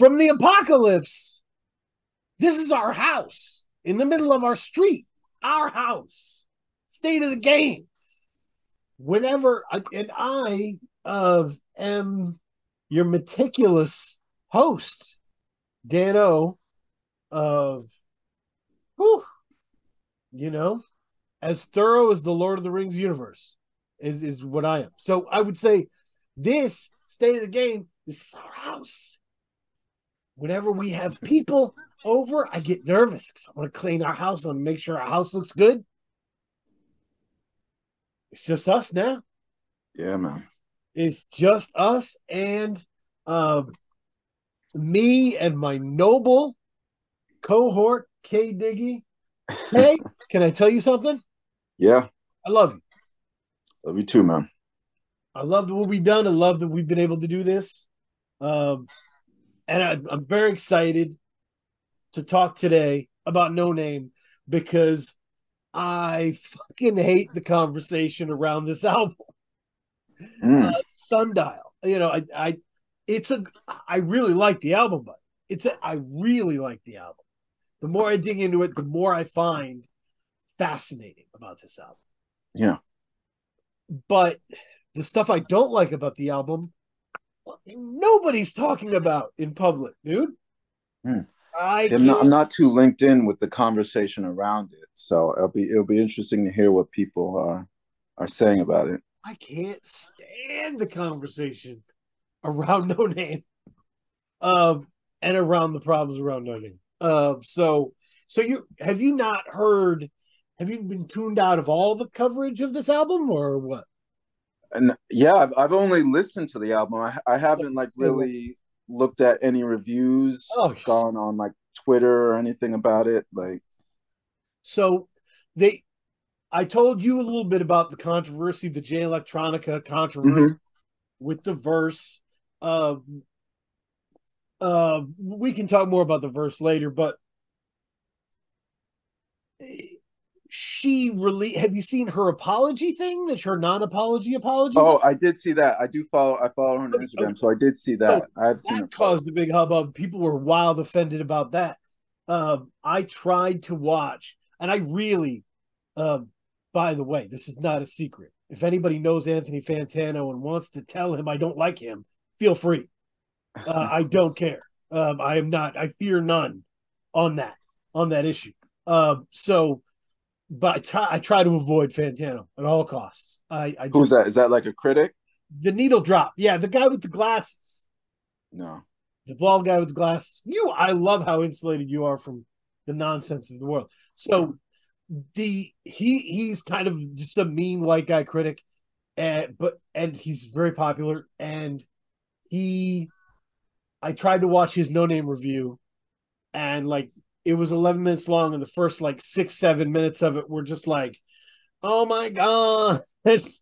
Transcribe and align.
from 0.00 0.16
the 0.16 0.28
apocalypse. 0.28 1.42
This 2.38 2.56
is 2.56 2.72
our 2.72 2.90
house 2.90 3.62
in 3.84 3.98
the 3.98 4.06
middle 4.06 4.32
of 4.32 4.42
our 4.42 4.56
street, 4.56 5.06
our 5.44 5.68
house, 5.68 6.46
state 6.88 7.22
of 7.22 7.28
the 7.28 7.36
game. 7.36 7.84
Whenever 8.96 9.62
and 9.92 10.10
I 10.16 10.78
uh, 11.04 11.50
am 11.78 12.38
your 12.88 13.04
meticulous 13.04 14.18
host, 14.48 15.18
Dano, 15.86 16.58
of 17.30 17.86
whew, 18.96 19.22
you 20.32 20.50
know, 20.50 20.82
as 21.42 21.66
thorough 21.66 22.10
as 22.10 22.22
the 22.22 22.32
Lord 22.32 22.56
of 22.56 22.64
the 22.64 22.70
Rings 22.70 22.96
universe 22.96 23.54
is 23.98 24.22
is 24.22 24.42
what 24.42 24.64
I 24.64 24.78
am. 24.80 24.90
So 24.96 25.26
I 25.30 25.42
would 25.42 25.58
say 25.58 25.88
this 26.38 26.90
state 27.06 27.36
of 27.36 27.42
the 27.42 27.48
game, 27.48 27.88
this 28.06 28.28
is 28.28 28.34
our 28.34 28.52
house. 28.52 29.18
Whenever 30.40 30.72
we 30.72 30.88
have 30.88 31.20
people 31.20 31.74
over, 32.02 32.48
I 32.50 32.60
get 32.60 32.86
nervous 32.86 33.26
because 33.26 33.46
I 33.46 33.52
want 33.54 33.74
to 33.74 33.78
clean 33.78 34.02
our 34.02 34.14
house 34.14 34.46
and 34.46 34.64
make 34.64 34.78
sure 34.78 34.98
our 34.98 35.06
house 35.06 35.34
looks 35.34 35.52
good. 35.52 35.84
It's 38.32 38.46
just 38.46 38.66
us 38.66 38.94
now. 38.94 39.20
Yeah, 39.94 40.16
man. 40.16 40.44
It's 40.94 41.26
just 41.26 41.72
us 41.74 42.16
and 42.26 42.82
um, 43.26 43.74
me 44.74 45.36
and 45.36 45.58
my 45.58 45.76
noble 45.76 46.56
cohort, 47.42 48.08
K 48.22 48.54
Diggy. 48.54 49.02
Hey, 49.70 49.98
can 50.30 50.42
I 50.42 50.50
tell 50.52 50.70
you 50.70 50.80
something? 50.80 51.20
Yeah. 51.76 52.06
I 52.46 52.50
love 52.50 52.72
you. 52.72 52.80
Love 53.84 53.98
you 53.98 54.04
too, 54.04 54.22
man. 54.22 54.48
I 55.34 55.42
love 55.42 55.70
what 55.70 55.86
we've 55.86 56.02
done. 56.02 56.26
I 56.26 56.30
love 56.30 56.60
that 56.60 56.68
we've 56.68 56.88
been 56.88 56.98
able 56.98 57.20
to 57.20 57.28
do 57.28 57.42
this. 57.42 57.86
Um, 58.40 58.86
and 59.70 59.82
I, 59.84 59.92
I'm 60.12 60.26
very 60.26 60.50
excited 60.50 61.16
to 62.14 62.24
talk 62.24 62.58
today 62.58 63.08
about 63.24 63.52
Noname 63.52 64.08
because 64.48 65.14
I 65.72 66.36
fucking 66.36 66.96
hate 66.96 67.32
the 67.32 67.40
conversation 67.40 68.30
around 68.30 68.64
this 68.64 68.84
album. 68.96 69.14
Mm. 70.42 70.72
Uh, 70.72 70.82
Sundial. 70.92 71.72
You 71.84 72.00
know, 72.00 72.10
I, 72.10 72.24
I, 72.34 72.56
it's 73.06 73.30
a, 73.30 73.44
I 73.86 73.98
really 73.98 74.34
like 74.34 74.60
the 74.60 74.74
album, 74.74 75.04
but 75.06 75.20
it's 75.48 75.66
a, 75.66 75.72
I 75.80 76.00
really 76.02 76.58
like 76.58 76.82
the 76.84 76.96
album. 76.96 77.24
The 77.80 77.88
more 77.88 78.10
I 78.10 78.16
dig 78.16 78.40
into 78.40 78.64
it, 78.64 78.74
the 78.74 78.82
more 78.82 79.14
I 79.14 79.22
find 79.22 79.84
fascinating 80.58 81.24
about 81.32 81.62
this 81.62 81.78
album. 81.78 81.96
Yeah. 82.54 82.78
But 84.08 84.40
the 84.96 85.04
stuff 85.04 85.30
I 85.30 85.38
don't 85.38 85.70
like 85.70 85.92
about 85.92 86.16
the 86.16 86.30
album, 86.30 86.72
nobody's 87.66 88.52
talking 88.52 88.94
about 88.94 89.32
in 89.38 89.54
public, 89.54 89.94
dude. 90.04 90.30
Hmm. 91.04 91.20
I 91.58 91.88
I'm 91.92 92.06
not, 92.06 92.20
I'm 92.20 92.28
not 92.28 92.50
too 92.50 92.70
linked 92.72 93.02
in 93.02 93.26
with 93.26 93.40
the 93.40 93.48
conversation 93.48 94.24
around 94.24 94.72
it, 94.72 94.88
so 94.94 95.34
it'll 95.36 95.48
be 95.48 95.68
it'll 95.68 95.84
be 95.84 96.00
interesting 96.00 96.44
to 96.44 96.52
hear 96.52 96.70
what 96.70 96.90
people 96.90 97.36
are 97.36 97.66
are 98.18 98.28
saying 98.28 98.60
about 98.60 98.88
it. 98.88 99.00
I 99.24 99.34
can't 99.34 99.84
stand 99.84 100.78
the 100.78 100.86
conversation 100.86 101.82
around 102.44 102.90
Noname. 102.94 103.44
Um 104.40 104.86
and 105.22 105.36
around 105.36 105.72
the 105.72 105.80
problems 105.80 106.20
around 106.20 106.46
Noname. 106.46 106.78
Uh, 107.00 107.36
so 107.42 107.92
so 108.26 108.40
you 108.42 108.66
have 108.78 109.00
you 109.00 109.14
not 109.16 109.48
heard 109.48 110.08
have 110.58 110.70
you 110.70 110.80
been 110.82 111.08
tuned 111.08 111.38
out 111.38 111.58
of 111.58 111.68
all 111.68 111.94
the 111.94 112.08
coverage 112.08 112.60
of 112.60 112.72
this 112.72 112.88
album 112.88 113.30
or 113.30 113.58
what? 113.58 113.84
And 114.72 114.94
yeah, 115.10 115.34
I've, 115.34 115.52
I've 115.56 115.72
only 115.72 116.02
listened 116.02 116.48
to 116.50 116.58
the 116.58 116.72
album. 116.72 117.00
I, 117.00 117.18
I 117.26 117.38
haven't 117.38 117.74
like 117.74 117.90
really 117.96 118.56
looked 118.88 119.20
at 119.20 119.38
any 119.42 119.62
reviews, 119.62 120.48
Oh, 120.56 120.74
gone 120.84 121.16
on 121.16 121.36
like 121.36 121.52
Twitter 121.84 122.30
or 122.30 122.36
anything 122.36 122.74
about 122.74 123.06
it. 123.06 123.26
Like, 123.32 123.62
So 124.62 125.08
they 125.56 125.82
I 126.52 126.64
told 126.64 127.02
you 127.02 127.20
a 127.20 127.22
little 127.22 127.44
bit 127.44 127.62
about 127.62 127.90
the 127.90 127.96
controversy, 127.96 128.68
the 128.68 128.80
Jay 128.80 129.00
Electronica 129.00 129.84
controversy 129.84 130.56
with 131.20 131.44
the 131.44 131.54
verse. 131.54 132.20
Uh, 132.60 132.96
uh, 134.60 135.00
we 135.18 135.52
can 135.52 135.68
talk 135.68 135.88
more 135.88 136.02
about 136.02 136.22
the 136.22 136.28
verse 136.28 136.60
later, 136.60 136.90
but 136.90 137.16
she 140.50 141.10
really 141.14 141.52
have 141.54 141.74
you 141.74 141.82
seen 141.82 142.08
her 142.08 142.28
apology 142.28 142.92
thing? 142.92 143.26
That's 143.26 143.44
her 143.44 143.58
non-apology 143.58 144.34
apology. 144.34 144.74
oh, 144.78 145.00
I 145.02 145.14
did 145.14 145.38
see 145.38 145.52
that. 145.54 145.76
I 145.80 145.86
do 145.86 146.04
follow. 146.10 146.38
I 146.38 146.48
follow 146.50 146.78
her 146.78 146.84
on 146.84 146.92
Instagram, 146.92 147.38
so 147.38 147.50
I 147.50 147.54
did 147.54 147.76
see 147.76 147.96
that. 147.96 148.28
I've 148.36 148.60
seen 148.60 148.80
that 148.80 148.94
caused 148.94 149.28
a 149.28 149.32
big 149.32 149.50
hubbub. 149.50 149.94
People 149.94 150.20
were 150.20 150.36
wild 150.36 150.80
offended 150.80 151.20
about 151.20 151.52
that. 151.52 151.78
Um, 152.28 152.70
I 152.84 153.02
tried 153.02 153.64
to 153.64 153.74
watch, 153.74 154.36
and 154.60 154.70
I 154.70 154.76
really, 154.76 155.44
um, 155.96 156.28
by 156.72 156.94
the 156.94 157.04
way, 157.04 157.28
this 157.30 157.48
is 157.48 157.58
not 157.58 157.82
a 157.82 157.86
secret. 157.86 158.32
If 158.48 158.64
anybody 158.64 158.98
knows 158.98 159.26
Anthony 159.26 159.62
Fantano 159.62 160.30
and 160.30 160.42
wants 160.42 160.70
to 160.70 160.82
tell 160.82 161.14
him 161.14 161.28
I 161.28 161.36
don't 161.36 161.56
like 161.56 161.78
him, 161.78 162.04
feel 162.38 162.54
free. 162.54 162.88
Uh, 163.54 163.88
I 163.90 164.02
don't 164.08 164.36
care. 164.36 164.62
Um, 164.90 165.20
I 165.20 165.36
am 165.36 165.50
not. 165.50 165.76
I 165.76 165.88
fear 165.88 166.20
none 166.20 166.64
on 167.14 167.36
that 167.36 167.54
on 167.94 168.10
that 168.10 168.24
issue. 168.24 168.52
Um, 168.86 169.26
so, 169.30 169.82
but 170.50 170.76
I 170.76 170.78
try. 170.80 171.08
I 171.12 171.18
try 171.20 171.44
to 171.44 171.54
avoid 171.56 171.90
Fantano 171.92 172.46
at 172.58 172.64
all 172.64 172.84
costs. 172.84 173.40
I, 173.50 173.74
I 173.78 173.88
Who's 173.92 174.08
just- 174.08 174.10
that? 174.10 174.26
Is 174.28 174.34
that 174.34 174.50
like 174.50 174.66
a 174.66 174.72
critic? 174.72 175.14
The 175.60 175.72
needle 175.72 176.00
drop. 176.00 176.32
Yeah, 176.36 176.56
the 176.58 176.68
guy 176.68 176.86
with 176.88 177.02
the 177.02 177.08
glasses 177.08 177.88
No. 178.52 178.82
the 179.26 179.34
bald 179.34 179.64
guy 179.64 179.78
with 179.80 179.88
the 179.88 179.94
glasses. 179.94 180.42
You, 180.44 180.70
I 180.70 180.92
love 180.92 181.24
how 181.24 181.42
insulated 181.42 181.90
you 181.90 182.04
are 182.04 182.18
from 182.18 182.44
the 182.86 182.92
nonsense 182.92 183.50
of 183.50 183.58
the 183.58 183.66
world. 183.66 183.90
So 184.16 184.58
the 185.34 185.72
he 185.84 186.18
he's 186.18 186.62
kind 186.62 186.86
of 186.86 187.14
just 187.16 187.36
a 187.38 187.44
mean 187.44 187.80
white 187.80 188.06
guy 188.06 188.22
critic, 188.22 188.62
and 189.16 189.56
but 189.58 189.80
and 189.94 190.16
he's 190.16 190.44
very 190.44 190.70
popular. 190.72 191.26
And 191.40 191.84
he, 192.48 193.08
I 194.00 194.12
tried 194.12 194.42
to 194.42 194.48
watch 194.48 194.72
his 194.74 194.88
Noname 194.88 195.26
review, 195.26 195.80
and 196.54 196.88
like 196.88 197.10
it 197.44 197.54
was 197.54 197.72
eleven 197.72 198.02
minutes 198.02 198.28
long, 198.28 198.54
and 198.54 198.62
the 198.62 198.66
first 198.66 199.00
like 199.00 199.20
six 199.20 199.54
seven 199.54 199.92
minutes 199.92 200.22
of 200.22 200.36
it 200.36 200.48
were 200.48 200.62
just 200.62 200.86
like, 200.86 201.18
oh 201.82 202.06
my 202.06 202.28
god, 202.28 203.02
it's 203.24 203.60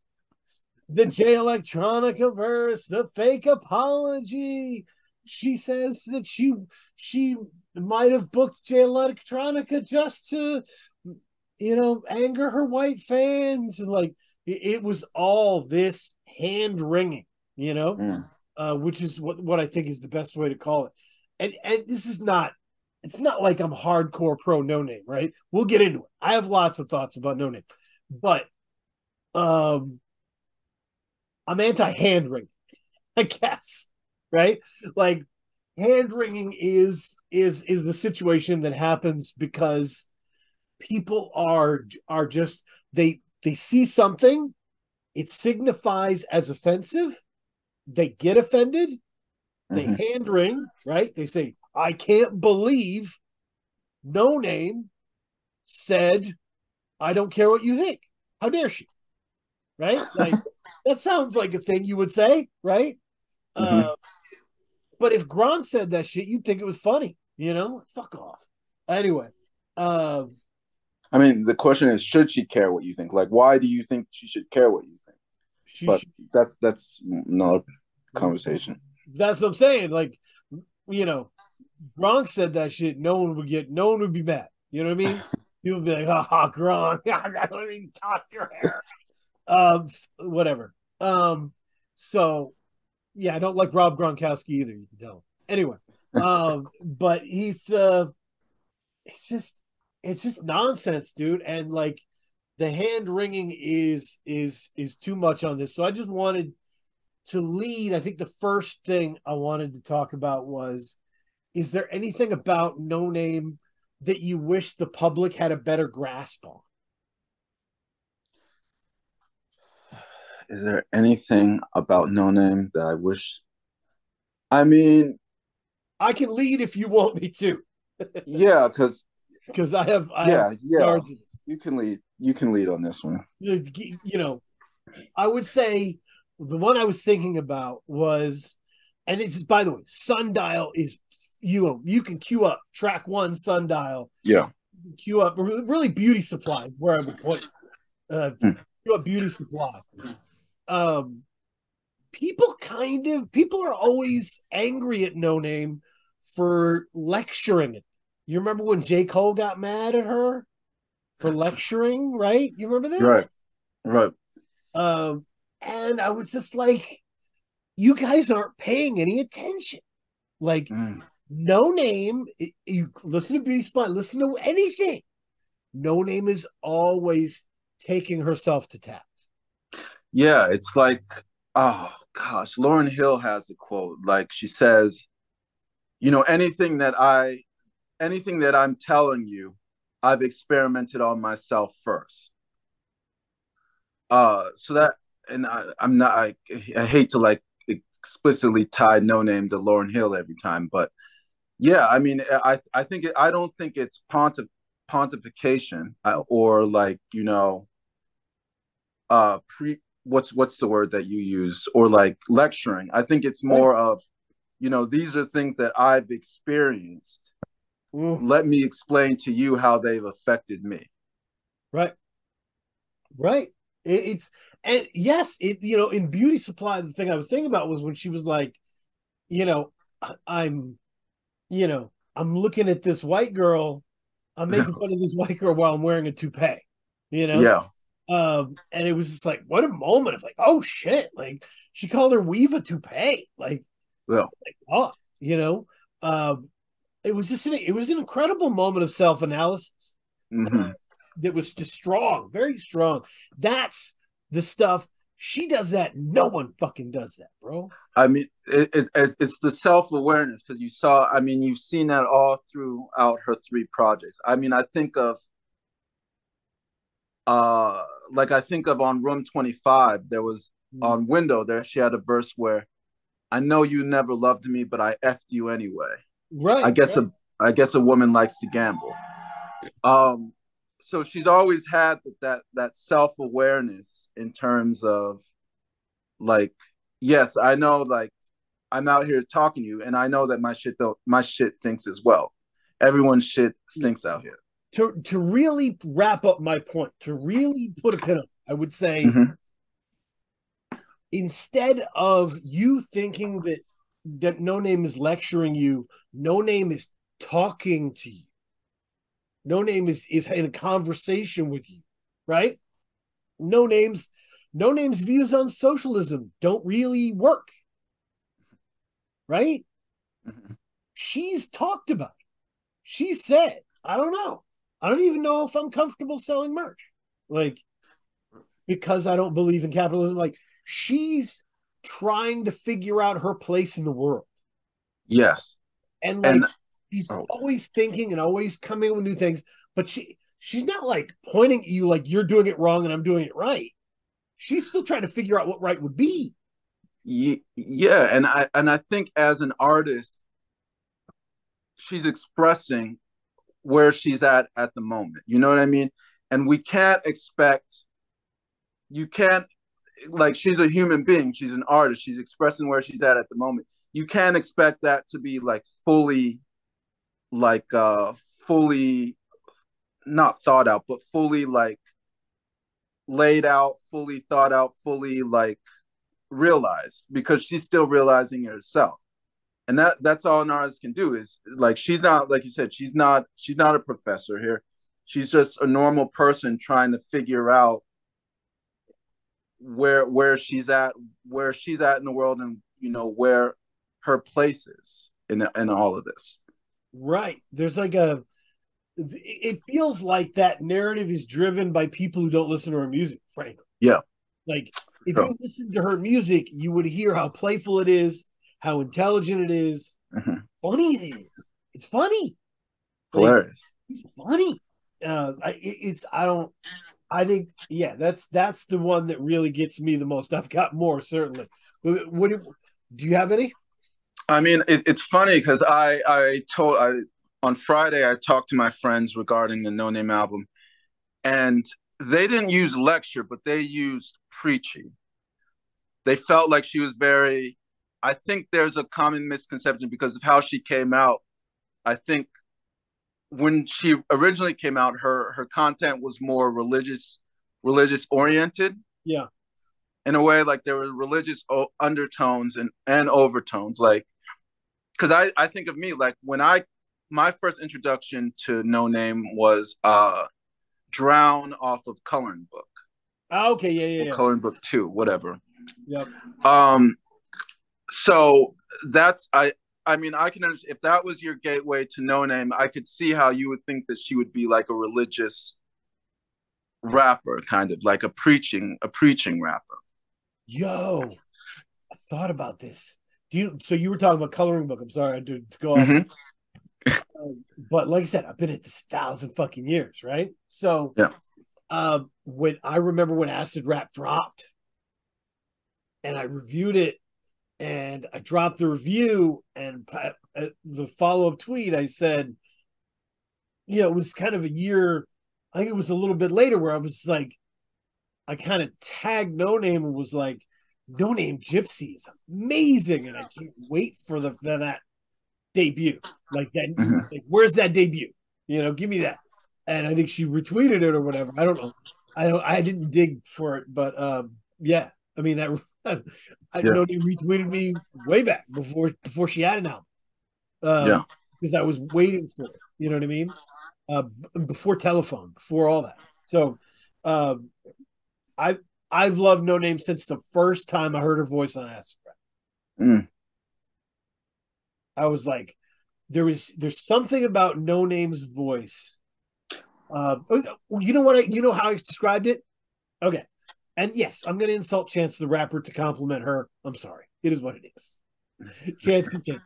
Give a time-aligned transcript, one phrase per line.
[0.89, 4.87] the Jay Electronica verse, the fake apology.
[5.25, 6.55] She says that she
[6.97, 7.37] she
[7.75, 10.63] might have booked Jay Electronica just to
[11.59, 14.15] you know anger her white fans and like
[14.47, 17.27] it, it was all this hand wringing
[17.59, 17.97] you know?
[17.97, 18.25] Mm.
[18.57, 20.93] uh, which is what what I think is the best way to call it.
[21.41, 22.53] And and this is not
[23.03, 25.33] it's not like I'm hardcore pro Noname right?
[25.53, 26.05] We'll get into it.
[26.21, 27.65] I have lots of thoughts about Noname
[28.11, 28.45] but
[29.35, 30.01] um
[31.47, 32.49] I'm anti hand wringing
[33.17, 33.89] I guess
[34.31, 34.59] right?
[34.97, 35.23] Like
[35.79, 40.07] hand wringing is is is the situation that happens because
[40.81, 42.63] people are are just
[42.93, 44.55] they they see something
[45.15, 47.19] it signifies as offensive
[47.87, 48.91] they get offended
[49.71, 49.99] they Mhm.
[49.99, 51.15] hand wring right?
[51.15, 53.17] They say i can't believe
[54.07, 54.85] Noname
[55.67, 56.35] said
[57.01, 58.01] i don't care what you think
[58.41, 58.87] how dare she
[59.79, 60.35] right like
[60.87, 62.99] that sounds like a thing you would say right
[63.57, 63.85] Mhm.
[63.85, 63.95] uh,
[65.01, 67.83] but if Gronk said that shit, you'd think it was funny, you know?
[67.95, 68.45] Fuck off.
[68.89, 69.29] Anyway,
[69.77, 70.37] um,
[71.13, 73.13] I mean, the question is, should she care what you think?
[73.13, 75.19] Like, why do you think she should care what you think?
[75.67, 77.63] she, But that's that's another
[78.15, 78.81] conversation.
[79.15, 79.91] that's what I'm saying.
[79.91, 80.19] Like,
[80.89, 81.31] you know,
[81.99, 84.49] Gronk said that shit, no one would get, no one would be mad.
[84.71, 85.23] You know what I mean?
[85.65, 88.83] People would be like, ha ha, Gronk, let me toss your hair.
[89.47, 89.89] Um,
[90.19, 90.75] whatever.
[91.01, 91.53] Um,
[91.97, 92.55] so
[93.19, 94.73] yeah, I don't like Rob Gronkowski either.
[94.73, 95.25] You can tell.
[95.49, 95.77] Anyway,
[96.15, 98.07] um, but he's uh,
[99.05, 99.61] it's just
[100.03, 101.43] it's just nonsense, dude.
[101.43, 102.01] And like
[102.59, 105.75] the hand wringing is is is too much on this.
[105.75, 106.53] So I just wanted
[107.31, 107.95] to lead.
[107.95, 110.97] I think the first thing I wanted to talk about was:
[111.55, 113.59] is there anything about Noname
[114.03, 116.61] that you wish the public had a better grasp on?
[120.49, 123.43] Is there anything about Noname that I wish?
[124.51, 125.19] I mean,
[126.01, 127.59] I can lead if you want me to,
[128.27, 129.05] yeah, because
[129.47, 130.99] because I have I yeah, have yeah,
[131.45, 131.99] you can lead.
[132.19, 133.25] You can lead on this one.
[133.41, 134.41] you know,
[135.17, 135.99] I would say
[136.39, 138.57] the one I was thinking about was,
[139.07, 140.99] and it's by the way, Sundial is
[141.41, 144.51] you know you can queue up track one Sundial, Yeah,
[144.99, 147.47] queue up really Beauty Supply where I would point,
[148.11, 148.51] uh, Hmm.
[148.85, 149.81] queue up Beauty Supply.
[150.69, 151.23] Um,
[152.13, 155.81] people kind of people are always angry at Noname
[156.35, 157.85] for lecturing it.
[158.27, 160.45] You remember when J Cole got mad at her
[161.19, 162.53] for lecturing, right?
[162.57, 163.03] You remember this?
[163.03, 163.27] right,
[163.85, 164.13] right.
[164.75, 165.25] Um,
[165.61, 167.01] and I was just like,
[167.77, 169.81] you guys aren't paying any attention.
[170.41, 171.03] Like, Mm.
[171.31, 172.25] Noname,
[172.65, 175.03] you listen to Beauty Spot, listen to anything.
[175.77, 177.45] Noname is always
[177.81, 179.05] taking herself to task.
[180.13, 181.03] Yeah, it's like,
[181.55, 183.99] oh gosh, Lauryn Hill has a quote.
[184.05, 185.07] Like she says,
[186.01, 187.43] you know, anything that I,
[188.01, 189.55] anything that I'm telling you,
[190.03, 192.31] I've experimented on myself first.
[194.09, 194.93] Uh, so that,
[195.29, 196.35] and I, I'm not, I,
[196.77, 200.91] I hate to like explicitly tie Noname to Lauryn Hill every time, but
[201.59, 204.47] yeah, I mean, I, I think it, I don't think it's pontif
[204.91, 207.67] pontification uh, or like you know,
[209.11, 211.67] uh, pre what's what's the word that you use?
[211.75, 212.89] Or like lecturing.
[212.93, 214.01] I think it's more of
[214.61, 217.33] you know these are things that i've experienced.
[217.93, 220.91] Let me explain to you how they've affected me.
[221.73, 221.95] Right.
[223.17, 223.49] Right.
[223.85, 224.31] It, it's
[224.65, 227.83] and yes, it you know, in beauty supply, the thing I was thinking about was
[227.83, 228.59] when she was like,
[229.29, 229.73] you know,
[230.27, 230.79] I'm,
[231.51, 233.85] you know, I'm looking at this white girl,
[234.37, 236.59] I'm making fun of this white girl while I'm wearing a toupee,
[237.11, 237.55] you know?
[237.55, 237.69] yeah.
[238.09, 241.89] Um, and it was just like, what a moment of like, oh shit, like she
[241.89, 243.65] called her weave a toupee, like,
[244.09, 244.27] Yeah.
[244.45, 245.67] like oh, you know,
[246.03, 246.51] um,
[247.05, 249.97] it was just an, it was an incredible moment of self analysis
[250.33, 250.71] hmm
[251.19, 253.03] that was just strong, very strong.
[253.37, 253.97] That's
[254.31, 255.71] the stuff she does.
[255.71, 257.71] That no one fucking does that, bro.
[257.97, 261.89] i mean it, it, it's it's the self-awareness because you saw i mean you've seen
[261.89, 265.17] that all throughout her three projects i mean i think of
[267.27, 270.53] uh like i think of on room 25 there was
[270.83, 272.67] on window there she had a verse where
[273.33, 275.95] i know you never loved me but i effed you anyway
[276.31, 276.63] Right.
[276.65, 277.07] I guess right.
[277.41, 278.95] a I guess a woman likes to gamble.
[279.83, 280.33] Um,
[280.81, 285.21] so she's always had that that self awareness in terms of
[286.21, 286.55] like,
[287.01, 288.11] yes, I know like
[288.71, 291.55] I'm out here talking to you, and I know that my shit don't my shit
[291.55, 292.33] stinks as well.
[292.81, 294.39] Everyone's shit stinks out here.
[294.73, 298.73] to to really wrap up my point, to really put a pin on, I would
[298.75, 299.37] say Mhm.
[301.13, 303.61] instead of you thinking that
[304.05, 308.25] that Noname is lecturing you, Noname is talking to you.
[309.47, 311.81] Noname is is in a conversation with you,
[312.27, 312.59] right?
[313.41, 314.11] Noname's,
[314.53, 317.49] no names views on socialism don't really work.
[319.29, 319.65] Right?
[320.27, 320.57] Mhm.
[320.95, 322.27] She's talked about it.
[322.83, 324.43] She said, I don't know.
[324.81, 326.91] I don't even know if I'm comfortable selling merch.
[327.29, 327.63] Like,
[328.67, 330.17] because I don't believe in capitalism.
[330.17, 331.45] Like, she's
[331.85, 334.25] trying to figure out her place in the world.
[335.07, 335.55] Yes,
[336.03, 336.47] And like And-
[336.93, 337.27] she's oh.
[337.31, 339.43] always thinking and always coming up with new things,
[339.75, 343.03] but she she's not like pointing at you like you're doing it wrong and I'm
[343.03, 343.71] doing it right.
[344.37, 346.35] She's still trying to figure out what right would be.
[347.05, 350.23] Yeah, and I and I think as an artist,
[351.77, 352.99] she's expressing
[353.63, 355.23] where she's at at the moment.
[355.27, 355.91] You know what I mean?
[356.31, 357.85] And we can't expect.
[358.91, 359.47] You can't
[360.09, 361.33] like she's a human being.
[361.33, 362.03] She's an artist.
[362.03, 363.67] She's expressing where she's at at the moment.
[363.93, 366.41] You can't expect that to be like fully,
[367.31, 368.13] like uh
[368.47, 369.17] fully,
[370.07, 371.81] not thought out, but fully like
[373.07, 375.59] laid out, fully thought out, fully like
[376.31, 378.99] realized because she's still realizing herself.
[379.67, 382.73] And that that's all an artist can do is like she's not like you said
[382.73, 384.63] she's not she's not a professor here.
[385.05, 387.83] She's just a normal person trying to figure out
[389.59, 390.95] where where she's at
[391.27, 393.55] where she's at in the world and you know where
[394.01, 396.39] her place is in in all of this
[396.93, 397.43] Right.
[397.53, 398.23] There's like a
[398.97, 403.21] it feels like that narrative is driven by people who don't listen to her music,
[403.33, 403.65] frankly.
[403.81, 403.99] Yeah.
[404.47, 404.73] Like
[405.07, 408.27] if you listen to her music, you would hear how playful it is,
[408.59, 410.43] how intelligent it is, Mhm.
[410.63, 411.51] funny it is.
[411.75, 412.35] It's funny.
[413.13, 414.61] Like, hilarious it's funny.
[415.05, 416.53] Uh, I, it- it's I don't.
[417.11, 420.35] I think yeah, that's that's the one that really gets me the most.
[420.35, 421.47] I've got more certainly.
[421.83, 423.53] What, what do you have any?
[424.29, 426.93] I mean, it, it's funny because I I told I
[427.43, 430.47] on Friday I talked to my friends regarding the Noname album,
[431.25, 431.65] and
[432.01, 434.93] they didn't use lecture, but they used preaching.
[436.05, 437.59] They felt like she was very.
[438.03, 441.23] I think there's a common misconception because of how she came out.
[441.85, 442.29] I think
[443.31, 447.19] when she originally came out, her her content was more religious
[447.63, 449.27] religious oriented Yeah,
[450.07, 454.07] in a way like there were religious o- undertones and and overtones like
[454.99, 456.65] because I, I think of me like when i
[457.11, 460.27] my first introduction to Noname was uh
[460.91, 462.67] drown off of coloring book
[463.31, 464.13] Ah, okay, yeah, yeah, yeah.
[464.13, 465.39] coloring book two whatever
[465.87, 466.09] Yep.
[466.45, 466.97] um
[467.91, 468.55] so
[468.91, 469.53] that's i
[469.87, 473.13] i mean i can understand if that was your gateway to Noname i could see
[473.13, 475.57] how you would think that she would be like a religious
[476.83, 479.77] rapper kind of like a preaching a preaching rapper
[480.51, 481.03] Yo,
[481.93, 482.97] I thought about this.
[483.31, 483.59] Do you?
[483.63, 484.81] So you were talking about coloring book.
[484.81, 485.87] I'm sorry, I did to go off.
[485.87, 486.11] Mhm.
[487.21, 490.31] Um, but like I said, I've been at this thousand fucking years, right?
[490.49, 491.13] So Yeah.
[491.71, 494.47] Um, when I remember when Acid Rap dropped,
[496.03, 496.97] and I reviewed it,
[497.61, 502.35] and I dropped the review, and uh, the follow up tweet, I said,
[503.67, 505.07] you know, it was kind of a year.
[505.53, 507.37] I think it was a little bit later where I was like,
[508.27, 510.41] I kind of tagged Noname and was like,
[510.91, 514.81] Noname Gypsy is amazing, and I can't wait for the for that
[515.55, 516.01] debut.
[516.33, 517.13] Like that, Mhm.
[517.13, 518.13] like where's that debut?
[518.47, 519.19] You know, give me that.
[519.67, 521.33] And I think she retweeted it or whatever.
[521.37, 521.73] I don't know.
[522.17, 522.43] I don't.
[522.45, 524.91] I didn't dig for it, but um, yeah.
[525.17, 525.51] I mean that.
[525.85, 526.71] I Yeah.
[526.71, 527.75] know they retweeted me
[528.07, 529.85] way back before before she had an album.
[530.63, 531.03] Uh, Yeah.
[531.41, 532.53] because I was waiting for it.
[532.79, 533.33] You know what I mean?
[533.89, 535.97] Uh, b- before Telefone, before all that.
[536.27, 536.59] So,
[537.05, 537.51] um,
[538.37, 538.59] I
[538.91, 541.85] I've loved Noname since the first time I heard her voice on Rap.
[542.81, 543.09] Mm.
[544.97, 545.57] I was like,
[546.11, 548.99] there was there's something about Noname's voice.
[549.91, 550.17] Uh,
[550.71, 551.17] you know what?
[551.17, 552.43] I, you know how I described it.
[553.03, 553.25] Okay,
[553.77, 556.49] and yes, I'm going to insult Chance the rapper to compliment her.
[556.65, 557.05] I'm sorry.
[557.23, 558.01] It is what it is.
[558.81, 559.41] Chance continue.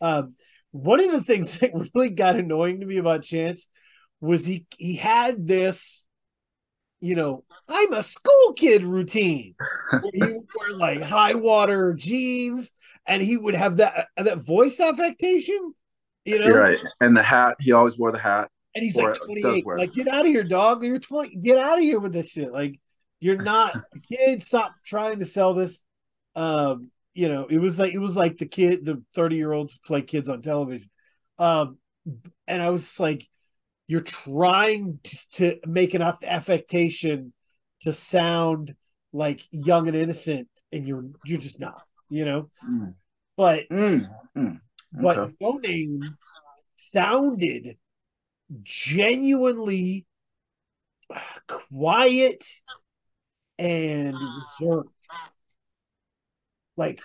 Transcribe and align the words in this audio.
Um, 0.00 0.34
one 0.70 1.00
of 1.00 1.10
the 1.10 1.22
things 1.22 1.58
that 1.60 1.70
really 1.94 2.10
got 2.10 2.36
annoying 2.36 2.80
to 2.80 2.86
me 2.86 2.98
about 2.98 3.22
Chance 3.22 3.68
was 4.20 4.46
he 4.46 4.66
he 4.78 4.96
had 4.96 5.46
this, 5.46 6.06
you 7.04 7.14
know, 7.14 7.44
I'm 7.68 7.92
a 7.92 8.02
school 8.02 8.54
kid 8.54 8.82
routine 8.82 9.54
he 10.12 10.20
would 10.22 10.46
wear 10.58 10.70
like 10.74 11.02
high 11.02 11.34
water 11.34 11.92
jeans 11.92 12.72
and 13.06 13.22
he 13.22 13.36
would 13.36 13.54
have 13.54 13.76
that 13.76 14.08
that 14.16 14.38
voice 14.38 14.80
affectation, 14.80 15.74
you 16.24 16.38
know, 16.38 16.46
You're 16.46 16.58
right. 16.58 16.78
And 17.02 17.14
the 17.14 17.22
hat, 17.22 17.56
he 17.60 17.72
always 17.72 17.98
wore 17.98 18.10
the 18.10 18.18
hat. 18.18 18.50
and 18.74 18.82
he's 18.82 18.96
like 18.96 19.20
28. 19.20 19.66
Like, 19.66 19.92
get 19.92 20.08
out 20.08 20.22
of 20.22 20.26
here, 20.26 20.44
dog. 20.44 20.82
You're 20.82 20.98
20. 20.98 21.36
Get 21.36 21.58
out 21.58 21.76
of 21.76 21.84
here 21.84 22.00
with 22.00 22.14
this 22.14 22.30
shit. 22.30 22.50
Like, 22.50 22.80
you're 23.20 23.42
not 23.42 23.76
a 23.94 23.98
kid. 24.00 24.42
Stop 24.42 24.72
trying 24.84 25.18
to 25.18 25.26
sell 25.26 25.52
this. 25.52 25.84
Um, 26.34 26.90
you 27.12 27.28
know, 27.28 27.46
it 27.48 27.58
was 27.58 27.78
like 27.78 27.92
it 27.92 27.98
was 27.98 28.16
like 28.16 28.38
the 28.38 28.46
kid, 28.46 28.84
the 28.84 29.02
30 29.14 29.36
year 29.36 29.52
olds 29.52 29.78
play 29.78 30.00
kids 30.00 30.30
on 30.30 30.40
television. 30.40 30.88
Um, 31.38 31.76
and 32.46 32.62
I 32.62 32.70
was 32.70 32.98
like, 32.98 33.28
you're 33.86 34.00
trying 34.00 34.98
to, 35.02 35.30
to 35.32 35.60
make 35.66 35.94
enough 35.94 36.22
affectation 36.24 37.32
to 37.80 37.92
sound 37.92 38.74
like 39.12 39.40
young 39.50 39.88
and 39.88 39.96
innocent, 39.96 40.48
and 40.72 40.86
you're 40.86 41.04
you're 41.24 41.38
just 41.38 41.60
not, 41.60 41.82
you 42.08 42.24
know. 42.24 42.50
Mm. 42.68 42.94
But 43.36 43.68
Mm. 43.68 44.08
Mm. 44.36 44.60
but 44.92 45.18
Okay. 45.18 45.34
Noname 45.40 46.14
sounded 46.76 47.76
genuinely 48.62 50.06
quiet 51.46 52.44
and 53.58 54.16
reserved. 54.60 54.88
Like, 56.76 57.00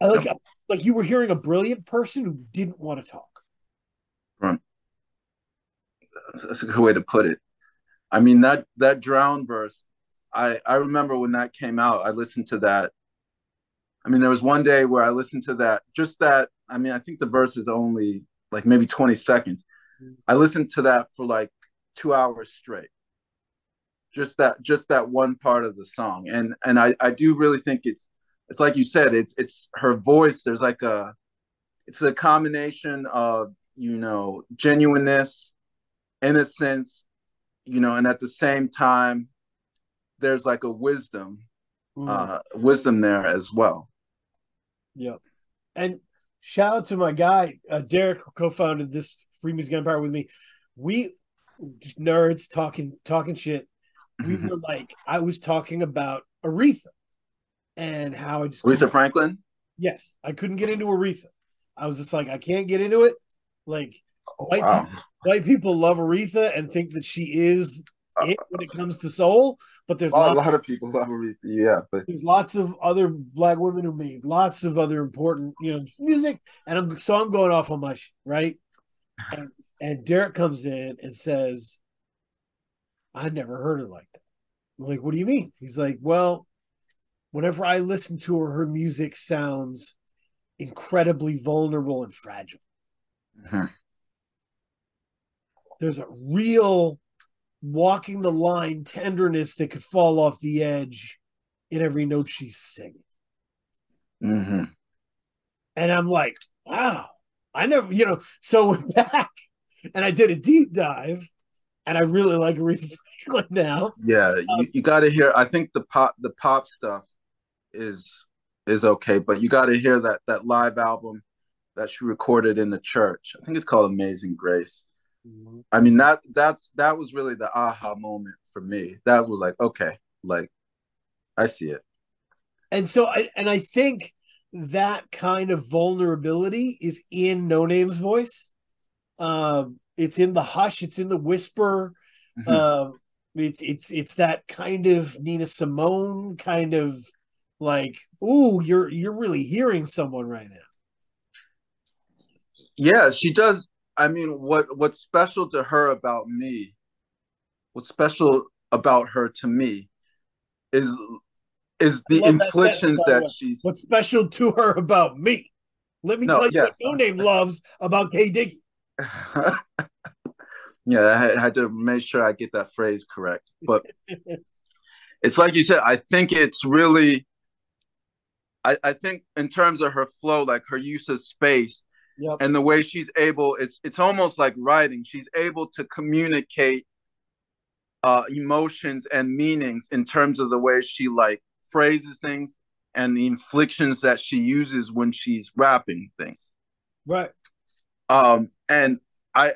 I 0.00 0.06
like 0.06 0.26
like 0.68 0.84
you 0.84 0.94
were 0.94 1.02
hearing 1.02 1.30
a 1.30 1.34
brilliant 1.34 1.84
person 1.84 2.24
who 2.24 2.38
didn't 2.52 2.80
want 2.80 3.04
to 3.04 3.10
talk. 3.10 3.29
That's, 6.28 6.46
that's 6.46 6.62
a 6.62 6.66
good 6.66 6.78
way 6.78 6.92
to 6.92 7.00
put 7.00 7.26
it. 7.26 7.38
I 8.10 8.20
mean 8.20 8.40
that 8.42 8.66
that 8.78 9.00
drown 9.00 9.46
verse. 9.46 9.84
I 10.32 10.60
I 10.66 10.76
remember 10.76 11.16
when 11.16 11.32
that 11.32 11.52
came 11.52 11.78
out. 11.78 12.06
I 12.06 12.10
listened 12.10 12.46
to 12.48 12.58
that. 12.58 12.92
I 14.04 14.08
mean, 14.08 14.20
there 14.20 14.30
was 14.30 14.42
one 14.42 14.62
day 14.62 14.84
where 14.84 15.04
I 15.04 15.10
listened 15.10 15.42
to 15.44 15.54
that. 15.56 15.82
Just 15.94 16.18
that. 16.20 16.48
I 16.68 16.78
mean, 16.78 16.92
I 16.92 16.98
think 16.98 17.18
the 17.18 17.26
verse 17.26 17.56
is 17.56 17.68
only 17.68 18.24
like 18.50 18.66
maybe 18.66 18.86
twenty 18.86 19.14
seconds. 19.14 19.62
Mm-hmm. 20.02 20.14
I 20.26 20.34
listened 20.34 20.70
to 20.70 20.82
that 20.82 21.08
for 21.16 21.26
like 21.26 21.50
two 21.96 22.14
hours 22.14 22.52
straight. 22.52 22.88
Just 24.12 24.38
that, 24.38 24.60
just 24.60 24.88
that 24.88 25.08
one 25.08 25.36
part 25.36 25.64
of 25.64 25.76
the 25.76 25.86
song, 25.86 26.28
and 26.28 26.54
and 26.64 26.80
I 26.80 26.94
I 26.98 27.10
do 27.10 27.36
really 27.36 27.58
think 27.58 27.82
it's 27.84 28.08
it's 28.48 28.58
like 28.58 28.76
you 28.76 28.84
said. 28.84 29.14
It's 29.14 29.34
it's 29.38 29.68
her 29.74 29.94
voice. 29.94 30.42
There's 30.42 30.60
like 30.60 30.82
a, 30.82 31.14
it's 31.86 32.02
a 32.02 32.12
combination 32.12 33.06
of 33.06 33.54
you 33.76 33.96
know 33.96 34.42
genuineness 34.56 35.52
innocence, 36.22 37.04
you 37.64 37.80
know, 37.80 37.96
and 37.96 38.06
at 38.06 38.20
the 38.20 38.28
same 38.28 38.68
time, 38.68 39.28
there's 40.18 40.44
like 40.44 40.64
a 40.64 40.70
wisdom, 40.70 41.38
uh, 41.98 42.40
wisdom 42.54 43.00
there 43.00 43.24
as 43.24 43.52
well. 43.52 43.88
Yeah. 44.94 45.16
And 45.74 46.00
shout 46.40 46.74
out 46.74 46.86
to 46.88 46.96
my 46.96 47.12
guy, 47.12 47.60
uh, 47.70 47.80
Derek, 47.80 48.18
who 48.18 48.30
co-founded 48.32 48.92
this 48.92 49.24
Free 49.40 49.52
Music 49.52 49.72
Empire 49.72 50.00
with 50.00 50.10
me. 50.10 50.28
We 50.76 51.14
just 51.78 51.98
nerds 51.98 52.48
talking 52.50 52.92
talking 53.04 53.34
shit. 53.34 53.68
We 54.24 54.36
were 54.36 54.56
like, 54.56 54.94
I 55.06 55.20
was 55.20 55.38
talking 55.38 55.82
about 55.82 56.22
Aretha 56.44 56.86
and 57.76 58.14
how 58.14 58.42
I 58.44 58.48
just 58.48 58.64
Aretha 58.64 58.90
Franklin. 58.90 59.38
yes, 59.78 60.18
I 60.22 60.32
couldn't 60.32 60.56
get 60.56 60.70
into 60.70 60.86
Aretha. 60.86 61.26
I 61.76 61.86
was 61.86 61.96
just 61.96 62.12
like, 62.12 62.28
I 62.28 62.38
can't 62.38 62.66
get 62.66 62.82
into 62.82 63.04
it. 63.04 63.14
Like 63.66 63.94
Oh, 64.38 64.46
white 64.46 64.62
wow. 64.62 64.84
people, 64.84 65.02
white 65.24 65.44
people 65.44 65.76
love 65.76 65.98
Aretha 65.98 66.56
and 66.56 66.70
think 66.70 66.92
that 66.92 67.04
she 67.04 67.24
is 67.24 67.84
it 68.22 68.38
when 68.48 68.62
it 68.62 68.72
comes 68.72 68.98
to 68.98 69.10
soul, 69.10 69.58
but 69.88 69.98
there's 69.98 70.12
a 70.12 70.16
lot, 70.16 70.54
of 70.54 70.62
people 70.62 70.90
love 70.90 71.08
Aretha. 71.08 71.36
Yeah, 71.42 71.80
but 71.90 72.06
there's 72.06 72.22
lots 72.24 72.54
of 72.54 72.74
other 72.82 73.08
black 73.08 73.58
women 73.58 73.84
who 73.84 73.92
made 73.92 74.24
lots 74.24 74.64
of 74.64 74.78
other 74.78 75.00
important, 75.00 75.54
you 75.60 75.72
know, 75.72 75.84
music. 75.98 76.40
And 76.66 76.78
I'm 76.78 76.98
so 76.98 77.20
I'm 77.20 77.30
going 77.30 77.52
off 77.52 77.70
on 77.70 77.80
my 77.80 77.94
sh- 77.94 78.12
right. 78.24 78.58
And, 79.32 79.48
and 79.80 80.04
Derek 80.04 80.34
comes 80.34 80.64
in 80.64 80.96
and 81.02 81.14
says, 81.14 81.80
"I 83.14 83.28
never 83.28 83.56
heard 83.56 83.80
it 83.80 83.88
like 83.88 84.08
that." 84.12 84.22
I'm 84.78 84.86
like, 84.86 85.02
"What 85.02 85.12
do 85.12 85.18
you 85.18 85.26
mean?" 85.26 85.52
He's 85.58 85.78
like, 85.78 85.98
"Well, 86.00 86.46
whenever 87.30 87.64
I 87.64 87.78
listen 87.78 88.18
to 88.20 88.38
her, 88.40 88.52
her 88.52 88.66
music 88.66 89.16
sounds 89.16 89.96
incredibly 90.58 91.38
vulnerable 91.38 92.02
and 92.04 92.12
fragile." 92.12 92.60
Mhm. 93.46 93.70
There's 95.80 95.98
a 95.98 96.06
real 96.24 96.98
walking 97.62 98.22
the 98.22 98.32
line 98.32 98.84
tenderness 98.84 99.56
that 99.56 99.70
could 99.70 99.82
fall 99.82 100.20
off 100.20 100.38
the 100.40 100.62
edge 100.62 101.18
in 101.70 101.82
every 101.82 102.06
note 102.06 102.28
she's 102.28 102.56
singing. 102.56 103.02
Mhm. 104.22 104.70
And 105.76 105.92
I'm 105.92 106.06
like, 106.06 106.36
wow, 106.66 107.08
I 107.54 107.66
never, 107.66 107.92
you 107.92 108.06
know, 108.06 108.20
so 108.40 108.68
went 108.70 108.94
back 108.94 109.30
and 109.94 110.04
I 110.04 110.10
did 110.10 110.30
a 110.30 110.36
deep 110.36 110.72
dive 110.72 111.28
and 111.86 111.96
I 111.96 112.02
really 112.02 112.36
like 112.36 112.56
Aretha 112.56 112.94
Franklin 113.24 113.46
now. 113.50 113.92
yeah, 114.02 114.36
you, 114.36 114.68
you 114.74 114.82
got 114.82 115.00
to 115.00 115.10
hear. 115.10 115.32
I 115.34 115.44
think 115.44 115.72
the 115.72 115.82
pop 115.82 116.14
the 116.18 116.30
pop 116.30 116.66
stuff 116.66 117.06
is 117.72 118.26
is 118.66 118.84
okay, 118.84 119.18
but 119.18 119.40
you 119.40 119.48
got 119.48 119.66
to 119.66 119.78
hear 119.78 119.98
that 120.00 120.20
that 120.26 120.46
live 120.46 120.78
album 120.78 121.22
that 121.76 121.90
she 121.90 122.04
recorded 122.04 122.58
in 122.58 122.70
the 122.70 122.80
church. 122.80 123.34
I 123.40 123.44
think 123.44 123.56
it's 123.56 123.64
called 123.64 123.90
Amazing 123.90 124.36
Grace. 124.36 124.84
I 125.72 125.80
mean 125.80 125.96
that 125.98 126.22
that's 126.32 126.70
that 126.76 126.98
was 126.98 127.12
really 127.12 127.34
the 127.34 127.50
aha 127.54 127.94
moment 127.94 128.36
for 128.52 128.60
me. 128.60 128.96
That 129.04 129.28
was 129.28 129.38
like 129.38 129.54
okay, 129.60 129.98
like 130.24 130.50
I 131.36 131.46
see 131.46 131.70
it. 131.70 131.82
And 132.70 132.88
so 132.88 133.06
I 133.06 133.28
and 133.36 133.48
I 133.48 133.58
think 133.58 134.12
that 134.52 135.10
kind 135.10 135.50
of 135.50 135.68
vulnerability 135.68 136.78
is 136.80 137.02
in 137.10 137.46
Noname's 137.46 137.98
voice. 137.98 138.52
Um, 139.18 139.78
it's 139.96 140.18
in 140.18 140.32
the 140.32 140.42
hush, 140.42 140.82
it's 140.82 140.98
in 140.98 141.08
the 141.08 141.16
whisper. 141.16 141.92
Mhm. 142.38 142.52
Um, 142.52 143.00
it's 143.34 143.62
it's 143.62 143.90
it's 143.90 144.14
that 144.16 144.46
kind 144.48 144.86
of 144.86 145.18
Nina 145.20 145.46
Simone 145.46 146.36
kind 146.36 146.74
of 146.74 146.96
like, 147.60 147.98
ooh, 148.22 148.60
you're 148.64 148.88
you're 148.88 149.16
really 149.16 149.42
hearing 149.42 149.86
someone 149.86 150.26
right 150.26 150.48
now. 150.48 150.56
yeah, 152.76 153.10
she 153.10 153.32
does. 153.32 153.66
I 154.00 154.08
mean, 154.08 154.40
what 154.40 154.78
what's 154.78 154.98
special 154.98 155.46
to 155.50 155.62
her 155.62 155.90
about 155.90 156.26
me? 156.26 156.74
What's 157.74 157.88
special 157.88 158.46
about 158.72 159.10
her 159.10 159.28
to 159.28 159.46
me 159.46 159.90
is 160.72 160.90
is 161.80 162.02
the 162.08 162.20
that 162.20 162.28
inflictions 162.28 163.00
sentence, 163.04 163.04
that 163.06 163.30
she's 163.30 163.60
What's 163.62 163.82
special 163.82 164.26
to 164.28 164.52
her 164.52 164.70
about 164.72 165.18
me? 165.18 165.52
Let 166.02 166.18
me 166.18 166.26
No, 166.26 166.38
tell 166.38 166.44
you 166.46 166.50
yes. 166.54 166.74
what 166.80 166.98
Noname 166.98 167.22
loves 167.22 167.60
about 167.78 168.10
K 168.10 168.30
Dickey. 168.30 168.62
yeah, 170.86 171.06
I 171.06 171.16
had, 171.18 171.36
had 171.38 171.54
to 171.56 171.68
make 171.68 172.02
sure 172.02 172.24
I 172.24 172.32
get 172.32 172.52
that 172.52 172.72
phrase 172.72 173.04
correct. 173.04 173.50
But 173.62 173.84
it's 175.22 175.36
like 175.36 175.54
you 175.54 175.62
said, 175.62 175.80
I 175.84 175.96
think 175.96 176.32
it's 176.32 176.64
really 176.64 177.26
I, 178.64 178.78
I 178.82 178.92
think 178.94 179.24
in 179.36 179.48
terms 179.48 179.82
of 179.82 179.92
her 179.92 180.08
flow, 180.22 180.44
like 180.44 180.62
her 180.68 180.78
use 180.78 181.10
of 181.10 181.20
space 181.20 181.82
Yep. 182.20 182.36
and 182.40 182.54
the 182.54 182.60
way 182.60 182.82
she's 182.82 183.10
able, 183.16 183.56
it's 183.56 183.80
it's 183.82 183.98
almost 183.98 184.38
like 184.38 184.54
writing. 184.58 185.04
She's 185.04 185.28
able 185.34 185.66
to 185.68 185.84
communicate 185.84 186.86
uh 188.02 188.24
emotions 188.28 189.06
and 189.06 189.34
meanings 189.34 189.88
in 189.90 190.04
terms 190.04 190.38
of 190.40 190.50
the 190.50 190.58
way 190.58 190.80
she 190.82 191.08
like 191.08 191.42
phrases 191.70 192.18
things 192.18 192.54
and 192.94 193.16
the 193.16 193.26
inflictions 193.26 194.00
that 194.00 194.20
she 194.20 194.38
uses 194.38 194.90
when 194.92 195.12
she's 195.12 195.52
rapping 195.56 196.10
things. 196.18 196.50
Right. 197.06 197.30
um 198.08 198.50
and 198.68 199.00
i 199.34 199.54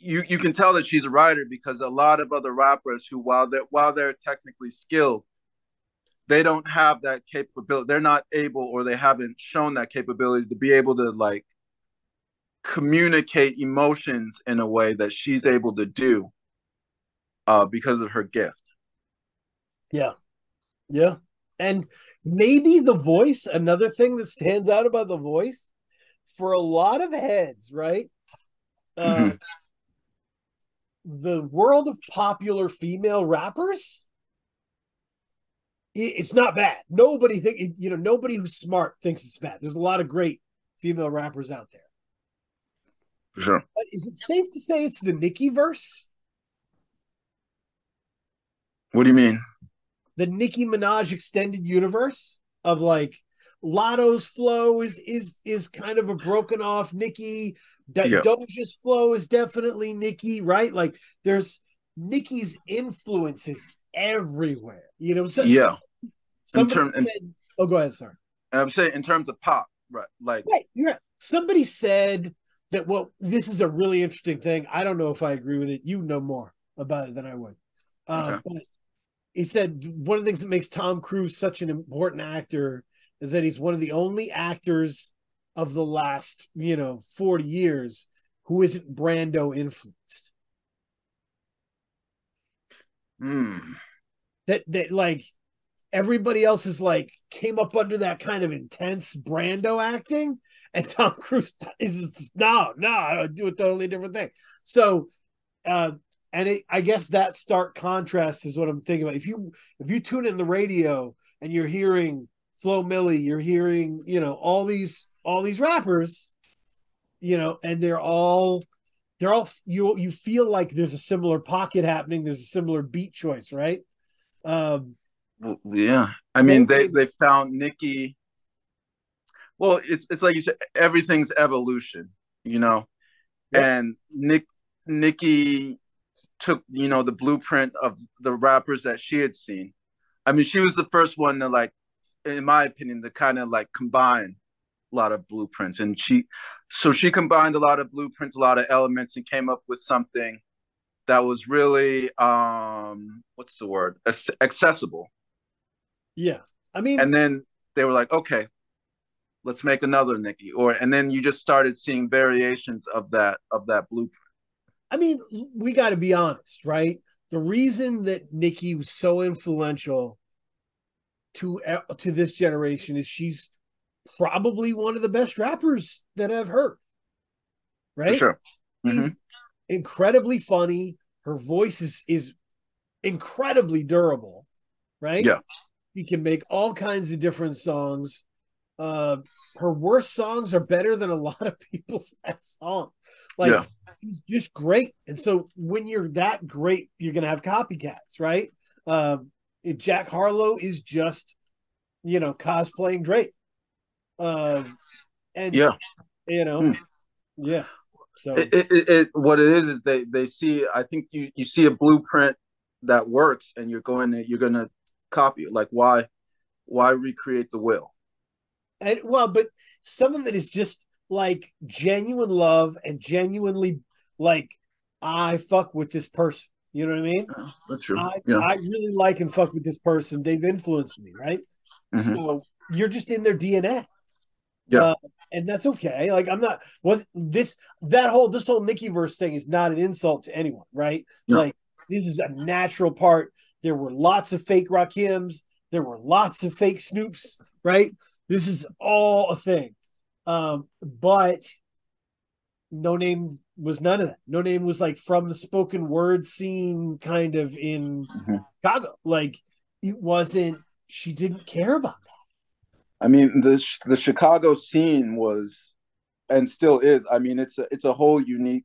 you 0.00 0.22
you 0.28 0.38
can 0.38 0.52
tell 0.52 0.72
that 0.74 0.86
she's 0.86 1.04
a 1.04 1.10
writer 1.10 1.44
because 1.48 1.80
a 1.80 1.88
lot 1.88 2.20
of 2.20 2.32
other 2.32 2.52
rappers 2.52 3.06
who 3.10 3.18
while 3.18 3.48
they're 3.48 3.66
while 3.70 3.92
they're 3.92 4.12
technically 4.12 4.70
skilled 4.70 5.24
they 6.28 6.42
don't 6.42 6.68
have 6.68 7.02
that 7.02 7.22
capability 7.26 7.86
they're 7.86 8.00
not 8.00 8.24
able 8.32 8.62
or 8.62 8.84
they 8.84 8.96
haven't 8.96 9.36
shown 9.38 9.74
that 9.74 9.90
capability 9.90 10.46
to 10.46 10.54
be 10.54 10.72
able 10.72 10.94
to 10.96 11.10
like 11.10 11.44
communicate 12.68 13.58
emotions 13.58 14.38
in 14.46 14.60
a 14.60 14.66
way 14.66 14.92
that 14.92 15.12
she's 15.12 15.46
able 15.46 15.74
to 15.74 15.86
do 15.86 16.30
uh 17.46 17.64
because 17.64 18.00
of 18.00 18.10
her 18.10 18.22
gift 18.22 18.60
Yeah. 19.90 20.12
Yeah. 20.90 21.16
And 21.58 21.86
maybe 22.24 22.80
the 22.80 22.94
voice, 22.94 23.46
another 23.46 23.88
thing 23.90 24.16
that 24.18 24.28
stands 24.28 24.68
out 24.68 24.86
about 24.86 25.08
the 25.08 25.16
voice 25.16 25.70
for 26.36 26.52
a 26.52 26.60
lot 26.60 27.00
of 27.00 27.10
heads, 27.12 27.72
right? 27.72 28.10
Uh, 28.96 29.16
Mhm. 29.16 29.38
The 31.04 31.40
world 31.42 31.88
of 31.88 31.98
popular 32.10 32.68
female 32.68 33.24
rappers, 33.24 34.04
it's 35.94 36.34
not 36.34 36.54
bad. 36.54 36.76
Nobody 36.90 37.40
think 37.40 37.56
you 37.78 37.88
know. 37.90 37.96
Nobody 37.96 38.36
who's 38.36 38.56
smart 38.56 38.96
thinks 39.02 39.24
it's 39.24 39.38
bad. 39.38 39.58
There's 39.60 39.74
a 39.74 39.80
lot 39.80 40.00
of 40.00 40.08
great 40.08 40.40
female 40.76 41.10
rappers 41.10 41.50
out 41.50 41.68
there. 41.72 41.87
For 43.34 43.40
sure 43.40 43.64
But 43.76 43.84
is 43.92 44.06
it 44.06 44.18
safe 44.18 44.50
to 44.52 44.60
say 44.60 44.84
it's 44.84 45.00
the 45.00 45.12
Nicki 45.12 45.48
verse? 45.48 46.06
what 48.92 49.04
do 49.04 49.10
you 49.10 49.14
mean 49.14 49.40
the 50.16 50.26
Nicki 50.26 50.64
Minaj 50.66 51.12
extended 51.12 51.64
universe 51.66 52.40
of 52.64 52.80
like 52.80 53.16
Latto's 53.62 54.26
flow 54.26 54.82
is 54.82 54.98
is 54.98 55.38
is 55.44 55.68
kind 55.68 55.98
of 55.98 56.08
a 56.10 56.14
broken 56.14 56.60
off 56.62 56.92
Nicki. 56.94 57.56
Da- 57.92 58.04
Yeah. 58.04 58.20
Doja's 58.20 58.74
flow 58.82 59.14
is 59.14 59.26
definitely 59.28 59.94
Nicki, 59.94 60.40
right? 60.40 60.72
Like 60.72 60.96
there's 61.24 61.60
Nicki's 61.96 62.56
influences 62.66 63.68
everywhere. 63.94 64.84
You 64.98 65.14
know, 65.16 65.26
so, 65.28 65.42
yeah 65.42 65.76
somebody 66.46 66.74
term- 66.74 66.92
in- 66.96 67.34
oh, 67.58 67.66
go 67.66 67.76
ahead, 67.76 67.92
sir. 67.94 68.16
i'm 68.52 68.70
saying 68.70 68.92
in 68.94 69.02
terms 69.02 69.28
of 69.28 69.40
pop 69.40 69.66
right 69.92 70.06
like 70.22 70.44
Right, 70.50 70.66
you're. 70.74 70.98
Somebody 71.18 71.64
said 71.64 72.34
that. 72.72 72.86
Well, 72.86 73.12
this 73.20 73.48
is 73.48 73.60
a 73.60 73.68
really 73.68 74.02
interesting 74.02 74.40
thing. 74.40 74.66
I 74.70 74.84
don't 74.84 74.98
know 74.98 75.10
if 75.10 75.22
I 75.22 75.32
agree 75.32 75.58
with 75.58 75.70
it. 75.70 75.82
You 75.84 76.02
know 76.02 76.20
more 76.20 76.52
about 76.76 77.08
it 77.08 77.14
than 77.14 77.26
I 77.26 77.34
would. 77.34 77.56
Okay. 78.08 78.40
But 78.44 78.62
he 79.32 79.44
said 79.44 79.84
one 79.86 80.18
of 80.18 80.24
the 80.24 80.28
things 80.28 80.40
that 80.40 80.48
makes 80.48 80.68
Tom 80.68 81.00
Cruise 81.00 81.36
such 81.36 81.62
an 81.62 81.70
important 81.70 82.22
actor 82.22 82.84
is 83.20 83.32
that 83.32 83.44
he's 83.44 83.60
one 83.60 83.74
of 83.74 83.80
the 83.80 83.92
only 83.92 84.30
actors 84.30 85.12
of 85.56 85.74
the 85.74 85.84
last, 85.84 86.48
you 86.54 86.76
know, 86.76 87.00
forty 87.16 87.44
years 87.44 88.06
who 88.44 88.62
isn't 88.62 88.94
Brando 88.94 89.56
influenced. 89.56 90.32
hmm. 93.20 93.58
That 94.46 94.64
that 94.68 94.90
like 94.90 95.24
everybody 95.92 96.44
else 96.44 96.66
is 96.66 96.80
like 96.80 97.12
came 97.30 97.58
up 97.58 97.76
under 97.76 97.98
that 97.98 98.20
kind 98.20 98.44
of 98.44 98.52
intense 98.52 99.14
Brando 99.14 99.82
acting, 99.82 100.38
and 100.74 100.88
Tom 100.88 101.14
Cruise 101.18 101.54
is 101.78 102.30
no, 102.34 102.72
no, 102.76 102.90
I 102.90 103.26
do 103.32 103.46
a 103.46 103.52
totally 103.52 103.88
different 103.88 104.14
thing. 104.14 104.30
So, 104.64 105.08
uh, 105.64 105.92
and 106.32 106.48
it, 106.48 106.64
I 106.68 106.82
guess 106.82 107.08
that 107.08 107.34
stark 107.34 107.74
contrast 107.74 108.44
is 108.44 108.58
what 108.58 108.68
I'm 108.68 108.82
thinking 108.82 109.04
about. 109.04 109.16
If 109.16 109.26
you 109.26 109.52
if 109.80 109.90
you 109.90 110.00
tune 110.00 110.26
in 110.26 110.36
the 110.36 110.44
radio 110.44 111.14
and 111.40 111.52
you're 111.52 111.66
hearing 111.66 112.28
Flo 112.60 112.82
Milli, 112.82 113.22
you're 113.22 113.40
hearing 113.40 114.02
you 114.06 114.20
know 114.20 114.34
all 114.34 114.64
these 114.64 115.06
all 115.24 115.42
these 115.42 115.60
rappers, 115.60 116.32
you 117.20 117.38
know, 117.38 117.58
and 117.62 117.82
they're 117.82 118.00
all 118.00 118.62
they're 119.18 119.32
all 119.32 119.48
you 119.64 119.96
you 119.96 120.10
feel 120.10 120.50
like 120.50 120.70
there's 120.70 120.94
a 120.94 120.98
similar 120.98 121.38
pocket 121.38 121.84
happening. 121.84 122.24
There's 122.24 122.40
a 122.40 122.42
similar 122.42 122.82
beat 122.82 123.14
choice, 123.14 123.52
right? 123.52 123.80
Um, 124.44 124.96
yeah, 125.64 126.10
I 126.34 126.42
mean 126.42 126.66
they 126.66 126.88
they 126.88 127.06
found 127.06 127.52
Nicki. 127.52 128.16
Well, 129.58 129.80
it's 129.84 130.06
it's 130.10 130.22
like 130.22 130.34
you 130.36 130.40
said, 130.40 130.56
everything's 130.74 131.32
evolution, 131.36 132.10
you 132.44 132.58
know, 132.58 132.86
Yep. 133.52 133.62
and 133.64 133.96
Nick 134.12 134.46
Nicki 134.86 135.78
took 136.38 136.62
you 136.70 136.88
know 136.88 137.02
the 137.02 137.12
blueprint 137.12 137.74
of 137.82 137.98
the 138.20 138.32
rappers 138.34 138.82
that 138.84 139.00
she 139.00 139.18
had 139.18 139.34
seen. 139.36 139.72
I 140.26 140.32
mean, 140.32 140.44
she 140.44 140.60
was 140.60 140.76
the 140.76 140.86
first 140.92 141.18
one 141.18 141.40
to 141.40 141.48
like, 141.48 141.72
in 142.24 142.44
my 142.44 142.64
opinion, 142.64 143.02
to 143.02 143.10
kind 143.10 143.38
of 143.38 143.48
like 143.48 143.68
combine 143.72 144.36
a 144.92 144.96
lot 144.96 145.12
of 145.12 145.26
blueprints, 145.28 145.80
and 145.80 145.98
she, 145.98 146.24
so 146.70 146.92
she 146.92 147.10
combined 147.10 147.54
a 147.56 147.58
lot 147.58 147.80
of 147.80 147.90
blueprints, 147.90 148.36
a 148.36 148.40
lot 148.40 148.58
of 148.58 148.66
elements, 148.70 149.16
and 149.16 149.26
came 149.28 149.48
up 149.48 149.62
with 149.68 149.80
something 149.80 150.40
that 151.06 151.24
was 151.24 151.48
really 151.48 152.10
um 152.18 153.22
what's 153.36 153.58
the 153.58 153.66
word? 153.66 153.98
Ac- 154.06 154.34
accessible. 154.40 155.08
Yeah, 156.16 156.40
I 156.74 156.80
mean, 156.80 157.00
and 157.00 157.12
then 157.12 157.44
they 157.74 157.84
were 157.84 157.92
like, 157.92 158.12
okay, 158.12 158.48
let's 159.44 159.64
make 159.64 159.82
another 159.82 160.18
Nicki, 160.18 160.52
or 160.52 160.72
and 160.72 160.92
then 160.92 161.10
you 161.10 161.22
just 161.22 161.40
started 161.40 161.78
seeing 161.78 162.08
variations 162.08 162.86
of 162.86 163.10
that 163.12 163.38
of 163.50 163.66
that 163.66 163.88
blueprint. 163.88 164.12
I 164.90 164.96
mean, 164.96 165.20
we 165.54 165.72
got 165.72 165.90
to 165.90 165.96
be 165.96 166.14
honest, 166.14 166.64
right? 166.64 167.00
the 167.30 167.38
reason 167.38 168.04
that 168.04 168.32
Nicki 168.32 168.74
was 168.74 168.90
so 168.90 169.20
influential 169.22 170.18
to 171.34 171.60
to 171.98 172.12
this 172.12 172.32
generation 172.32 172.96
is 172.96 173.06
she's 173.06 173.50
probably 174.16 174.72
one 174.72 174.96
of 174.96 175.02
the 175.02 175.08
best 175.08 175.38
rappers 175.38 176.04
that 176.16 176.30
I've 176.30 176.48
heard. 176.48 176.78
Right? 177.96 178.12
For 178.12 178.18
sure. 178.18 178.40
Mhm. 178.86 179.16
incredibly 179.68 180.38
funny. 180.38 180.96
Her 181.22 181.36
voice 181.36 181.82
is 181.82 182.04
is 182.08 182.34
incredibly 183.02 183.82
durable, 183.82 184.46
right? 185.00 185.24
Yeah. 185.24 185.40
She 185.94 186.04
can 186.04 186.22
make 186.22 186.42
all 186.48 186.72
kinds 186.72 187.12
of 187.12 187.20
different 187.20 187.56
songs. 187.56 188.24
Uh, 188.78 189.18
her 189.56 189.72
worst 189.72 190.14
songs 190.14 190.54
are 190.54 190.60
better 190.60 190.94
than 190.94 191.10
a 191.10 191.14
lot 191.14 191.46
of 191.46 191.58
people's 191.58 192.14
best 192.24 192.58
songs. 192.58 192.92
Like 193.36 193.52
Yeah. 193.52 193.64
she's 194.00 194.20
just 194.28 194.54
great. 194.54 194.94
And 195.06 195.18
so 195.18 195.48
when 195.56 195.88
you're 195.88 196.08
that 196.10 196.46
great, 196.46 196.90
you're 196.98 197.12
gonna 197.12 197.28
have 197.28 197.42
copycats, 197.42 198.20
right? 198.20 198.50
Um, 198.86 199.30
if 199.64 199.78
Jack 199.78 200.08
Harlow 200.08 200.56
is 200.56 200.82
just, 200.82 201.36
you 202.04 202.20
know, 202.20 202.32
cosplaying 202.32 203.02
Drake. 203.02 203.32
Um, 204.18 204.78
and 205.34 205.54
Yeah. 205.54 205.72
you 206.26 206.44
know, 206.44 206.60
Hmm. 206.60 206.72
yeah. 207.36 207.64
So 208.18 208.34
it, 208.34 208.48
it, 208.52 208.88
it, 208.88 209.08
what 209.12 209.38
it 209.38 209.46
is 209.46 209.68
is 209.68 209.82
they 209.82 210.02
they 210.04 210.26
see 210.26 210.66
i 210.74 210.82
think 210.82 211.06
you 211.12 211.30
you 211.36 211.44
see 211.44 211.66
a 211.66 211.70
blueprint 211.70 212.36
that 212.82 213.08
works 213.08 213.52
and 213.56 213.70
you're 213.70 213.80
going 213.80 214.10
to 214.12 214.28
you're 214.28 214.38
to 214.38 214.68
copy 215.10 215.42
it 215.42 215.52
like 215.52 215.68
why 215.70 216.04
why 216.66 216.90
recreate 216.90 217.50
the 217.50 217.58
will 217.58 217.94
And 218.80 219.00
well, 219.04 219.28
but 219.28 219.48
some 219.82 220.14
of 220.14 220.26
it 220.26 220.34
is 220.34 220.48
just 220.48 220.84
like 221.10 221.52
genuine 221.66 222.30
love 222.30 222.76
and 222.84 223.00
genuinely 223.00 223.80
like 224.18 224.50
I 225.00 225.36
fuck 225.38 225.74
with 225.74 225.90
this 225.90 226.08
person. 226.08 226.48
You 226.72 226.86
know 226.86 226.92
what 226.92 227.00
I 227.00 227.02
mean? 227.02 227.26
that's 227.68 227.82
true 227.82 227.98
I, 227.98 228.20
yeah 228.26 228.38
I 228.38 228.54
really 228.54 228.92
like 228.92 229.20
and 229.20 229.32
fuck 229.32 229.52
with 229.52 229.64
this 229.64 229.78
person. 229.78 230.22
They've 230.22 230.44
influenced 230.44 230.98
me, 230.98 231.12
right? 231.18 231.40
Mhm. 231.94 232.14
So 232.14 232.42
you're 232.70 232.88
just 232.88 233.10
in 233.10 233.22
their 233.22 233.36
DNA. 233.36 233.86
Yeah. 234.68 234.82
Uh, 234.82 234.94
and 235.32 235.48
that's 235.48 235.66
okay. 235.66 236.12
Like 236.12 236.28
I'm 236.28 236.40
not 236.40 236.60
what 236.82 237.04
this 237.14 237.56
that 237.82 238.10
whole 238.10 238.28
this 238.28 238.46
whole 238.46 238.62
Nicki 238.62 238.88
verse 238.88 239.16
thing 239.16 239.34
is 239.34 239.48
not 239.48 239.72
an 239.72 239.78
insult 239.78 240.24
to 240.24 240.36
anyone, 240.36 240.66
right? 240.72 241.04
No. 241.26 241.38
Like 241.38 241.56
this 241.88 242.04
is 242.06 242.18
a 242.18 242.28
natural 242.28 242.92
part. 242.92 243.32
There 243.62 243.74
were 243.74 243.90
lots 243.90 244.32
of 244.32 244.42
fake 244.42 244.68
Rakims, 244.68 245.42
there 245.72 245.82
were 245.82 245.98
lots 245.98 246.44
of 246.44 246.54
fake 246.54 246.78
Snoops, 246.78 247.40
right? 247.64 247.94
This 248.28 248.46
is 248.46 248.66
all 248.78 249.30
a 249.30 249.36
thing. 249.36 249.74
Um, 250.26 250.68
but 250.82 251.42
Noname 252.72 253.38
was 253.56 253.80
none 253.80 254.00
of 254.00 254.08
that. 254.08 254.18
Noname 254.30 254.62
was 254.62 254.80
like 254.80 254.98
from 254.98 255.28
the 255.28 255.34
spoken 255.34 255.88
word 255.88 256.26
scene 256.26 256.98
kind 256.98 257.34
of 257.34 257.56
in 257.56 258.04
Mhm. 258.06 258.44
Chicago. 258.62 258.98
Like 259.04 259.36
it 259.82 260.00
wasn't 260.00 260.58
she 260.88 261.12
didn't 261.12 261.46
care 261.46 261.76
about 261.76 261.96
that. 262.02 262.80
i 263.00 263.08
mean 263.08 263.40
the 263.42 263.62
the 263.86 263.94
chicago 263.94 264.54
scene 264.54 265.14
was 265.16 265.74
and 266.30 266.48
still 266.48 266.78
is 266.80 267.04
i 267.12 267.18
mean 267.18 267.38
it's 267.38 267.58
a 267.58 267.66
it's 267.70 267.84
a 267.84 267.92
whole 267.92 268.20
unique 268.20 268.64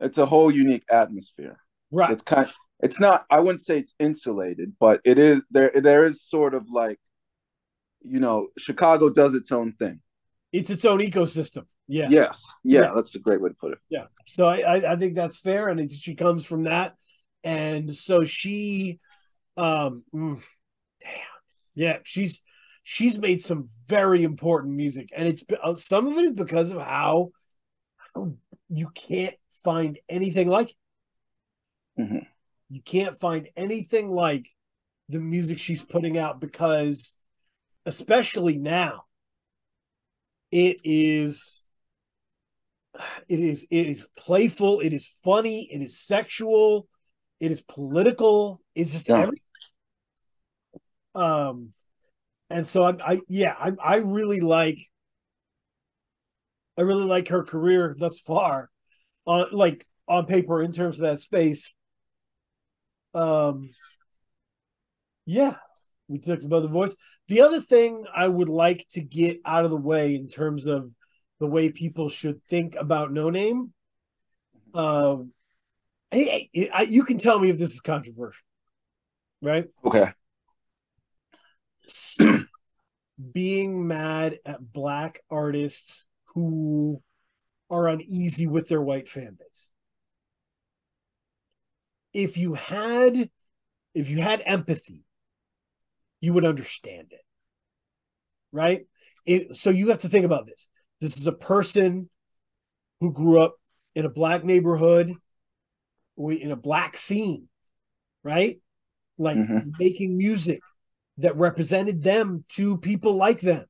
it's 0.00 0.16
a 0.18 0.24
whole 0.26 0.50
unique 0.50 0.84
atmosphere 0.90 1.58
Right. 1.92 2.10
it's 2.10 2.22
kind 2.22 2.50
it's 2.80 2.98
not 2.98 3.26
i 3.30 3.38
wouldn't 3.38 3.60
say 3.60 3.78
it's 3.78 3.94
insulated 3.98 4.74
but 4.80 5.00
it 5.04 5.18
is 5.18 5.44
there 5.50 5.70
there 5.74 6.04
is 6.04 6.22
sort 6.22 6.54
of 6.54 6.68
like 6.70 6.98
you 8.08 8.20
know 8.20 8.48
chicago 8.58 9.08
does 9.10 9.34
its 9.34 9.50
own 9.52 9.72
thing 9.72 10.00
It's 10.52 10.70
its 10.70 10.84
own 10.84 11.00
ecosystem. 11.00 11.64
Yeah. 11.88 12.08
yes 12.10 12.52
yeah, 12.64 12.82
Yeah. 12.82 12.92
that's 12.94 13.14
a 13.14 13.18
great 13.18 13.40
way 13.40 13.50
to 13.50 13.54
put 13.54 13.72
it 13.72 13.78
Yeah. 13.90 14.06
So 14.26 14.46
I, 14.46 14.58
I, 14.74 14.92
I 14.92 14.96
think 14.96 15.14
that's 15.14 15.38
fair. 15.38 15.68
And 15.68 15.92
she 15.92 16.14
comes 16.14 16.44
from 16.44 16.64
that. 16.64 16.94
And 17.44 17.94
so 17.94 18.24
she 18.24 18.98
um 19.56 20.02
mm, 20.14 20.40
damn. 21.00 21.36
Yeah, 21.74 21.98
she's 22.04 22.42
she's 22.82 23.18
made 23.18 23.40
some 23.42 23.68
very 23.88 24.22
important 24.24 24.74
music. 24.74 25.10
And 25.16 25.28
it's 25.28 25.44
uh, 25.62 25.74
some 25.76 26.06
of 26.08 26.14
it 26.18 26.24
is 26.24 26.32
because 26.32 26.70
of 26.72 26.80
how, 26.82 27.30
how 28.14 28.32
you 28.68 28.88
can't 28.94 29.34
find 29.62 29.98
anything 30.08 30.48
like 30.48 30.70
it. 30.70 30.76
Mhm. 32.00 32.26
You 32.70 32.82
can't 32.82 33.18
find 33.18 33.48
anything 33.56 34.10
like 34.10 34.48
the 35.08 35.20
music 35.20 35.58
she's 35.58 35.82
putting 35.82 36.18
out 36.18 36.40
because 36.40 37.16
especially 37.86 38.58
now 38.58 39.04
it 40.50 40.80
is 40.84 41.62
it 43.28 43.40
is 43.40 43.66
it 43.70 43.86
is 43.86 44.08
playful 44.16 44.80
it 44.80 44.92
is 44.92 45.06
funny 45.24 45.68
it 45.72 45.82
is 45.82 45.98
sexual 45.98 46.88
it 47.40 47.50
is 47.50 47.60
political 47.62 48.60
it's 48.74 48.92
just 48.92 49.08
Yeah. 49.08 49.22
everything 49.22 49.40
um 51.14 51.72
and 52.50 52.66
so 52.66 52.84
I, 52.84 53.12
I 53.14 53.20
yeah 53.28 53.54
I, 53.58 53.72
I 53.82 53.96
really 53.96 54.40
like 54.40 54.78
i 56.78 56.82
really 56.82 57.04
like 57.04 57.28
her 57.28 57.42
career 57.42 57.94
thus 57.98 58.20
far 58.20 58.70
on 59.26 59.46
like 59.52 59.84
on 60.08 60.26
paper 60.26 60.62
in 60.62 60.72
terms 60.72 60.96
of 60.96 61.02
that 61.02 61.20
space 61.20 61.74
um 63.14 63.70
yeah 65.24 65.56
we 66.08 66.18
talked 66.18 66.44
about 66.44 66.62
the 66.62 66.68
voice. 66.68 66.94
The 67.28 67.40
other 67.40 67.60
thing 67.60 68.04
i 68.14 68.26
would 68.26 68.48
like 68.48 68.86
to 68.90 69.00
get 69.00 69.40
out 69.44 69.64
of 69.64 69.70
the 69.70 69.76
way 69.76 70.14
in 70.14 70.28
terms 70.28 70.66
of 70.66 70.90
the 71.40 71.46
way 71.46 71.70
people 71.70 72.08
should 72.08 72.42
think 72.48 72.74
about 72.76 73.10
Noname 73.12 73.70
um 74.74 75.32
hey, 76.10 76.48
I, 76.72 76.82
you 76.82 77.04
can 77.04 77.18
tell 77.18 77.38
me 77.38 77.50
if 77.50 77.58
this 77.58 77.74
is 77.74 77.80
controversial 77.80 78.46
right? 79.42 79.66
Okay. 79.84 80.12
Being 83.32 83.86
mad 83.86 84.38
at 84.44 84.72
black 84.72 85.20
artists 85.30 86.04
who 86.34 87.02
are 87.70 87.88
uneasy 87.88 88.46
with 88.46 88.68
their 88.68 88.82
white 88.82 89.08
fan 89.08 89.36
base. 89.38 89.70
If 92.12 92.36
you 92.36 92.54
had 92.54 93.30
if 93.94 94.10
you 94.10 94.20
had 94.20 94.42
empathy, 94.44 95.05
you 96.20 96.32
would 96.32 96.44
understand 96.44 97.08
it. 97.10 97.24
Right? 98.52 98.86
It, 99.24 99.56
so 99.56 99.70
you 99.70 99.88
have 99.88 99.98
to 99.98 100.08
think 100.08 100.24
about 100.24 100.46
this. 100.46 100.68
This 101.00 101.16
is 101.18 101.26
a 101.26 101.32
person 101.32 102.08
who 103.00 103.12
grew 103.12 103.40
up 103.40 103.56
in 103.94 104.04
a 104.04 104.10
black 104.10 104.44
neighborhood, 104.44 105.14
in 106.16 106.50
a 106.50 106.56
black 106.56 106.96
scene, 106.96 107.48
right? 108.22 108.60
Like 109.18 109.36
Mhm. 109.36 109.78
making 109.78 110.16
music 110.16 110.62
that 111.18 111.36
represented 111.36 112.02
them 112.02 112.44
to 112.50 112.78
people 112.78 113.14
like 113.14 113.40
them. 113.40 113.66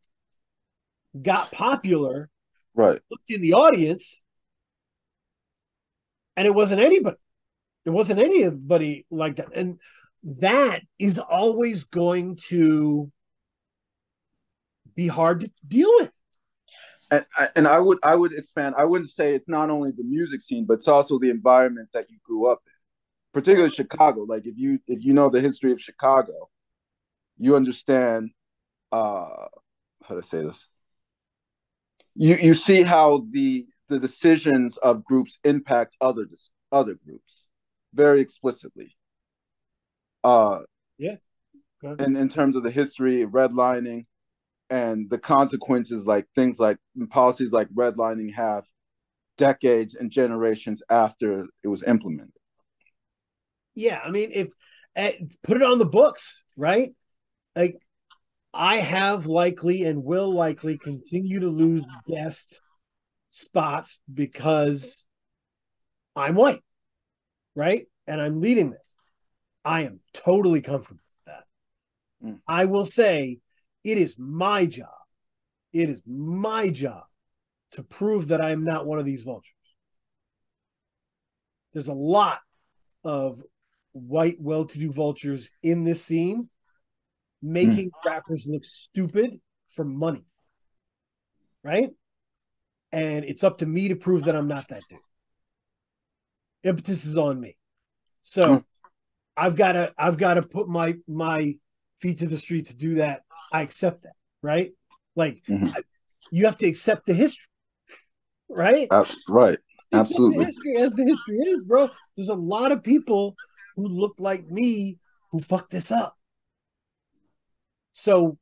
Got 1.20 1.52
popular, 1.52 2.28
right 2.74 3.00
looked 3.10 3.30
in 3.30 3.40
the 3.40 3.54
audience, 3.54 4.24
and 6.36 6.46
it 6.46 6.54
wasn't 6.54 6.82
anybody. 6.82 7.16
It 7.84 7.90
wasn't 7.90 8.20
anybody 8.20 9.06
like 9.10 9.36
that. 9.36 9.48
And 9.54 9.80
that 10.22 10.80
is 10.98 11.18
always 11.18 11.84
going 11.84 12.36
to 12.48 13.10
be 14.94 15.08
hard 15.08 15.40
to 15.40 15.50
deal 15.66 15.90
with. 16.00 16.10
and, 17.10 17.24
and 17.54 17.68
i 17.68 17.78
would 17.78 17.98
i 18.02 18.14
would 18.14 18.32
expand 18.32 18.74
i 18.78 18.84
wouldn't 18.84 19.10
say 19.10 19.34
it's 19.34 19.48
not 19.48 19.70
only 19.70 19.90
the 19.92 20.02
music 20.02 20.40
scene 20.40 20.64
but 20.64 20.74
it's 20.74 20.88
also 20.88 21.18
the 21.18 21.30
environment 21.30 21.88
that 21.92 22.10
you 22.10 22.18
grew 22.24 22.46
up 22.46 22.62
in 22.66 22.72
particularly 23.32 23.72
chicago. 23.72 24.22
Like 24.22 24.46
if 24.46 24.54
you 24.56 24.78
if 24.86 25.04
you 25.04 25.12
know 25.12 25.28
the 25.28 25.40
history 25.40 25.72
of 25.72 25.80
chicago 25.80 26.32
you 27.38 27.54
understand 27.54 28.30
uh 28.92 29.46
how 30.06 30.14
to 30.14 30.22
say 30.22 30.42
this. 30.42 30.66
You 32.14 32.36
you 32.36 32.54
see 32.54 32.82
how 32.82 33.26
the 33.30 33.64
the 33.88 33.98
decisions 33.98 34.76
of 34.78 35.04
groups 35.04 35.38
impact 35.44 35.96
other 36.00 36.26
other 36.72 36.94
groups 36.94 37.48
very 37.94 38.20
explicitly 38.20 38.95
uh 40.26 40.58
Okay. 41.84 42.04
in 42.04 42.16
in 42.16 42.28
terms 42.28 42.56
of 42.56 42.62
the 42.62 42.70
history 42.70 43.22
of 43.22 43.30
redlining 43.30 44.06
and 44.70 45.08
the 45.08 45.18
consequences 45.18 46.06
like 46.06 46.26
things 46.34 46.58
like 46.58 46.78
policies 47.10 47.52
like 47.52 47.68
redlining 47.68 48.32
have 48.34 48.64
decades 49.38 49.94
and 49.94 50.10
generations 50.10 50.82
after 50.90 51.46
it 51.62 51.68
was 51.68 51.82
implemented 51.84 52.32
Yeah, 53.74 54.00
I 54.02 54.10
mean, 54.10 54.30
if 54.32 54.52
eh, 54.96 55.12
put 55.44 55.58
it 55.58 55.62
on 55.62 55.78
the 55.78 55.86
books, 55.86 56.42
right? 56.56 56.94
Like, 57.54 57.76
I 58.52 58.76
have 58.76 59.26
likely 59.26 59.84
and 59.84 60.02
will 60.02 60.32
likely 60.34 60.78
continue 60.78 61.40
to 61.40 61.48
lose 61.48 61.84
guest 62.08 62.62
spots 63.30 64.00
because 64.12 65.06
I'm 66.16 66.34
white, 66.34 66.62
right? 67.54 67.86
And 68.06 68.20
I'm 68.20 68.40
leading 68.40 68.70
this. 68.70 68.96
I 69.66 69.82
am 69.82 69.98
totally 70.14 70.60
comfortable 70.60 71.02
with 71.10 71.34
that. 71.34 71.44
Mm. 72.24 72.38
I 72.46 72.66
will 72.66 72.86
say 72.86 73.40
it 73.82 73.98
is 73.98 74.16
my 74.16 74.64
job. 74.64 74.88
It 75.72 75.90
is 75.90 76.02
my 76.06 76.70
job 76.70 77.02
to 77.72 77.82
prove 77.82 78.28
that 78.28 78.40
I 78.40 78.50
am 78.50 78.62
not 78.62 78.86
one 78.86 79.00
of 79.00 79.04
these 79.04 79.22
vultures. 79.22 79.52
There's 81.72 81.88
a 81.88 81.94
lot 81.94 82.38
of 83.02 83.42
white 83.90 84.36
well-to-do 84.40 84.92
vultures 84.92 85.50
in 85.64 85.82
this 85.82 86.04
scene 86.04 86.48
making 87.42 87.90
rappers 88.04 88.46
look 88.48 88.64
stupid 88.64 89.40
for 89.68 89.84
money. 89.84 90.24
Right? 91.64 91.90
And 92.92 93.24
it's 93.24 93.42
up 93.42 93.58
to 93.58 93.66
me 93.66 93.88
to 93.88 93.96
prove 93.96 94.24
that 94.24 94.36
I'm 94.36 94.48
not 94.48 94.68
that 94.68 94.84
dude. 94.88 95.00
Impetus 96.62 97.04
is 97.04 97.18
on 97.18 97.40
me. 97.40 97.56
So 98.22 98.46
Hmm. 98.46 98.58
I've 99.36 99.56
got 99.56 99.72
to 99.72 99.92
I've 99.98 100.16
got 100.16 100.34
to 100.34 100.42
put 100.42 100.68
my 100.68 100.96
my 101.06 101.56
feet 101.98 102.18
to 102.18 102.26
the 102.26 102.38
street 102.38 102.66
to 102.68 102.74
do 102.76 102.96
that. 102.96 103.22
I 103.52 103.62
accept 103.62 104.02
that, 104.04 104.14
right? 104.42 104.72
Like 105.14 105.42
Mhm. 105.48 105.76
I- 105.76 105.82
you 106.30 106.46
have 106.46 106.58
to 106.58 106.66
accept 106.66 107.06
the 107.06 107.14
history. 107.14 107.46
Right? 108.48 108.88
Uh, 108.90 109.04
right. 109.28 109.58
Absolutely. 109.92 110.44
history 110.44 110.76
as 110.76 110.94
the 110.94 111.04
history 111.04 111.38
is, 111.38 111.62
bro. 111.62 111.88
There's 112.16 112.28
a 112.28 112.34
lot 112.34 112.72
of 112.72 112.82
people 112.82 113.36
who 113.76 113.86
look 113.86 114.14
like 114.18 114.48
me 114.50 114.98
who 115.30 115.40
fucked 115.40 115.70
this 115.70 115.90
up. 115.90 116.16
So 117.92 118.38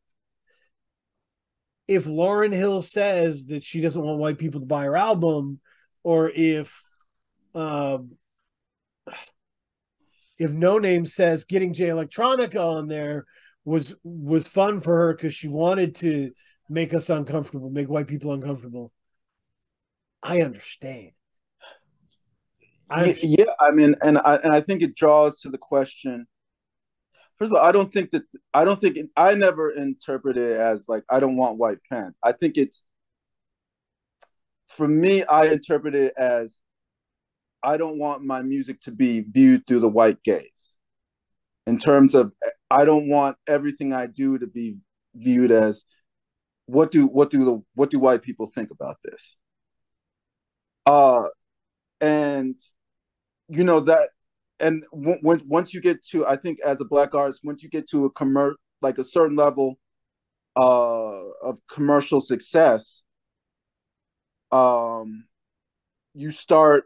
if 1.87 2.07
Lauryn 2.07 2.53
Hill 2.53 2.83
says 2.83 3.47
that 3.47 3.63
she 3.63 3.81
doesn't 3.81 4.03
want 4.03 4.19
white 4.19 4.39
people 4.39 4.61
to 4.61 4.67
buy 4.67 4.85
her 4.85 4.97
album, 4.97 5.61
or 6.03 6.31
if 6.31 6.83
um 7.55 8.13
if 10.39 10.51
Noname 10.51 11.07
says 11.07 11.45
getting 11.45 11.73
Jay 11.73 11.89
Electronica 11.89 12.61
on 12.61 12.89
there 12.89 13.25
was 13.65 13.95
was 14.03 14.47
fun 14.47 14.81
for 14.81 14.97
her 14.97 15.15
because 15.15 15.35
she 15.35 15.49
wanted 15.49 15.95
to 15.97 16.33
make 16.69 16.95
us 16.95 17.11
uncomfortable, 17.11 17.71
make 17.71 17.89
white 17.89 18.07
people 18.07 18.33
uncomfortable. 18.33 18.91
I 20.23 20.43
understand. 20.43 21.13
I 22.91 23.17
yeah, 23.23 23.47
I 23.61 23.71
mean, 23.71 23.95
and 24.03 24.19
I 24.19 24.37
and 24.37 24.53
I 24.53 24.61
think 24.61 24.83
it 24.83 24.95
draws 24.95 25.41
to 25.41 25.51
the 25.51 25.59
question. 25.59 26.27
First 27.39 27.51
of 27.51 27.57
all, 27.57 27.65
I 27.65 27.73
don't 27.73 27.93
think 27.93 28.11
that 28.11 28.23
I 28.53 28.65
don't 28.65 28.81
think 28.81 28.97
it, 28.97 29.11
I 29.17 29.35
never 29.35 29.71
interpret 29.71 30.37
it 30.37 30.53
as 30.53 30.87
like 30.89 31.05
I 31.09 31.21
don't 31.21 31.37
want 31.37 31.59
white 31.59 31.79
fans. 31.89 32.15
I 32.23 32.33
think 32.33 32.57
it's 32.57 32.83
for 34.69 34.87
me. 34.87 35.25
I 35.25 35.47
interpret 35.47 35.95
it 35.95 36.13
as 36.17 36.61
I 37.65 37.77
don't 37.77 37.99
want 37.99 38.23
my 38.23 38.43
music 38.43 38.81
to 38.83 38.93
be 38.93 39.23
viewed 39.23 39.67
through 39.67 39.81
the 39.81 39.89
white 39.89 40.23
gaze. 40.23 40.77
In 41.67 41.79
terms 41.79 42.15
of, 42.15 42.33
I 42.71 42.85
don't 42.85 43.09
want 43.09 43.37
everything 43.47 43.93
I 43.93 44.07
do 44.07 44.39
to 44.39 44.47
be 44.47 44.77
viewed 45.15 45.51
as 45.51 45.85
what 46.67 46.91
do 46.91 47.07
what 47.07 47.31
do 47.31 47.45
the 47.45 47.63
what 47.75 47.91
do 47.91 47.99
white 47.99 48.23
people 48.23 48.51
think 48.55 48.71
about 48.71 48.97
this? 49.05 49.37
Uh, 50.87 51.25
and 52.01 52.59
you 53.49 53.65
know 53.65 53.81
that 53.81 54.11
and 54.61 54.85
once 54.93 55.75
you 55.75 55.81
get 55.81 56.03
to 56.03 56.27
i 56.27 56.37
think 56.37 56.59
as 56.61 56.81
a 56.81 56.85
black 56.85 57.15
artist 57.15 57.41
once 57.45 57.63
you 57.63 57.69
get 57.69 57.89
to 57.89 58.05
a 58.05 58.11
commer 58.13 58.55
like 58.83 58.99
a 58.99 59.05
certain 59.05 59.37
level 59.37 59.79
uh 60.57 61.29
of 61.43 61.59
commercial 61.69 62.21
success 62.21 63.03
um 64.53 65.25
you 66.15 66.31
start 66.31 66.85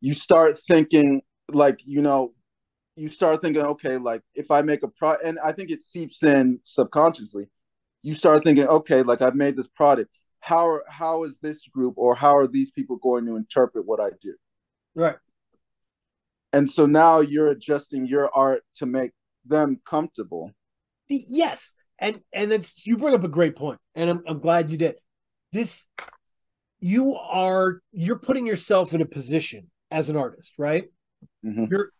you 0.00 0.14
start 0.14 0.58
thinking 0.58 1.22
like 1.52 1.80
you 1.84 2.02
know 2.02 2.32
you 2.96 3.08
start 3.08 3.42
thinking 3.42 3.62
okay 3.62 3.96
like 3.96 4.22
if 4.34 4.50
i 4.50 4.62
make 4.62 4.82
a 4.82 4.88
pro 4.88 5.14
and 5.24 5.38
i 5.44 5.52
think 5.52 5.70
it 5.70 5.82
seeps 5.82 6.22
in 6.22 6.60
subconsciously. 6.64 7.46
You 8.02 8.14
start 8.14 8.44
thinking 8.44 8.66
okay 8.66 9.02
like 9.02 9.22
i've 9.22 9.34
made 9.34 9.56
this 9.56 9.68
product. 9.68 10.10
How 10.40 10.66
are, 10.66 10.84
how 10.88 11.24
is 11.24 11.38
this 11.42 11.66
group 11.66 11.94
or 11.96 12.14
how 12.14 12.36
are 12.36 12.46
these 12.46 12.70
people 12.70 12.96
going 12.96 13.26
to 13.26 13.36
interpret 13.36 13.86
what 13.86 14.00
i 14.00 14.10
do? 14.20 14.34
Right. 14.94 15.16
and 16.52 16.68
so 16.68 16.86
now 16.86 17.20
you're 17.20 17.48
adjusting 17.48 18.06
your 18.06 18.30
art 18.34 18.62
to 18.76 18.86
make 18.86 19.12
them 19.44 19.80
comfortable. 19.86 20.52
Yes, 21.08 21.74
and 21.98 22.20
and 22.32 22.50
that's 22.50 22.86
you 22.86 22.96
bring 22.96 23.14
up 23.14 23.24
a 23.24 23.28
great 23.28 23.56
point, 23.56 23.80
and 23.94 24.10
I'm 24.10 24.22
I'm 24.26 24.38
glad 24.40 24.70
you 24.70 24.78
did. 24.78 24.96
This, 25.52 25.86
you 26.78 27.16
are 27.16 27.80
you're 27.92 28.18
putting 28.18 28.46
yourself 28.46 28.94
in 28.94 29.00
a 29.00 29.06
position 29.06 29.69
as 29.90 30.08
an 30.08 30.16
artist, 30.16 30.58
right? 30.58 30.84
Mhm. 31.44 31.70
You're 31.70 31.92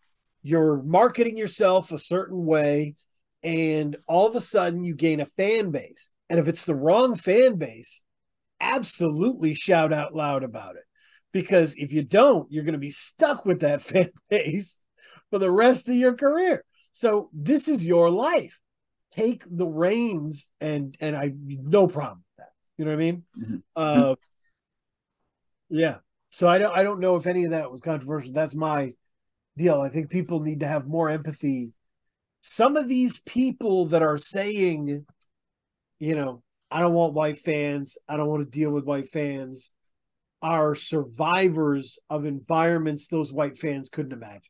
you're 0.43 0.83
marketing 0.83 1.37
yourself 1.37 1.93
a 1.93 1.99
certain 1.99 2.47
way, 2.47 2.95
and 3.43 3.97
all 4.07 4.27
of 4.27 4.37
a 4.37 4.41
sudden 4.41 4.85
you 4.85 4.95
gain 4.95 5.21
a 5.21 5.27
fan 5.27 5.71
base, 5.71 6.11
and 6.29 6.39
if 6.39 6.49
it's 6.49 6.65
the 6.65 6.75
wrong 6.75 7.15
fan 7.15 7.57
base, 7.57 8.05
absolutely 8.61 9.55
shout 9.55 9.93
out 9.93 10.15
loud 10.15 10.43
about 10.43 10.77
it, 10.77 10.85
because 11.33 11.75
if 11.77 11.93
you 11.93 12.03
don't, 12.03 12.51
you're 12.51 12.65
going 12.65 12.73
to 12.73 12.79
be 12.79 12.91
stuck 12.91 13.45
with 13.45 13.61
that 13.61 13.83
fan 13.83 14.11
base 14.29 14.79
for 15.31 15.39
the 15.39 15.51
rest 15.51 15.89
of 15.89 15.95
your 15.95 16.15
career. 16.15 16.65
So 16.93 17.31
this 17.33 17.69
is 17.69 17.85
your 17.85 18.11
life 18.11 18.61
take 19.11 19.43
the 19.51 19.67
reins 19.67 20.53
and 20.61 20.97
and 21.01 21.17
I 21.17 21.33
no 21.37 21.87
problem 21.87 22.23
with 22.37 22.47
that. 22.47 22.53
You 22.79 22.85
know 22.85 22.93
what 22.93 22.97
I 22.97 22.99
mean? 22.99 23.25
Mhm. 23.39 23.63
Uh 23.77 24.15
yeah. 25.69 25.99
So 26.31 26.49
I 26.49 26.59
don't 26.59 26.77
I 26.77 26.83
don't 26.83 27.01
know 27.01 27.17
if 27.17 27.27
any 27.27 27.45
of 27.45 27.51
that 27.51 27.71
was 27.71 27.81
controversial. 27.81 28.33
That's 28.33 28.55
my 28.55 28.91
deal. 29.57 29.81
I 29.81 29.89
think 29.89 30.11
people 30.11 30.41
need 30.41 30.61
to 30.61 30.69
have 30.69 30.87
more 30.87 31.11
empathy. 31.11 31.75
Some 32.41 32.77
of 32.77 32.89
these 32.89 33.21
people 33.21 33.87
that 33.87 34.03
are 34.03 34.17
saying, 34.17 35.05
you 35.99 36.15
know, 36.15 36.43
I 36.71 36.81
don't 36.81 36.95
want 36.95 37.15
white 37.15 37.41
fans, 37.41 37.99
I 38.09 38.17
don't 38.17 38.29
want 38.29 38.45
to 38.45 38.51
deal 38.51 38.73
with 38.73 38.85
white 38.85 39.11
fans, 39.11 39.73
are 40.41 40.75
survivors 40.75 41.99
of 42.09 42.25
environments 42.25 43.09
those 43.09 43.33
white 43.33 43.59
fans 43.59 43.91
couldn't 43.91 44.13
imagine. 44.13 44.43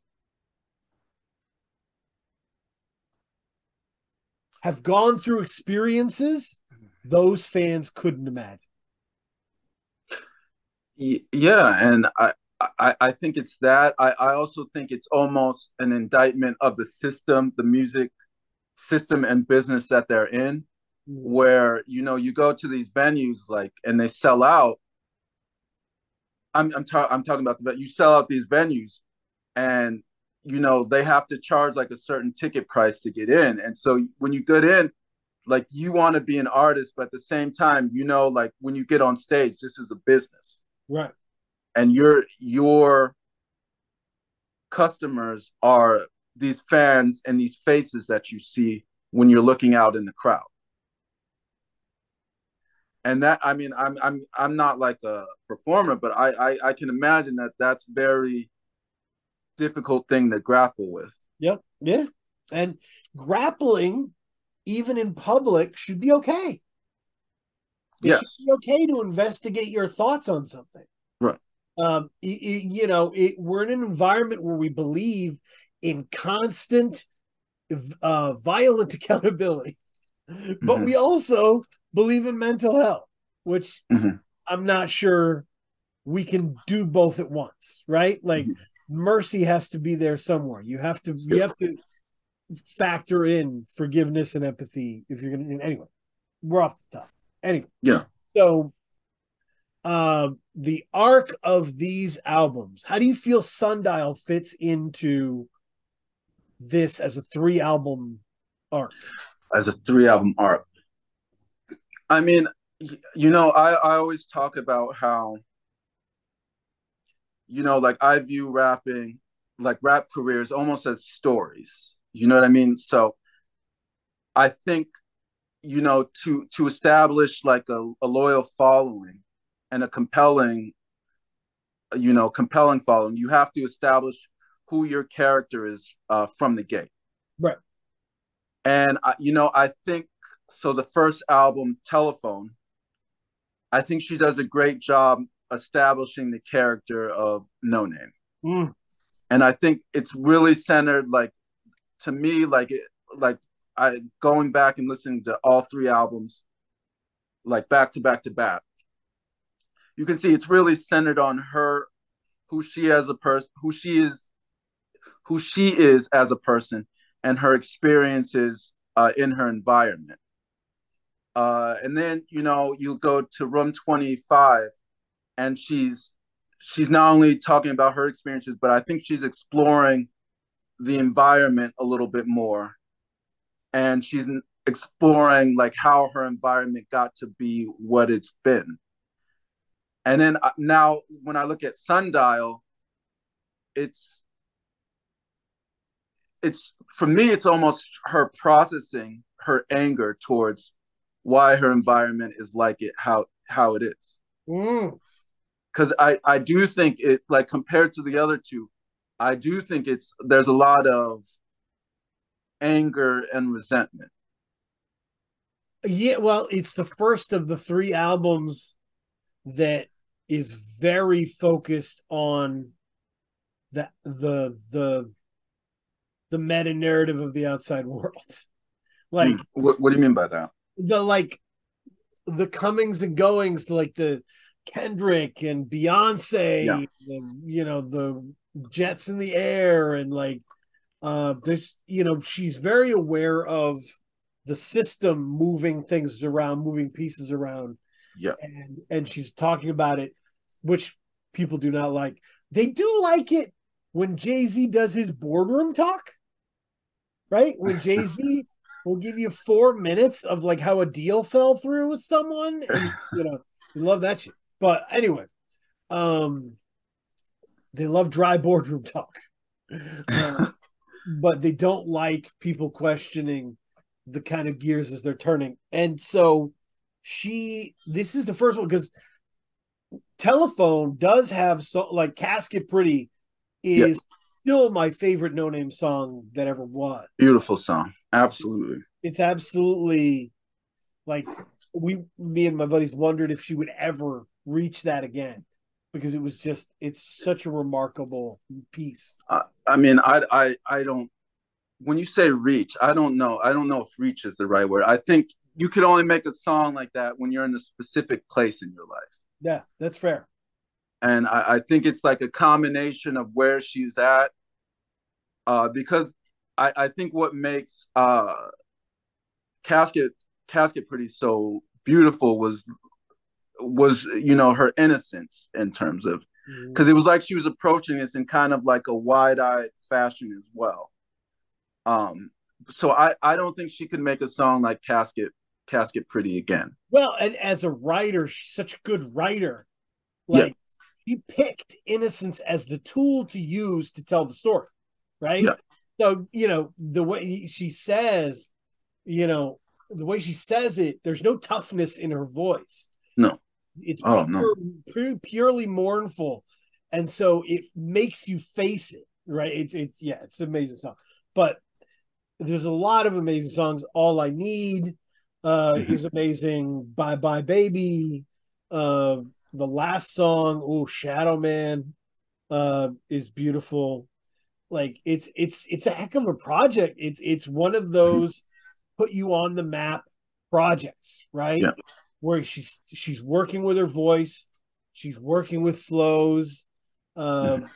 Have 4.62 4.83
gone 4.83 5.19
through 5.19 5.40
experiences 5.40 6.61
mm-hmm. 6.73 7.09
those 7.09 7.47
fans 7.47 7.90
couldn't 7.90 8.29
imagine. 8.29 8.69
Yeah 11.00 11.76
and 11.80 12.06
I, 12.18 12.32
I 12.78 12.94
i 13.00 13.10
think 13.10 13.36
it's 13.36 13.56
that. 13.58 13.94
I 13.98 14.10
i 14.18 14.34
also 14.34 14.66
think 14.74 14.92
it's 14.92 15.06
almost 15.10 15.72
an 15.78 15.92
indictment 15.92 16.56
of 16.60 16.76
the 16.76 16.84
system 16.84 17.52
the 17.56 17.62
music 17.62 18.10
system 18.76 19.24
and 19.24 19.48
business 19.48 19.88
that 19.88 20.08
they're 20.08 20.26
in 20.26 20.60
mm. 20.60 20.64
where 21.06 21.82
you 21.86 22.02
know 22.02 22.16
you 22.16 22.32
go 22.32 22.52
to 22.52 22.68
these 22.68 22.90
venues 22.90 23.40
like 23.48 23.72
and 23.84 24.00
they 24.00 24.08
sell 24.08 24.42
out. 24.42 24.78
I'm 26.54 26.72
i'm, 26.76 26.84
ta- 26.84 27.08
I'm 27.10 27.22
talking 27.22 27.46
about 27.46 27.62
the 27.62 27.78
you 27.78 27.88
sell 27.88 28.14
out 28.14 28.28
these 28.28 28.46
venues 28.46 28.98
and 29.56 30.02
you 30.44 30.60
know 30.60 30.84
they 30.84 31.04
have 31.04 31.26
to 31.28 31.38
charge 31.38 31.76
like 31.76 31.90
a 31.90 31.96
certain 31.96 32.32
ticket 32.34 32.68
price 32.68 33.00
to 33.02 33.10
get 33.10 33.30
in. 33.30 33.60
And 33.60 33.76
so 33.76 34.06
when 34.18 34.32
you 34.32 34.42
get 34.44 34.64
in 34.64 34.90
like 35.46 35.66
you 35.70 35.92
want 35.92 36.14
to 36.14 36.20
be 36.20 36.38
an 36.38 36.46
artist 36.46 36.92
but 36.96 37.04
at 37.04 37.12
the 37.12 37.20
same 37.20 37.52
time 37.52 37.90
you 37.92 38.04
know 38.04 38.28
like 38.28 38.52
when 38.60 38.74
you 38.74 38.84
get 38.84 39.00
on 39.00 39.16
stage 39.16 39.58
this 39.60 39.78
is 39.78 39.90
a 39.90 39.96
business 39.96 40.60
Right. 40.90 41.12
and 41.76 41.92
your 41.92 42.24
your 42.38 43.14
customers 44.70 45.53
are 45.62 46.00
these 46.37 46.62
fans 46.68 47.22
and 47.26 47.40
these 47.40 47.57
faces 47.64 48.07
that 48.09 48.31
you 48.31 48.38
see 48.38 48.85
when 49.11 49.31
you're 49.31 49.40
looking 49.40 49.74
out 49.74 49.96
in 49.96 50.05
the 50.05 50.12
crowd 50.12 50.44
and 53.05 53.22
that 53.22 53.40
i 53.42 53.55
mean 53.55 53.72
i'm 53.76 53.96
i'm 54.03 54.20
i'm 54.37 54.57
not 54.57 54.79
like 54.79 54.98
a 55.05 55.24
performer 55.48 55.96
but 55.96 56.16
i 56.16 56.31
i, 56.50 56.57
I 56.64 56.72
can 56.72 56.88
imagine 56.88 57.37
that 57.37 57.53
that's 57.59 57.85
very 57.88 58.50
difficult 59.57 60.09
thing 60.09 60.31
to 60.31 60.40
grapple 60.40 60.90
with 60.90 61.14
Yep. 61.40 61.61
Yeah. 61.81 62.05
And 62.53 62.79
grappling, 63.16 64.12
even 64.66 64.98
in 64.98 65.14
public, 65.14 65.76
should 65.76 65.98
be 65.98 66.12
okay. 66.12 66.61
It 68.02 68.08
yes 68.08 68.36
should 68.36 68.46
be 68.46 68.52
okay 68.52 68.86
to 68.86 69.02
investigate 69.02 69.68
your 69.68 69.88
thoughts 69.88 70.28
on 70.28 70.46
something. 70.46 70.84
Right. 71.20 71.38
Um, 71.78 72.10
y- 72.22 72.38
y- 72.42 72.62
you 72.64 72.86
know, 72.86 73.12
it, 73.14 73.34
we're 73.38 73.62
in 73.62 73.70
an 73.70 73.82
environment 73.84 74.42
where 74.42 74.56
we 74.56 74.68
believe 74.68 75.38
in 75.82 76.06
constant, 76.12 77.04
uh, 78.02 78.34
violent 78.34 78.94
accountability, 78.98 79.76
but 80.26 80.78
Mhm. 80.78 80.84
we 80.84 80.94
also 80.96 81.62
believe 81.94 82.26
in 82.26 82.38
mental 82.38 82.78
health, 82.78 83.08
which 83.44 83.82
Mhm. 83.92 84.20
I'm 84.46 84.64
not 84.64 84.90
sure 84.90 85.44
we 86.04 86.24
can 86.24 86.56
do 86.66 86.84
both 86.86 87.20
at 87.20 87.30
once, 87.30 87.84
right? 87.86 88.18
Like 88.24 88.46
Mhm. 88.46 88.56
mercy 88.88 89.44
has 89.44 89.68
to 89.70 89.78
be 89.78 89.94
there 89.94 90.16
somewhere. 90.16 90.60
You 90.62 90.78
have 90.78 91.02
to 91.02 91.14
you 91.16 91.40
have 91.42 91.56
to 91.58 91.76
factor 92.78 93.24
in 93.24 93.66
forgiveness 93.70 94.34
and 94.34 94.44
empathy 94.44 95.04
if 95.08 95.22
you're 95.22 95.30
gonna 95.30 95.62
anyway. 95.62 95.86
We're 96.42 96.62
off 96.62 96.80
the 96.90 96.98
top. 96.98 97.10
Anyway. 97.42 97.66
Yeah. 97.83 98.05
So 98.37 98.72
uh, 99.85 100.29
the 100.55 100.85
arc 100.92 101.35
of 101.42 101.76
these 101.76 102.18
albums, 102.24 102.85
how 102.87 102.98
do 102.98 103.05
you 103.05 103.14
feel 103.14 103.42
Sundial 103.42 104.14
fits 104.14 104.55
into 104.55 105.48
this 106.59 107.00
as 107.00 107.16
a 107.16 107.22
three 107.22 107.61
album 107.61 108.20
arc? 108.70 108.92
as 109.53 109.66
a 109.66 109.72
three 109.72 110.07
album 110.07 110.33
arc 110.38 110.64
i 112.09 112.20
mean 112.20 112.46
you 113.16 113.31
know 113.31 113.50
i 113.50 113.72
i 113.72 113.96
always 113.96 114.24
talk 114.24 114.57
about 114.57 114.94
how 114.94 115.37
you 117.50 117.64
know, 117.64 117.79
like 117.79 117.96
I 118.00 118.18
view 118.20 118.48
rapping, 118.48 119.18
like 119.59 119.79
rap 119.83 120.07
careers, 120.14 120.53
almost 120.53 120.87
as 120.87 121.05
stories. 121.05 121.96
You 122.12 122.29
know 122.29 122.37
what 122.37 122.44
I 122.44 122.48
mean? 122.48 122.76
So 122.76 123.16
I 124.37 124.50
think, 124.64 124.88
you 125.62 125.81
know, 125.81 126.09
to 126.25 126.46
to 126.55 126.66
establish 126.66 127.44
like 127.44 127.68
a, 127.68 127.92
a 128.03 128.07
loyal 128.07 128.49
following 128.57 129.20
and 129.70 129.83
a 129.83 129.88
compelling, 129.88 130.73
you 131.94 132.12
know, 132.12 132.31
compelling 132.31 132.81
following, 132.81 133.16
you 133.16 133.29
have 133.29 133.53
to 133.53 133.61
establish 133.62 134.16
who 134.68 134.85
your 134.85 135.05
character 135.05 135.66
is 135.66 135.96
uh, 136.09 136.27
from 136.38 136.57
the 136.57 136.64
gate. 136.64 136.90
Right. 137.38 137.57
And 138.64 138.99
I, 139.03 139.14
you 139.18 139.33
know, 139.33 139.51
I 139.55 139.73
think 139.85 140.07
so. 140.51 140.73
The 140.73 140.85
first 140.85 141.23
album, 141.29 141.79
Telefone, 141.88 142.51
I 143.73 143.81
think 143.81 144.03
she 144.03 144.16
does 144.16 144.38
a 144.38 144.44
great 144.44 144.81
job 144.81 145.23
establishing 145.53 146.31
the 146.31 146.40
character 146.40 147.09
of 147.11 147.46
Noname. 147.64 148.12
Mm. 148.44 148.73
And 149.31 149.44
I 149.44 149.53
think 149.53 149.83
it's 149.94 150.14
really 150.14 150.55
centered, 150.55 151.11
like 151.11 151.33
to 152.01 152.12
me, 152.12 152.46
like 152.46 152.70
it, 152.70 152.83
like 153.16 153.38
I 153.81 153.99
going 154.21 154.53
back 154.53 154.77
and 154.77 154.87
listening 154.87 155.25
to 155.25 155.38
all 155.43 155.62
three 155.62 155.88
albums, 155.88 156.45
like 157.47 157.71
back 157.71 157.93
to 157.93 158.01
back 158.01 158.23
to 158.25 158.31
back. 158.31 158.61
You 159.97 160.05
can 160.05 160.19
see 160.19 160.35
it's 160.35 160.51
really 160.51 160.75
centered 160.75 161.19
on 161.19 161.38
her, 161.38 161.87
who 162.51 162.62
she 162.62 162.93
as 162.93 163.09
a 163.09 163.14
person, 163.14 163.49
who 163.62 163.73
she 163.73 163.99
is, 163.99 164.29
who 165.25 165.38
she 165.38 165.69
is 165.69 166.09
as 166.12 166.31
a 166.31 166.37
person, 166.37 166.87
and 167.25 167.38
her 167.38 167.55
experiences 167.55 168.73
uh, 168.97 169.12
in 169.16 169.33
her 169.33 169.49
environment. 169.49 170.21
Uh, 171.35 171.77
and 171.83 171.97
then 171.97 172.23
you 172.29 172.43
know 172.43 172.77
you 172.79 172.99
go 172.99 173.23
to 173.23 173.47
room 173.47 173.73
25 173.73 174.69
and 175.38 175.59
she's 175.59 176.12
she's 176.59 176.90
not 176.90 177.12
only 177.12 177.38
talking 177.38 177.71
about 177.71 177.95
her 177.95 178.09
experiences 178.09 178.57
but 178.61 178.71
i 178.71 178.81
think 178.81 179.03
she's 179.05 179.23
exploring 179.23 180.09
the 180.81 180.99
environment 180.99 181.73
a 181.79 181.85
little 181.85 182.09
bit 182.09 182.27
more 182.27 182.75
and 183.72 184.04
she's 184.04 184.28
exploring 184.66 185.56
like 185.56 185.74
how 185.76 186.11
her 186.14 186.26
environment 186.26 186.87
got 186.90 187.14
to 187.16 187.26
be 187.26 187.64
what 187.78 188.11
it's 188.11 188.33
been 188.44 188.78
and 190.04 190.20
then 190.20 190.37
uh, 190.42 190.50
now 190.59 191.00
when 191.22 191.37
i 191.37 191.44
look 191.44 191.64
at 191.64 191.76
sundial 191.76 192.62
it's 193.74 194.22
it's 196.42 196.72
for 196.94 197.06
me 197.06 197.28
it's 197.30 197.46
almost 197.46 197.88
her 198.06 198.30
processing 198.37 199.22
her 199.40 199.64
anger 199.70 200.16
towards 200.24 200.72
why 201.22 201.56
her 201.56 201.72
environment 201.72 202.35
is 202.38 202.54
like 202.54 202.76
it 202.80 202.92
how 202.96 203.24
how 203.48 203.74
it 203.74 203.83
is 203.83 204.18
Mm. 204.48 204.98
because 205.72 205.92
I 205.98 206.18
I 206.24 206.38
do 206.38 206.66
think 206.66 206.98
it 206.98 207.22
like 207.28 207.46
compared 207.46 207.92
to 207.94 208.02
the 208.02 208.18
other 208.18 208.37
two, 208.37 208.68
I 209.20 209.37
do 209.37 209.61
think 209.61 209.87
it's 209.87 210.12
there's 210.20 210.48
a 210.48 210.52
lot 210.52 210.87
of 210.88 211.22
anger 212.61 213.25
and 213.33 213.53
resentment. 213.53 214.11
Yeah, 215.85 216.18
well, 216.18 216.46
it's 216.51 216.75
the 216.75 216.85
first 216.85 217.33
of 217.33 217.46
the 217.49 217.57
three 217.57 217.94
albums 217.94 218.77
that 219.46 219.87
is 220.29 220.77
very 220.81 221.25
focused 221.25 222.03
on 222.11 222.70
the 223.73 223.88
the 224.05 224.57
the 224.73 225.12
the 226.31 226.38
meta 226.38 226.75
narrative 226.75 227.20
of 227.20 227.33
the 227.33 227.46
outside 227.46 227.87
world. 227.87 228.14
Like 229.12 229.31
Hmm. 229.35 229.42
what, 229.55 229.81
what 229.81 229.90
do 229.90 229.96
you 229.96 230.03
mean 230.03 230.14
by 230.14 230.29
that? 230.29 230.51
the 230.77 231.01
like 231.01 231.40
the 232.29 232.46
comings 232.46 233.03
and 233.03 233.16
goings, 233.16 233.68
like 233.68 233.94
the 233.96 234.23
Kendrick 234.66 235.42
and 235.42 235.66
Beyonce, 235.66 236.64
Yeah. 236.66 236.85
and 237.09 237.42
you 237.44 237.64
know 237.64 237.81
the 237.81 238.33
jets 238.68 239.09
in 239.09 239.18
the 239.18 239.35
air, 239.35 239.94
and 239.94 240.12
like 240.12 240.42
uh, 241.02 241.34
this, 241.44 241.74
you 241.86 242.04
know, 242.04 242.20
she's 242.20 242.56
very 242.56 242.90
aware 242.90 243.46
of 243.46 243.82
the 244.46 244.56
system 244.56 245.22
moving 245.22 245.82
things 245.82 246.22
around, 246.22 246.64
moving 246.64 246.90
pieces 246.90 247.30
around, 247.32 247.78
Yeah. 248.18 248.34
and 248.40 248.78
and 248.90 249.08
she's 249.08 249.32
talking 249.32 249.70
about 249.70 249.98
it, 249.98 250.14
which 250.62 250.96
people 251.32 251.58
do 251.58 251.70
not 251.70 251.92
like. 251.92 252.16
They 252.50 252.66
do 252.66 253.00
like 253.02 253.32
it 253.32 253.52
when 253.92 254.16
Jay 254.16 254.46
Z 254.46 254.66
does 254.68 254.94
his 254.94 255.12
boardroom 255.12 255.72
talk, 255.74 256.12
right? 257.30 257.54
When 257.58 257.78
Jay 257.82 258.04
Z 258.04 258.46
will 258.84 258.96
give 258.96 259.18
you 259.18 259.30
four 259.30 259.74
minutes 259.74 260.24
of 260.24 260.42
like 260.42 260.60
how 260.60 260.80
a 260.80 260.86
deal 260.86 261.22
fell 261.22 261.54
through 261.56 261.88
with 261.88 262.00
someone, 262.00 262.62
and 262.68 262.92
you 263.12 263.24
know, 263.24 263.38
you 263.74 263.82
love 263.82 264.00
that 264.02 264.20
shit. 264.20 264.34
But 264.58 264.84
anyway, 264.90 265.24
um, 265.90 266.52
they 267.72 267.86
love 267.86 268.10
dry 268.10 268.36
boardroom 268.38 268.82
talk, 268.84 269.16
Uh, 269.70 270.50
but 271.06 271.40
they 271.40 271.52
don't 271.52 271.86
like 271.86 272.30
people 272.40 272.70
questioning 272.70 273.56
the 274.06 274.20
kind 274.20 274.48
of 274.48 274.58
gears 274.58 274.90
as 274.90 275.02
they're 275.02 275.14
turning. 275.14 275.56
And 275.72 276.00
so 276.00 276.52
she, 277.02 277.74
this 277.86 278.14
is 278.14 278.24
the 278.24 278.34
first 278.34 278.58
one 278.58 278.68
because 278.68 278.90
Telefone 280.18 280.98
does 280.98 281.30
have 281.30 281.62
so 281.62 281.88
like 281.92 282.14
casket 282.14 282.68
pretty 282.68 283.10
is 283.62 284.04
still 284.42 284.70
my 284.70 284.90
favorite 284.90 285.34
Noname 285.34 285.72
song 285.72 286.26
that 286.34 286.46
ever 286.46 286.64
was 286.64 287.06
Beautiful 287.18 287.56
song, 287.56 287.92
absolutely. 288.12 288.78
it's 289.02 289.20
absolutely 289.20 290.30
like 291.06 291.26
we 291.74 292.02
me 292.18 292.46
and 292.46 292.56
my 292.56 292.66
buddies 292.66 292.94
wondered 292.94 293.30
if 293.30 293.42
she 293.42 293.54
would 293.54 293.70
ever 293.76 294.26
reach 294.46 294.82
that 294.82 295.04
again 295.04 295.44
because 295.92 296.14
it 296.14 296.22
was 296.22 296.38
just 296.38 296.68
it's 296.81 297.03
such 297.03 297.46
a 297.46 297.50
remarkable 297.50 298.40
piece 298.72 299.16
I, 299.29 299.42
I 299.66 299.76
mean, 299.76 299.98
I 300.00 300.22
I 300.31 300.57
I 300.66 300.83
don't. 300.83 301.11
When 301.83 301.96
you 301.96 302.05
say 302.05 302.31
reach, 302.31 302.76
I 302.83 302.92
don't 302.92 303.16
know. 303.16 303.38
I 303.42 303.53
don't 303.55 303.66
know 303.66 303.83
if 303.83 303.88
reach 303.98 304.26
is 304.26 304.37
the 304.37 304.46
right 304.46 304.68
word. 304.68 304.85
I 304.85 304.98
think 304.98 305.31
you 305.57 305.68
could 305.68 305.85
only 305.85 306.05
make 306.05 306.26
a 306.26 306.33
song 306.33 306.74
like 306.74 306.92
that 306.92 307.18
when 307.18 307.33
you're 307.33 307.44
in 307.44 307.55
a 307.55 307.61
specific 307.61 308.29
place 308.29 308.62
in 308.62 308.72
your 308.72 308.87
life. 308.87 309.14
yeah 309.40 309.62
that's 309.79 309.96
fair 309.96 310.29
and 311.03 311.26
I, 311.26 311.44
I 311.55 311.61
think 311.61 311.87
it's 311.87 312.05
like 312.05 312.20
a 312.20 312.29
combination 312.29 313.16
of 313.16 313.31
where 313.33 313.61
she's 313.61 313.96
at 313.98 314.31
uh, 315.46 315.68
because 315.68 316.12
I, 316.59 316.72
I 316.76 316.88
think 316.88 317.14
what 317.14 317.35
makes 317.35 317.87
uh, 317.96 318.35
casket 319.64 320.12
casket 320.48 320.88
pretty 320.88 321.09
so 321.09 321.62
beautiful 321.85 322.38
was 322.38 322.64
was 323.61 324.05
you 324.05 324.35
know 324.35 324.53
her 324.55 324.73
innocence 324.77 325.49
in 325.55 325.73
terms 325.73 326.07
of 326.07 326.25
because 326.68 326.88
it 326.88 326.94
was 326.94 327.07
like 327.07 327.23
she 327.23 327.35
was 327.35 327.46
approaching 327.46 327.99
this 327.99 328.14
in 328.14 328.27
kind 328.27 328.53
of 328.53 328.64
like 328.64 328.87
a 328.88 328.94
wide-eyed 328.94 329.68
fashion 329.88 330.35
as 330.38 330.49
well 330.55 330.90
um 331.87 332.31
so 332.70 332.90
i 332.90 333.14
i 333.23 333.37
don't 333.37 333.55
think 333.57 333.70
she 333.70 333.87
could 333.87 334.01
make 334.01 334.20
a 334.20 334.29
song 334.29 334.62
like 334.62 334.83
casket 334.83 335.31
casket 335.66 336.09
pretty 336.09 336.38
again 336.38 336.70
well 336.90 337.14
and 337.20 337.37
as 337.37 337.62
a 337.64 337.70
writer 337.70 338.27
she's 338.27 338.53
such 338.53 338.75
a 338.75 338.81
good 338.85 339.14
writer 339.14 339.66
Yeah. 340.29 340.44
like 340.44 340.57
she 341.07 341.22
picked 341.28 341.74
innocence 341.87 342.41
as 342.41 342.64
the 342.66 342.78
tool 342.78 343.26
to 343.26 343.41
use 343.41 343.91
to 343.93 344.05
tell 344.05 344.24
the 344.26 344.34
story 344.34 344.66
right 345.20 345.45
Yeah. 345.45 345.55
so 346.01 346.26
you 346.32 346.49
know 346.49 346.72
the 346.78 347.03
way 347.05 347.47
she 347.47 347.70
says 347.70 348.49
you 349.05 349.26
know 349.26 349.61
the 349.91 350.05
way 350.07 350.18
she 350.20 350.34
says 350.34 350.78
it 350.78 351.01
there's 351.05 351.22
no 351.22 351.37
toughness 351.37 351.99
in 351.99 352.11
her 352.12 352.24
voice. 352.26 352.89
It's 353.83 354.03
Oh, 354.05 354.24
pure, 354.24 354.28
no. 354.28 354.55
pure- 354.93 355.18
purely 355.18 355.66
mournful. 355.66 356.45
And 356.93 357.09
so 357.09 357.45
it 357.47 357.66
makes 357.76 358.26
you 358.28 358.39
face 358.39 358.93
it 358.93 359.05
right? 359.26 359.53
It's 359.53 359.74
it's 359.74 360.03
yeah 360.03 360.18
it's 360.24 360.41
an 360.41 360.49
amazing 360.49 360.78
song. 360.78 360.95
But 361.35 361.59
there's 362.39 362.64
a 362.64 362.72
lot 362.72 363.07
of 363.07 363.16
amazing 363.16 363.51
songs. 363.51 363.85
All 363.95 364.20
i 364.20 364.31
need 364.31 364.97
uh 365.45 365.74
Mhm. 365.74 365.91
is 365.93 366.05
amazing. 366.05 366.93
Bye 366.97 367.16
bye 367.16 367.43
baby 367.43 368.24
uh 368.70 369.18
the 369.53 369.66
last 369.66 370.14
song 370.14 370.62
oh 370.64 370.87
shadow 370.87 371.37
man 371.39 371.95
uh 372.51 372.89
is 373.09 373.31
beautiful. 373.31 374.07
Like 374.70 374.97
it's 375.05 375.28
it's 375.35 375.66
it's 375.68 375.87
a 375.87 375.91
heck 375.91 376.14
of 376.14 376.26
a 376.26 376.35
project. 376.35 376.97
It's 376.99 377.20
it's 377.22 377.47
one 377.49 377.74
of 377.74 377.91
those 377.93 378.43
put 378.99 379.12
you 379.12 379.35
on 379.35 379.55
the 379.55 379.62
map 379.62 380.03
projects 380.51 381.26
right? 381.33 381.62
Yeah. 381.62 381.70
Where 382.21 382.43
she's 382.43 382.81
she's 382.87 383.23
working 383.23 383.62
with 383.62 383.77
her 383.77 383.87
voice 383.87 384.45
she's 384.93 385.18
working 385.18 385.62
with 385.62 385.79
flows 385.79 386.66
um 387.16 387.66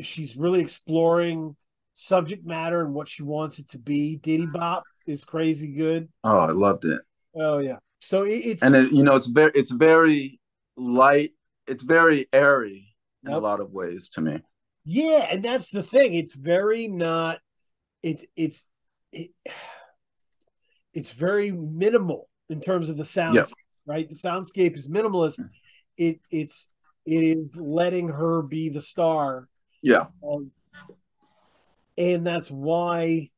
she's 0.00 0.36
really 0.36 0.60
exploring 0.60 1.56
subject 1.94 2.44
matter 2.44 2.80
and 2.80 2.92
what 2.92 3.08
she 3.08 3.22
wants 3.22 3.58
it 3.58 3.68
to 3.68 3.78
be. 3.78 4.16
Diddy 4.16 4.46
bop 4.46 4.84
is 5.06 5.24
crazy 5.24 5.72
good. 5.72 6.08
Oh 6.22 6.38
i 6.40 6.50
loved 6.50 6.84
it. 6.84 7.00
Oh 7.34 7.58
yeah. 7.58 7.78
So 8.00 8.24
it, 8.24 8.34
it's 8.34 8.62
and 8.62 8.74
it, 8.74 8.92
you 8.92 9.02
know 9.02 9.16
it's 9.16 9.28
very 9.28 9.52
it's 9.54 9.70
very 9.70 10.40
light 10.76 11.30
it's 11.66 11.82
very 11.82 12.26
airy 12.32 12.94
in 13.24 13.32
a 13.32 13.38
lot 13.38 13.60
of 13.60 13.70
ways 13.70 14.10
to 14.10 14.20
me. 14.20 14.42
Yeah, 14.84 15.28
and 15.30 15.42
that's 15.42 15.70
the 15.70 15.82
thing. 15.82 16.12
It's 16.14 16.34
very 16.34 16.88
not. 16.88 17.38
It's 18.02 18.24
it's 18.36 18.68
it, 19.12 19.30
it's 20.92 21.12
very 21.12 21.50
minimal 21.50 22.28
in 22.48 22.60
terms 22.60 22.90
of 22.90 22.96
the 22.96 23.04
sound. 23.04 23.36
Yeah. 23.36 23.44
Right, 23.86 24.08
the 24.08 24.14
soundscape 24.14 24.76
is 24.76 24.88
minimalist. 24.88 25.40
Mm. 25.40 25.50
It 25.96 26.20
it's 26.30 26.66
It 27.04 27.22
is 27.22 27.60
letting 27.60 28.08
her 28.08 28.42
be 28.42 28.70
the 28.70 28.80
star. 28.80 29.48
Yeah. 29.82 30.06
Um, 30.26 30.50
and 31.98 32.26
that's 32.26 32.50
why 32.50 33.30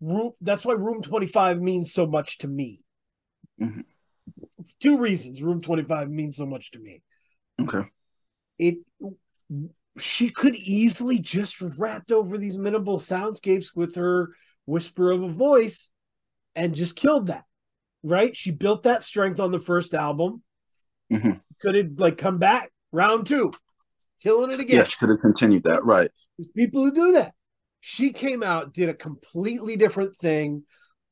room 0.00 0.32
that's 0.40 0.64
why 0.64 0.74
room 0.74 1.02
25 1.02 1.60
means 1.60 1.92
so 1.92 2.06
much 2.06 2.38
to 2.38 2.48
me. 2.48 2.80
Mhm. 3.60 3.84
It's 4.58 4.74
two 4.74 4.96
reasons 4.96 5.42
room 5.42 5.60
25 5.60 6.08
means 6.10 6.38
so 6.38 6.46
much 6.46 6.70
to 6.72 6.78
me. 6.78 7.02
Okay. 7.60 7.84
It 8.58 8.78
she 9.98 10.30
could 10.30 10.56
easily 10.56 11.18
just 11.18 11.60
wrapped 11.78 12.12
over 12.12 12.38
these 12.38 12.56
minimal 12.56 12.98
soundscapes 12.98 13.74
with 13.74 13.96
her 13.96 14.34
whisper 14.64 15.10
of 15.10 15.22
a 15.22 15.28
voice 15.28 15.90
and 16.54 16.74
just 16.74 16.96
killed 16.96 17.26
that. 17.26 17.44
Right? 18.02 18.34
She 18.36 18.50
built 18.50 18.84
that 18.84 19.02
strength 19.02 19.40
on 19.40 19.52
the 19.52 19.58
first 19.58 19.94
album. 19.94 20.42
Mhm. 21.12 21.40
Could 21.60 21.74
have 21.74 21.90
like 21.98 22.16
come 22.18 22.38
back 22.38 22.70
round 22.92 23.26
two, 23.26 23.52
killing 24.22 24.50
it 24.50 24.60
again. 24.60 24.78
Yeah, 24.78 24.84
she 24.84 24.96
could 24.98 25.10
have 25.10 25.20
continued 25.20 25.64
that. 25.64 25.84
Right. 25.84 26.10
There's 26.38 26.48
people 26.56 26.84
who 26.84 26.92
do 26.92 27.12
that. 27.14 27.34
She 27.80 28.12
came 28.12 28.42
out, 28.42 28.72
did 28.72 28.88
a 28.88 28.94
completely 28.94 29.76
different 29.76 30.16
thing, 30.16 30.64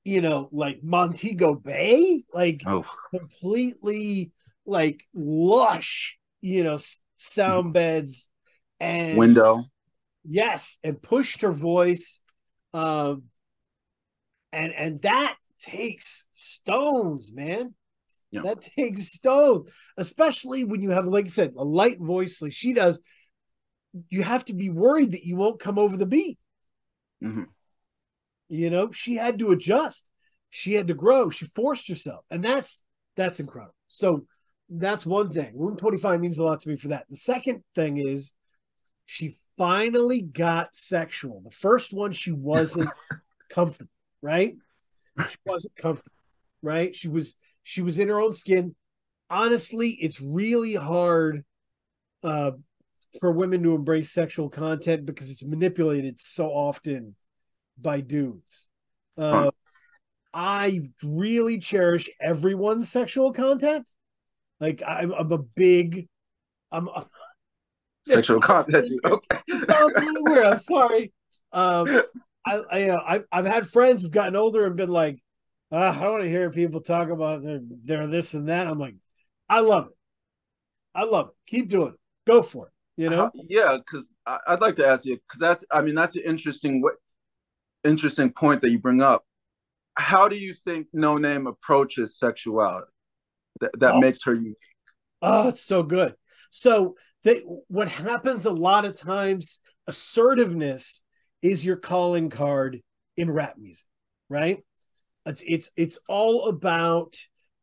you 0.05 0.21
know, 0.21 0.49
like 0.53 0.81
Montego 0.83 1.55
Bay, 1.55 2.23
like 2.33 2.63
Oh. 2.67 2.85
completely 3.11 4.33
like 4.65 5.03
lush, 5.15 6.19
you 6.41 6.63
know, 6.65 6.79
sound 7.17 7.73
beds 7.75 8.29
and 8.81 9.19
Window. 9.19 9.65
yes, 10.25 10.79
and 10.85 11.03
pushed 11.03 11.41
her 11.43 11.53
voice. 11.53 12.21
Um 12.73 13.25
and 14.53 14.73
and 14.73 14.99
that 15.01 15.37
takes 15.61 16.27
stones, 16.33 17.33
man. 17.33 17.75
Yeah. 18.31 18.43
That 18.43 18.61
takes 18.61 19.13
stones, 19.13 19.71
especially 19.97 20.65
when 20.65 20.83
you 20.83 20.91
have, 20.91 21.07
like 21.07 21.27
I 21.27 21.31
said, 21.31 21.55
a 21.57 21.65
light 21.65 21.99
voice 21.99 22.43
like 22.43 22.53
she 22.53 22.73
does. 22.73 23.01
You 24.11 24.23
have 24.23 24.45
to 24.47 24.55
be 24.55 24.69
worried 24.69 25.13
that 25.13 25.25
you 25.25 25.37
won't 25.37 25.61
come 25.61 25.79
over 25.79 25.97
the 25.97 26.07
beat. 26.07 26.39
Mhm. 27.23 27.47
You 28.49 28.71
know, 28.71 28.93
she 28.93 29.17
had 29.17 29.39
to 29.39 29.51
adjust. 29.51 30.11
She 30.51 30.75
had 30.75 30.89
to 30.89 30.95
grow. 30.95 31.31
She 31.31 31.47
forced 31.47 31.89
herself, 31.89 32.25
and 32.31 32.45
that's 32.45 32.83
that's 33.17 33.41
incredible. 33.41 33.75
So 33.89 34.27
that's 34.69 35.05
one 35.05 35.31
thing. 35.31 35.53
Room 35.55 35.77
twenty 35.77 35.99
five 35.99 36.21
means 36.21 36.39
a 36.39 36.45
lot 36.45 36.61
to 36.63 36.69
me 36.69 36.77
for 36.77 36.89
that. 36.89 37.07
The 37.09 37.17
second 37.17 37.65
thing 37.75 37.97
is 37.97 38.33
she 39.07 39.37
finally 39.57 40.23
got 40.23 40.75
sexual. 40.75 41.43
The 41.45 41.51
first 41.51 41.93
one, 41.93 42.13
she 42.13 42.33
wasn't 42.33 42.91
comfortable, 43.51 43.91
right? 44.23 44.55
She 45.29 45.37
wasn't 45.47 45.77
comfortable, 45.77 46.13
right? 46.63 46.95
She 46.95 47.09
was 47.09 47.35
she 47.63 47.83
was 47.83 47.99
in 47.99 48.09
her 48.09 48.21
own 48.21 48.33
skin. 48.33 48.75
Honestly, 49.31 49.91
it's 49.91 50.21
really 50.21 50.75
hard 50.75 51.45
uh, 52.23 52.53
for 53.21 53.31
women 53.33 53.63
to 53.63 53.75
embrace 53.75 54.11
sexual 54.11 54.49
content 54.49 55.05
because 55.07 55.31
it's 55.31 55.45
manipulated 55.45 56.19
so 56.21 56.49
often 56.49 57.15
by 57.81 58.01
dudes. 58.01 58.69
Uh. 59.17 59.51
I 60.35 60.81
really 61.03 61.59
cherish 61.59 62.09
everyone's 62.21 62.91
sexual 62.91 63.33
content. 63.33 63.91
Like 64.61 64.83
I'm, 64.87 65.11
I'm 65.13 65.33
a 65.33 65.39
big, 65.39 66.07
I'm 66.71 66.89
Sexual 68.05 68.41
content. 68.41 68.89
dude. 68.89 69.01
Okay. 69.05 69.41
it 69.49 69.67
sounds 69.67 69.93
a 69.97 70.01
little 70.01 70.25
weird. 70.25 70.47
I'm 70.47 70.59
sorry. 70.59 71.13
Um, 71.53 72.03
I, 72.49 72.63
I, 72.71 72.89
uh, 72.91 73.01
I, 73.07 73.21
I've 73.33 73.47
had 73.47 73.69
friends 73.69 74.03
who've 74.03 74.11
gotten 74.11 74.37
older 74.37 74.67
and 74.67 74.77
been 74.77 74.91
like, 74.91 75.23
"Ah, 75.73 75.97
I 75.97 76.01
don't 76.03 76.13
want 76.13 76.25
to 76.25 76.31
hear 76.31 76.51
people 76.51 76.81
talk 76.81 77.09
about 77.11 77.43
their, 77.43 77.61
their 77.85 78.07
this 78.07 78.35
and 78.35 78.49
that. 78.49 78.67
I'm 78.67 78.79
like, 78.79 78.95
I 79.49 79.61
love 79.61 79.87
it. 79.87 79.97
I 80.95 81.05
love 81.05 81.29
it. 81.29 81.35
Keep 81.51 81.71
doing 81.71 81.89
it. 81.95 82.01
Go 82.27 82.43
for 82.43 82.67
it. 82.69 82.73
You 83.03 83.11
know? 83.11 83.17
How- 83.17 83.33
yeah, 83.49 83.77
because 83.79 84.09
I'd 84.47 84.61
like 84.61 84.77
to 84.77 84.87
ask 84.87 85.05
you 85.05 85.17
because 85.17 85.41
that's 85.41 85.65
I 85.71 85.83
mean 85.83 85.95
that's 85.95 86.17
an 86.17 86.23
interesting 86.27 86.83
what 86.83 86.95
interesting 87.85 88.33
point 88.33 88.63
that 88.63 88.71
you 88.71 88.79
bring 88.79 89.01
up. 89.01 89.25
How 89.97 90.29
do 90.29 90.37
you 90.37 90.55
think 90.65 90.87
Noname 90.95 91.49
approaches 91.49 92.19
sexuality 92.19 92.91
that, 93.61 93.79
that 93.81 93.95
Oh. 93.95 94.01
makes 94.01 94.23
her 94.25 94.35
unique? 94.35 94.57
Oh, 95.23 95.49
it's 95.49 95.61
so 95.63 95.83
good. 95.83 96.15
So 96.51 96.97
they, 97.25 97.41
what 97.69 97.89
happens 97.89 98.47
a 98.47 98.53
lot 98.53 98.85
of 98.85 98.99
times, 98.99 99.61
assertiveness 99.87 101.03
is 101.43 101.65
your 101.65 101.77
calling 101.77 102.31
card 102.31 102.81
in 103.17 103.31
rap 103.31 103.57
music, 103.59 103.87
right? 104.29 104.59
It's 105.27 105.43
it's 105.47 105.71
it's 105.77 105.99
all 106.09 106.49
about 106.49 107.17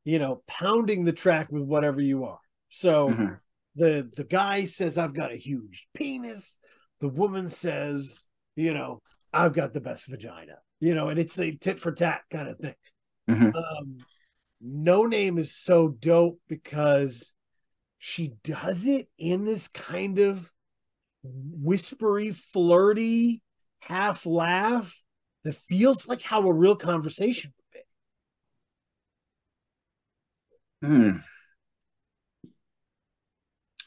you 0.04 0.20
know 0.20 0.44
pounding 0.48 1.04
the 1.04 1.14
track 1.14 1.52
with 1.52 1.64
whatever 1.64 2.02
you 2.02 2.26
are. 2.26 2.40
So 2.70 3.10
Mhm. 3.10 3.40
the 3.76 4.10
the 4.16 4.24
guy 4.24 4.66
says 4.66 4.98
I've 4.98 5.14
got 5.14 5.32
a 5.32 5.38
huge 5.38 5.88
penis. 5.94 6.58
The 7.00 7.10
woman 7.10 7.50
says, 7.50 8.24
you 8.56 8.74
know, 8.74 9.02
I've 9.34 9.54
got 9.54 9.74
the 9.74 9.82
best 9.82 10.08
vagina. 10.08 10.58
You 10.80 10.94
know, 10.94 11.10
and 11.10 11.20
it's 11.20 11.40
a 11.40 11.52
tit 11.52 11.80
for 11.80 11.92
tat 11.92 12.22
kind 12.30 12.50
of 12.50 12.60
thing. 12.60 12.76
Mhm. 13.30 13.56
Um, 13.56 14.06
Noname 14.64 15.40
is 15.40 15.56
so 15.56 15.90
dope 15.90 16.40
because 16.48 17.34
she 17.98 18.34
does 18.44 18.86
it 18.86 19.10
in 19.18 19.46
this 19.46 19.68
kind 19.68 20.20
of 20.20 20.52
whispery, 21.24 22.32
flirty, 22.32 23.42
half 23.88 24.26
laugh 24.26 25.04
that 25.44 25.56
feels 25.56 26.08
like 26.08 26.22
how 26.22 26.48
a 26.48 26.54
real 26.54 26.76
conversation 26.76 27.54
would 30.82 30.88
be. 30.88 30.88
Hmm. 30.88 31.18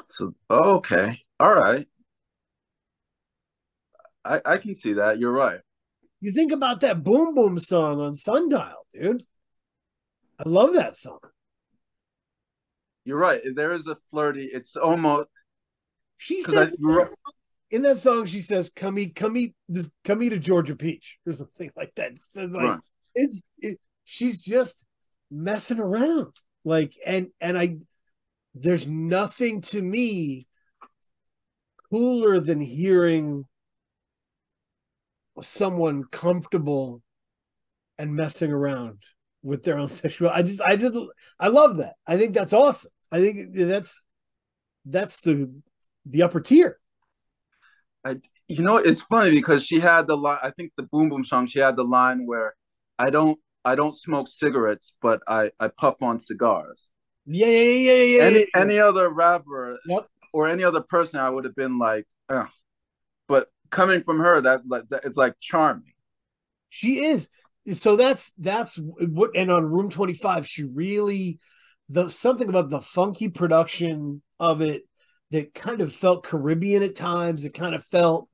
So 0.08 0.34
okay, 0.50 1.20
all 1.40 1.54
right. 1.54 1.86
I 4.24 4.40
I 4.44 4.56
can 4.58 4.74
see 4.74 4.94
that. 4.94 5.18
You're 5.18 5.32
right. 5.32 5.60
You 6.20 6.32
think 6.32 6.52
about 6.52 6.80
that 6.80 7.04
boom 7.04 7.34
boom 7.34 7.58
song 7.58 8.00
on 8.00 8.14
Sundial, 8.14 8.86
dude. 8.92 9.24
I 10.38 10.48
love 10.48 10.74
that 10.74 10.94
song. 10.94 11.18
You're 13.04 13.18
right. 13.18 13.40
There 13.54 13.72
is 13.72 13.86
a 13.86 13.96
flirty. 14.10 14.44
It's 14.44 14.76
almost 14.76 15.28
She 16.18 16.42
says 16.42 16.76
I- 16.84 17.04
in 17.70 17.82
that, 17.82 17.98
song, 17.98 18.12
in 18.16 18.16
that 18.16 18.26
song, 18.26 18.26
she 18.26 18.40
says, 18.40 18.70
"Come 18.70 18.98
eat, 18.98 19.14
come 19.14 19.36
eat 19.36 19.54
this, 19.68 19.90
come 20.04 20.22
eat 20.22 20.32
a 20.32 20.38
Georgia 20.38 20.76
peach," 20.76 21.18
or 21.26 21.32
something 21.32 21.70
like 21.76 21.94
that. 21.96 22.16
She 22.16 22.24
says 22.24 22.50
like 22.50 22.64
right. 22.64 22.80
it's 23.14 23.40
it, 23.58 23.78
she's 24.04 24.40
just 24.40 24.84
messing 25.30 25.78
around, 25.78 26.34
like 26.64 26.94
and 27.04 27.28
and 27.40 27.58
I 27.58 27.78
there's 28.54 28.86
nothing 28.86 29.60
to 29.62 29.82
me 29.82 30.46
cooler 31.90 32.40
than 32.40 32.60
hearing 32.60 33.44
someone 35.40 36.04
comfortable 36.10 37.02
and 37.98 38.14
messing 38.14 38.52
around 38.52 39.02
with 39.42 39.62
their 39.62 39.78
own 39.78 39.88
sexual. 39.88 40.30
I 40.30 40.42
just 40.42 40.60
I 40.60 40.76
just 40.76 40.94
I 41.38 41.48
love 41.48 41.76
that. 41.78 41.94
I 42.06 42.16
think 42.16 42.34
that's 42.34 42.52
awesome. 42.52 42.90
I 43.10 43.20
think 43.20 43.54
that's 43.54 44.00
that's 44.84 45.20
the 45.20 45.52
the 46.06 46.22
upper 46.22 46.40
tier. 46.40 46.78
I, 48.04 48.16
you 48.46 48.62
know, 48.62 48.76
it's 48.76 49.02
funny 49.02 49.32
because 49.32 49.64
she 49.64 49.80
had 49.80 50.06
the 50.06 50.16
line. 50.16 50.38
I 50.42 50.50
think 50.50 50.72
the 50.76 50.84
Boom 50.84 51.08
Boom 51.08 51.24
song. 51.24 51.46
She 51.46 51.58
had 51.58 51.76
the 51.76 51.84
line 51.84 52.26
where 52.26 52.54
I 52.98 53.10
don't, 53.10 53.38
I 53.64 53.74
don't 53.74 53.94
smoke 53.94 54.28
cigarettes, 54.28 54.94
but 55.02 55.22
I, 55.26 55.50
I 55.60 55.68
puff 55.68 56.02
on 56.02 56.20
cigars. 56.20 56.90
Yeah, 57.26 57.46
yeah, 57.46 57.60
yeah, 57.60 57.92
yeah, 57.92 58.04
yeah. 58.04 58.22
any, 58.22 58.38
yeah. 58.38 58.44
any 58.54 58.78
other 58.78 59.10
rapper 59.10 59.78
Yep. 59.86 60.06
or 60.32 60.48
any 60.48 60.64
other 60.64 60.80
person, 60.80 61.20
I 61.20 61.28
would 61.28 61.44
have 61.44 61.54
been 61.54 61.78
like, 61.78 62.06
Ugh. 62.28 62.48
but 63.26 63.48
coming 63.70 64.02
from 64.02 64.20
her, 64.20 64.40
that, 64.40 64.62
like, 64.66 64.88
that 64.88 65.04
it's 65.04 65.16
like 65.16 65.34
charming. 65.40 65.92
She 66.70 67.04
is. 67.04 67.28
So 67.74 67.96
that's 67.96 68.32
that's 68.38 68.78
what 68.78 69.36
and 69.36 69.50
on 69.50 69.64
room 69.64 69.90
25 69.90 70.46
she 70.46 70.64
really 70.64 71.38
the 71.90 72.08
something 72.08 72.48
about 72.48 72.70
the 72.70 72.80
funky 72.80 73.28
production 73.28 74.22
of 74.40 74.62
it 74.62 74.82
that 75.30 75.54
kind 75.54 75.80
of 75.80 75.94
felt 75.94 76.24
Caribbean 76.24 76.82
at 76.82 76.94
times. 76.94 77.44
It 77.44 77.54
kind 77.54 77.74
of 77.74 77.84
felt, 77.84 78.28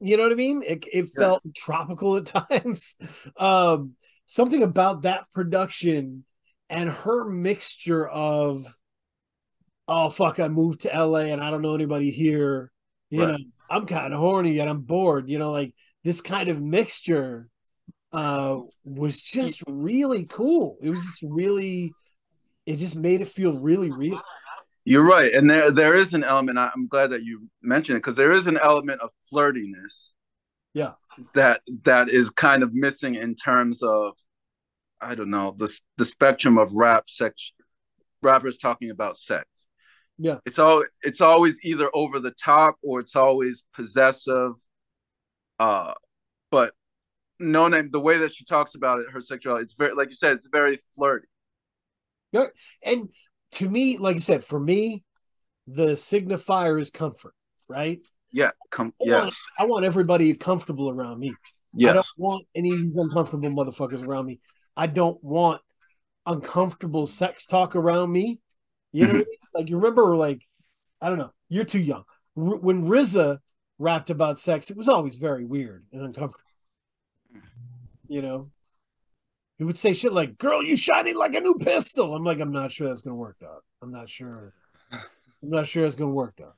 you 0.00 0.16
know 0.16 0.24
what 0.24 0.32
I 0.32 0.36
mean? 0.36 0.62
It 0.66 0.84
it 0.92 1.08
Yeah. 1.16 1.28
felt 1.28 1.42
tropical 1.56 2.16
at 2.16 2.26
times. 2.50 2.96
Um 3.36 3.94
something 4.26 4.62
about 4.62 5.02
that 5.02 5.30
production 5.32 6.24
and 6.68 6.90
her 6.90 7.24
mixture 7.24 8.06
of 8.08 8.66
oh 9.88 10.10
fuck, 10.10 10.38
I 10.40 10.48
moved 10.48 10.80
to 10.82 10.94
LA 10.94 11.32
and 11.32 11.42
I 11.42 11.50
don't 11.50 11.62
know 11.62 11.74
anybody 11.74 12.10
here. 12.10 12.70
You 13.10 13.26
Right. 13.26 13.26
know, 13.26 13.38
I'm 13.70 13.86
kind 13.86 14.12
of 14.12 14.20
horny 14.20 14.58
and 14.58 14.68
I'm 14.70 14.80
bored, 14.82 15.28
you 15.28 15.38
know, 15.38 15.52
like 15.52 15.74
this 16.04 16.20
kind 16.20 16.48
of 16.48 16.60
mixture 16.60 17.48
uh 18.12 18.58
was 18.84 19.20
just 19.22 19.62
really 19.68 20.26
cool. 20.26 20.78
It 20.82 20.90
was 20.90 21.04
just 21.06 21.22
really 21.22 21.96
it 22.66 22.76
just 22.76 22.96
made 22.96 23.22
it 23.22 23.28
feel 23.28 23.54
really 23.54 23.92
real. 23.92 24.20
You're 24.88 25.02
right, 25.02 25.32
and 25.32 25.50
there 25.50 25.72
there 25.72 25.94
is 25.94 26.14
an 26.14 26.22
element. 26.22 26.58
I'm 26.58 26.86
glad 26.86 27.10
that 27.10 27.24
you 27.24 27.48
mentioned 27.60 27.96
it 27.96 28.04
because 28.04 28.14
there 28.14 28.30
is 28.30 28.46
an 28.46 28.56
element 28.56 29.00
of 29.00 29.10
flirtiness. 29.32 30.12
Yeah. 30.74 30.92
That 31.34 31.62
that 31.82 32.08
is 32.08 32.30
kind 32.30 32.62
of 32.62 32.72
missing 32.72 33.16
in 33.16 33.34
terms 33.34 33.82
of, 33.82 34.12
I 35.00 35.16
don't 35.16 35.30
know, 35.30 35.56
the 35.58 35.76
the 35.96 36.04
spectrum 36.04 36.56
of 36.56 36.72
rap 36.72 37.10
sex, 37.10 37.52
rappers 38.22 38.58
talking 38.58 38.90
about 38.90 39.16
sex. 39.16 39.66
Yeah. 40.18 40.36
It's 40.46 40.60
all 40.60 40.84
it's 41.02 41.20
always 41.20 41.58
either 41.64 41.90
over 41.92 42.20
the 42.20 42.30
top 42.30 42.76
or 42.80 43.00
it's 43.00 43.16
always 43.16 43.64
possessive. 43.74 44.52
Uh 45.58 45.94
but 46.52 46.74
Noname 47.42 47.90
the 47.90 48.00
way 48.00 48.18
that 48.18 48.36
she 48.36 48.44
talks 48.44 48.76
about 48.76 49.00
it, 49.00 49.10
her 49.10 49.20
sexuality, 49.20 49.64
it's 49.64 49.74
very 49.74 49.94
like 49.94 50.10
you 50.10 50.16
said, 50.16 50.36
it's 50.36 50.48
very 50.52 50.78
flirty. 50.94 51.26
Yeah, 52.30 52.46
and 52.84 53.08
to 53.52 53.68
me, 53.68 53.98
like 53.98 54.16
I 54.16 54.20
said, 54.20 54.44
for 54.44 54.58
me, 54.58 55.02
the 55.66 55.88
signifier 55.88 56.80
is 56.80 56.90
comfort, 56.90 57.34
right? 57.68 58.06
Yeah. 58.32 58.50
Come 58.70 58.92
I 59.00 59.04
yes. 59.06 59.22
want, 59.22 59.34
I 59.58 59.64
want 59.66 59.84
everybody 59.84 60.34
comfortable 60.34 60.90
around 60.90 61.18
me. 61.18 61.34
Yes. 61.74 61.90
I 61.90 61.94
don't 61.94 62.06
want 62.16 62.46
any 62.54 62.72
of 62.72 62.78
these 62.80 62.96
uncomfortable 62.96 63.50
motherfuckers 63.50 64.06
around 64.06 64.26
me. 64.26 64.40
I 64.76 64.86
don't 64.86 65.22
want 65.22 65.60
uncomfortable 66.26 67.06
sex 67.06 67.46
talk 67.46 67.76
around 67.76 68.10
me. 68.10 68.40
You 68.92 69.06
know 69.06 69.08
what 69.08 69.16
I 69.16 69.20
mm-hmm. 69.20 69.30
mean? 69.30 69.38
Like 69.54 69.70
you 69.70 69.76
remember, 69.76 70.16
like 70.16 70.42
I 71.00 71.08
don't 71.08 71.18
know, 71.18 71.32
you're 71.48 71.64
too 71.64 71.80
young. 71.80 72.04
R- 72.36 72.56
when 72.56 72.84
RZA 72.84 73.38
rapped 73.78 74.10
about 74.10 74.38
sex, 74.38 74.70
it 74.70 74.76
was 74.76 74.88
always 74.88 75.16
very 75.16 75.44
weird 75.44 75.84
and 75.92 76.02
uncomfortable. 76.02 76.40
Mm-hmm. 77.34 78.12
You 78.12 78.22
know, 78.22 78.44
he 79.58 79.64
would 79.64 79.76
say 79.76 79.92
shit 79.92 80.12
like, 80.12 80.38
"Girl, 80.38 80.62
you 80.62 80.76
shining 80.76 81.16
like 81.16 81.34
a 81.34 81.40
new 81.40 81.54
pistol." 81.54 82.14
I'm 82.14 82.24
like, 82.24 82.40
I'm 82.40 82.52
not 82.52 82.72
sure 82.72 82.88
that's 82.88 83.02
gonna 83.02 83.16
work 83.16 83.38
out. 83.44 83.64
I'm 83.82 83.90
not 83.90 84.08
sure. 84.08 84.52
I'm 84.92 85.00
not 85.50 85.66
sure 85.66 85.84
it's 85.84 85.96
gonna 85.96 86.10
work 86.10 86.40
out. 86.42 86.56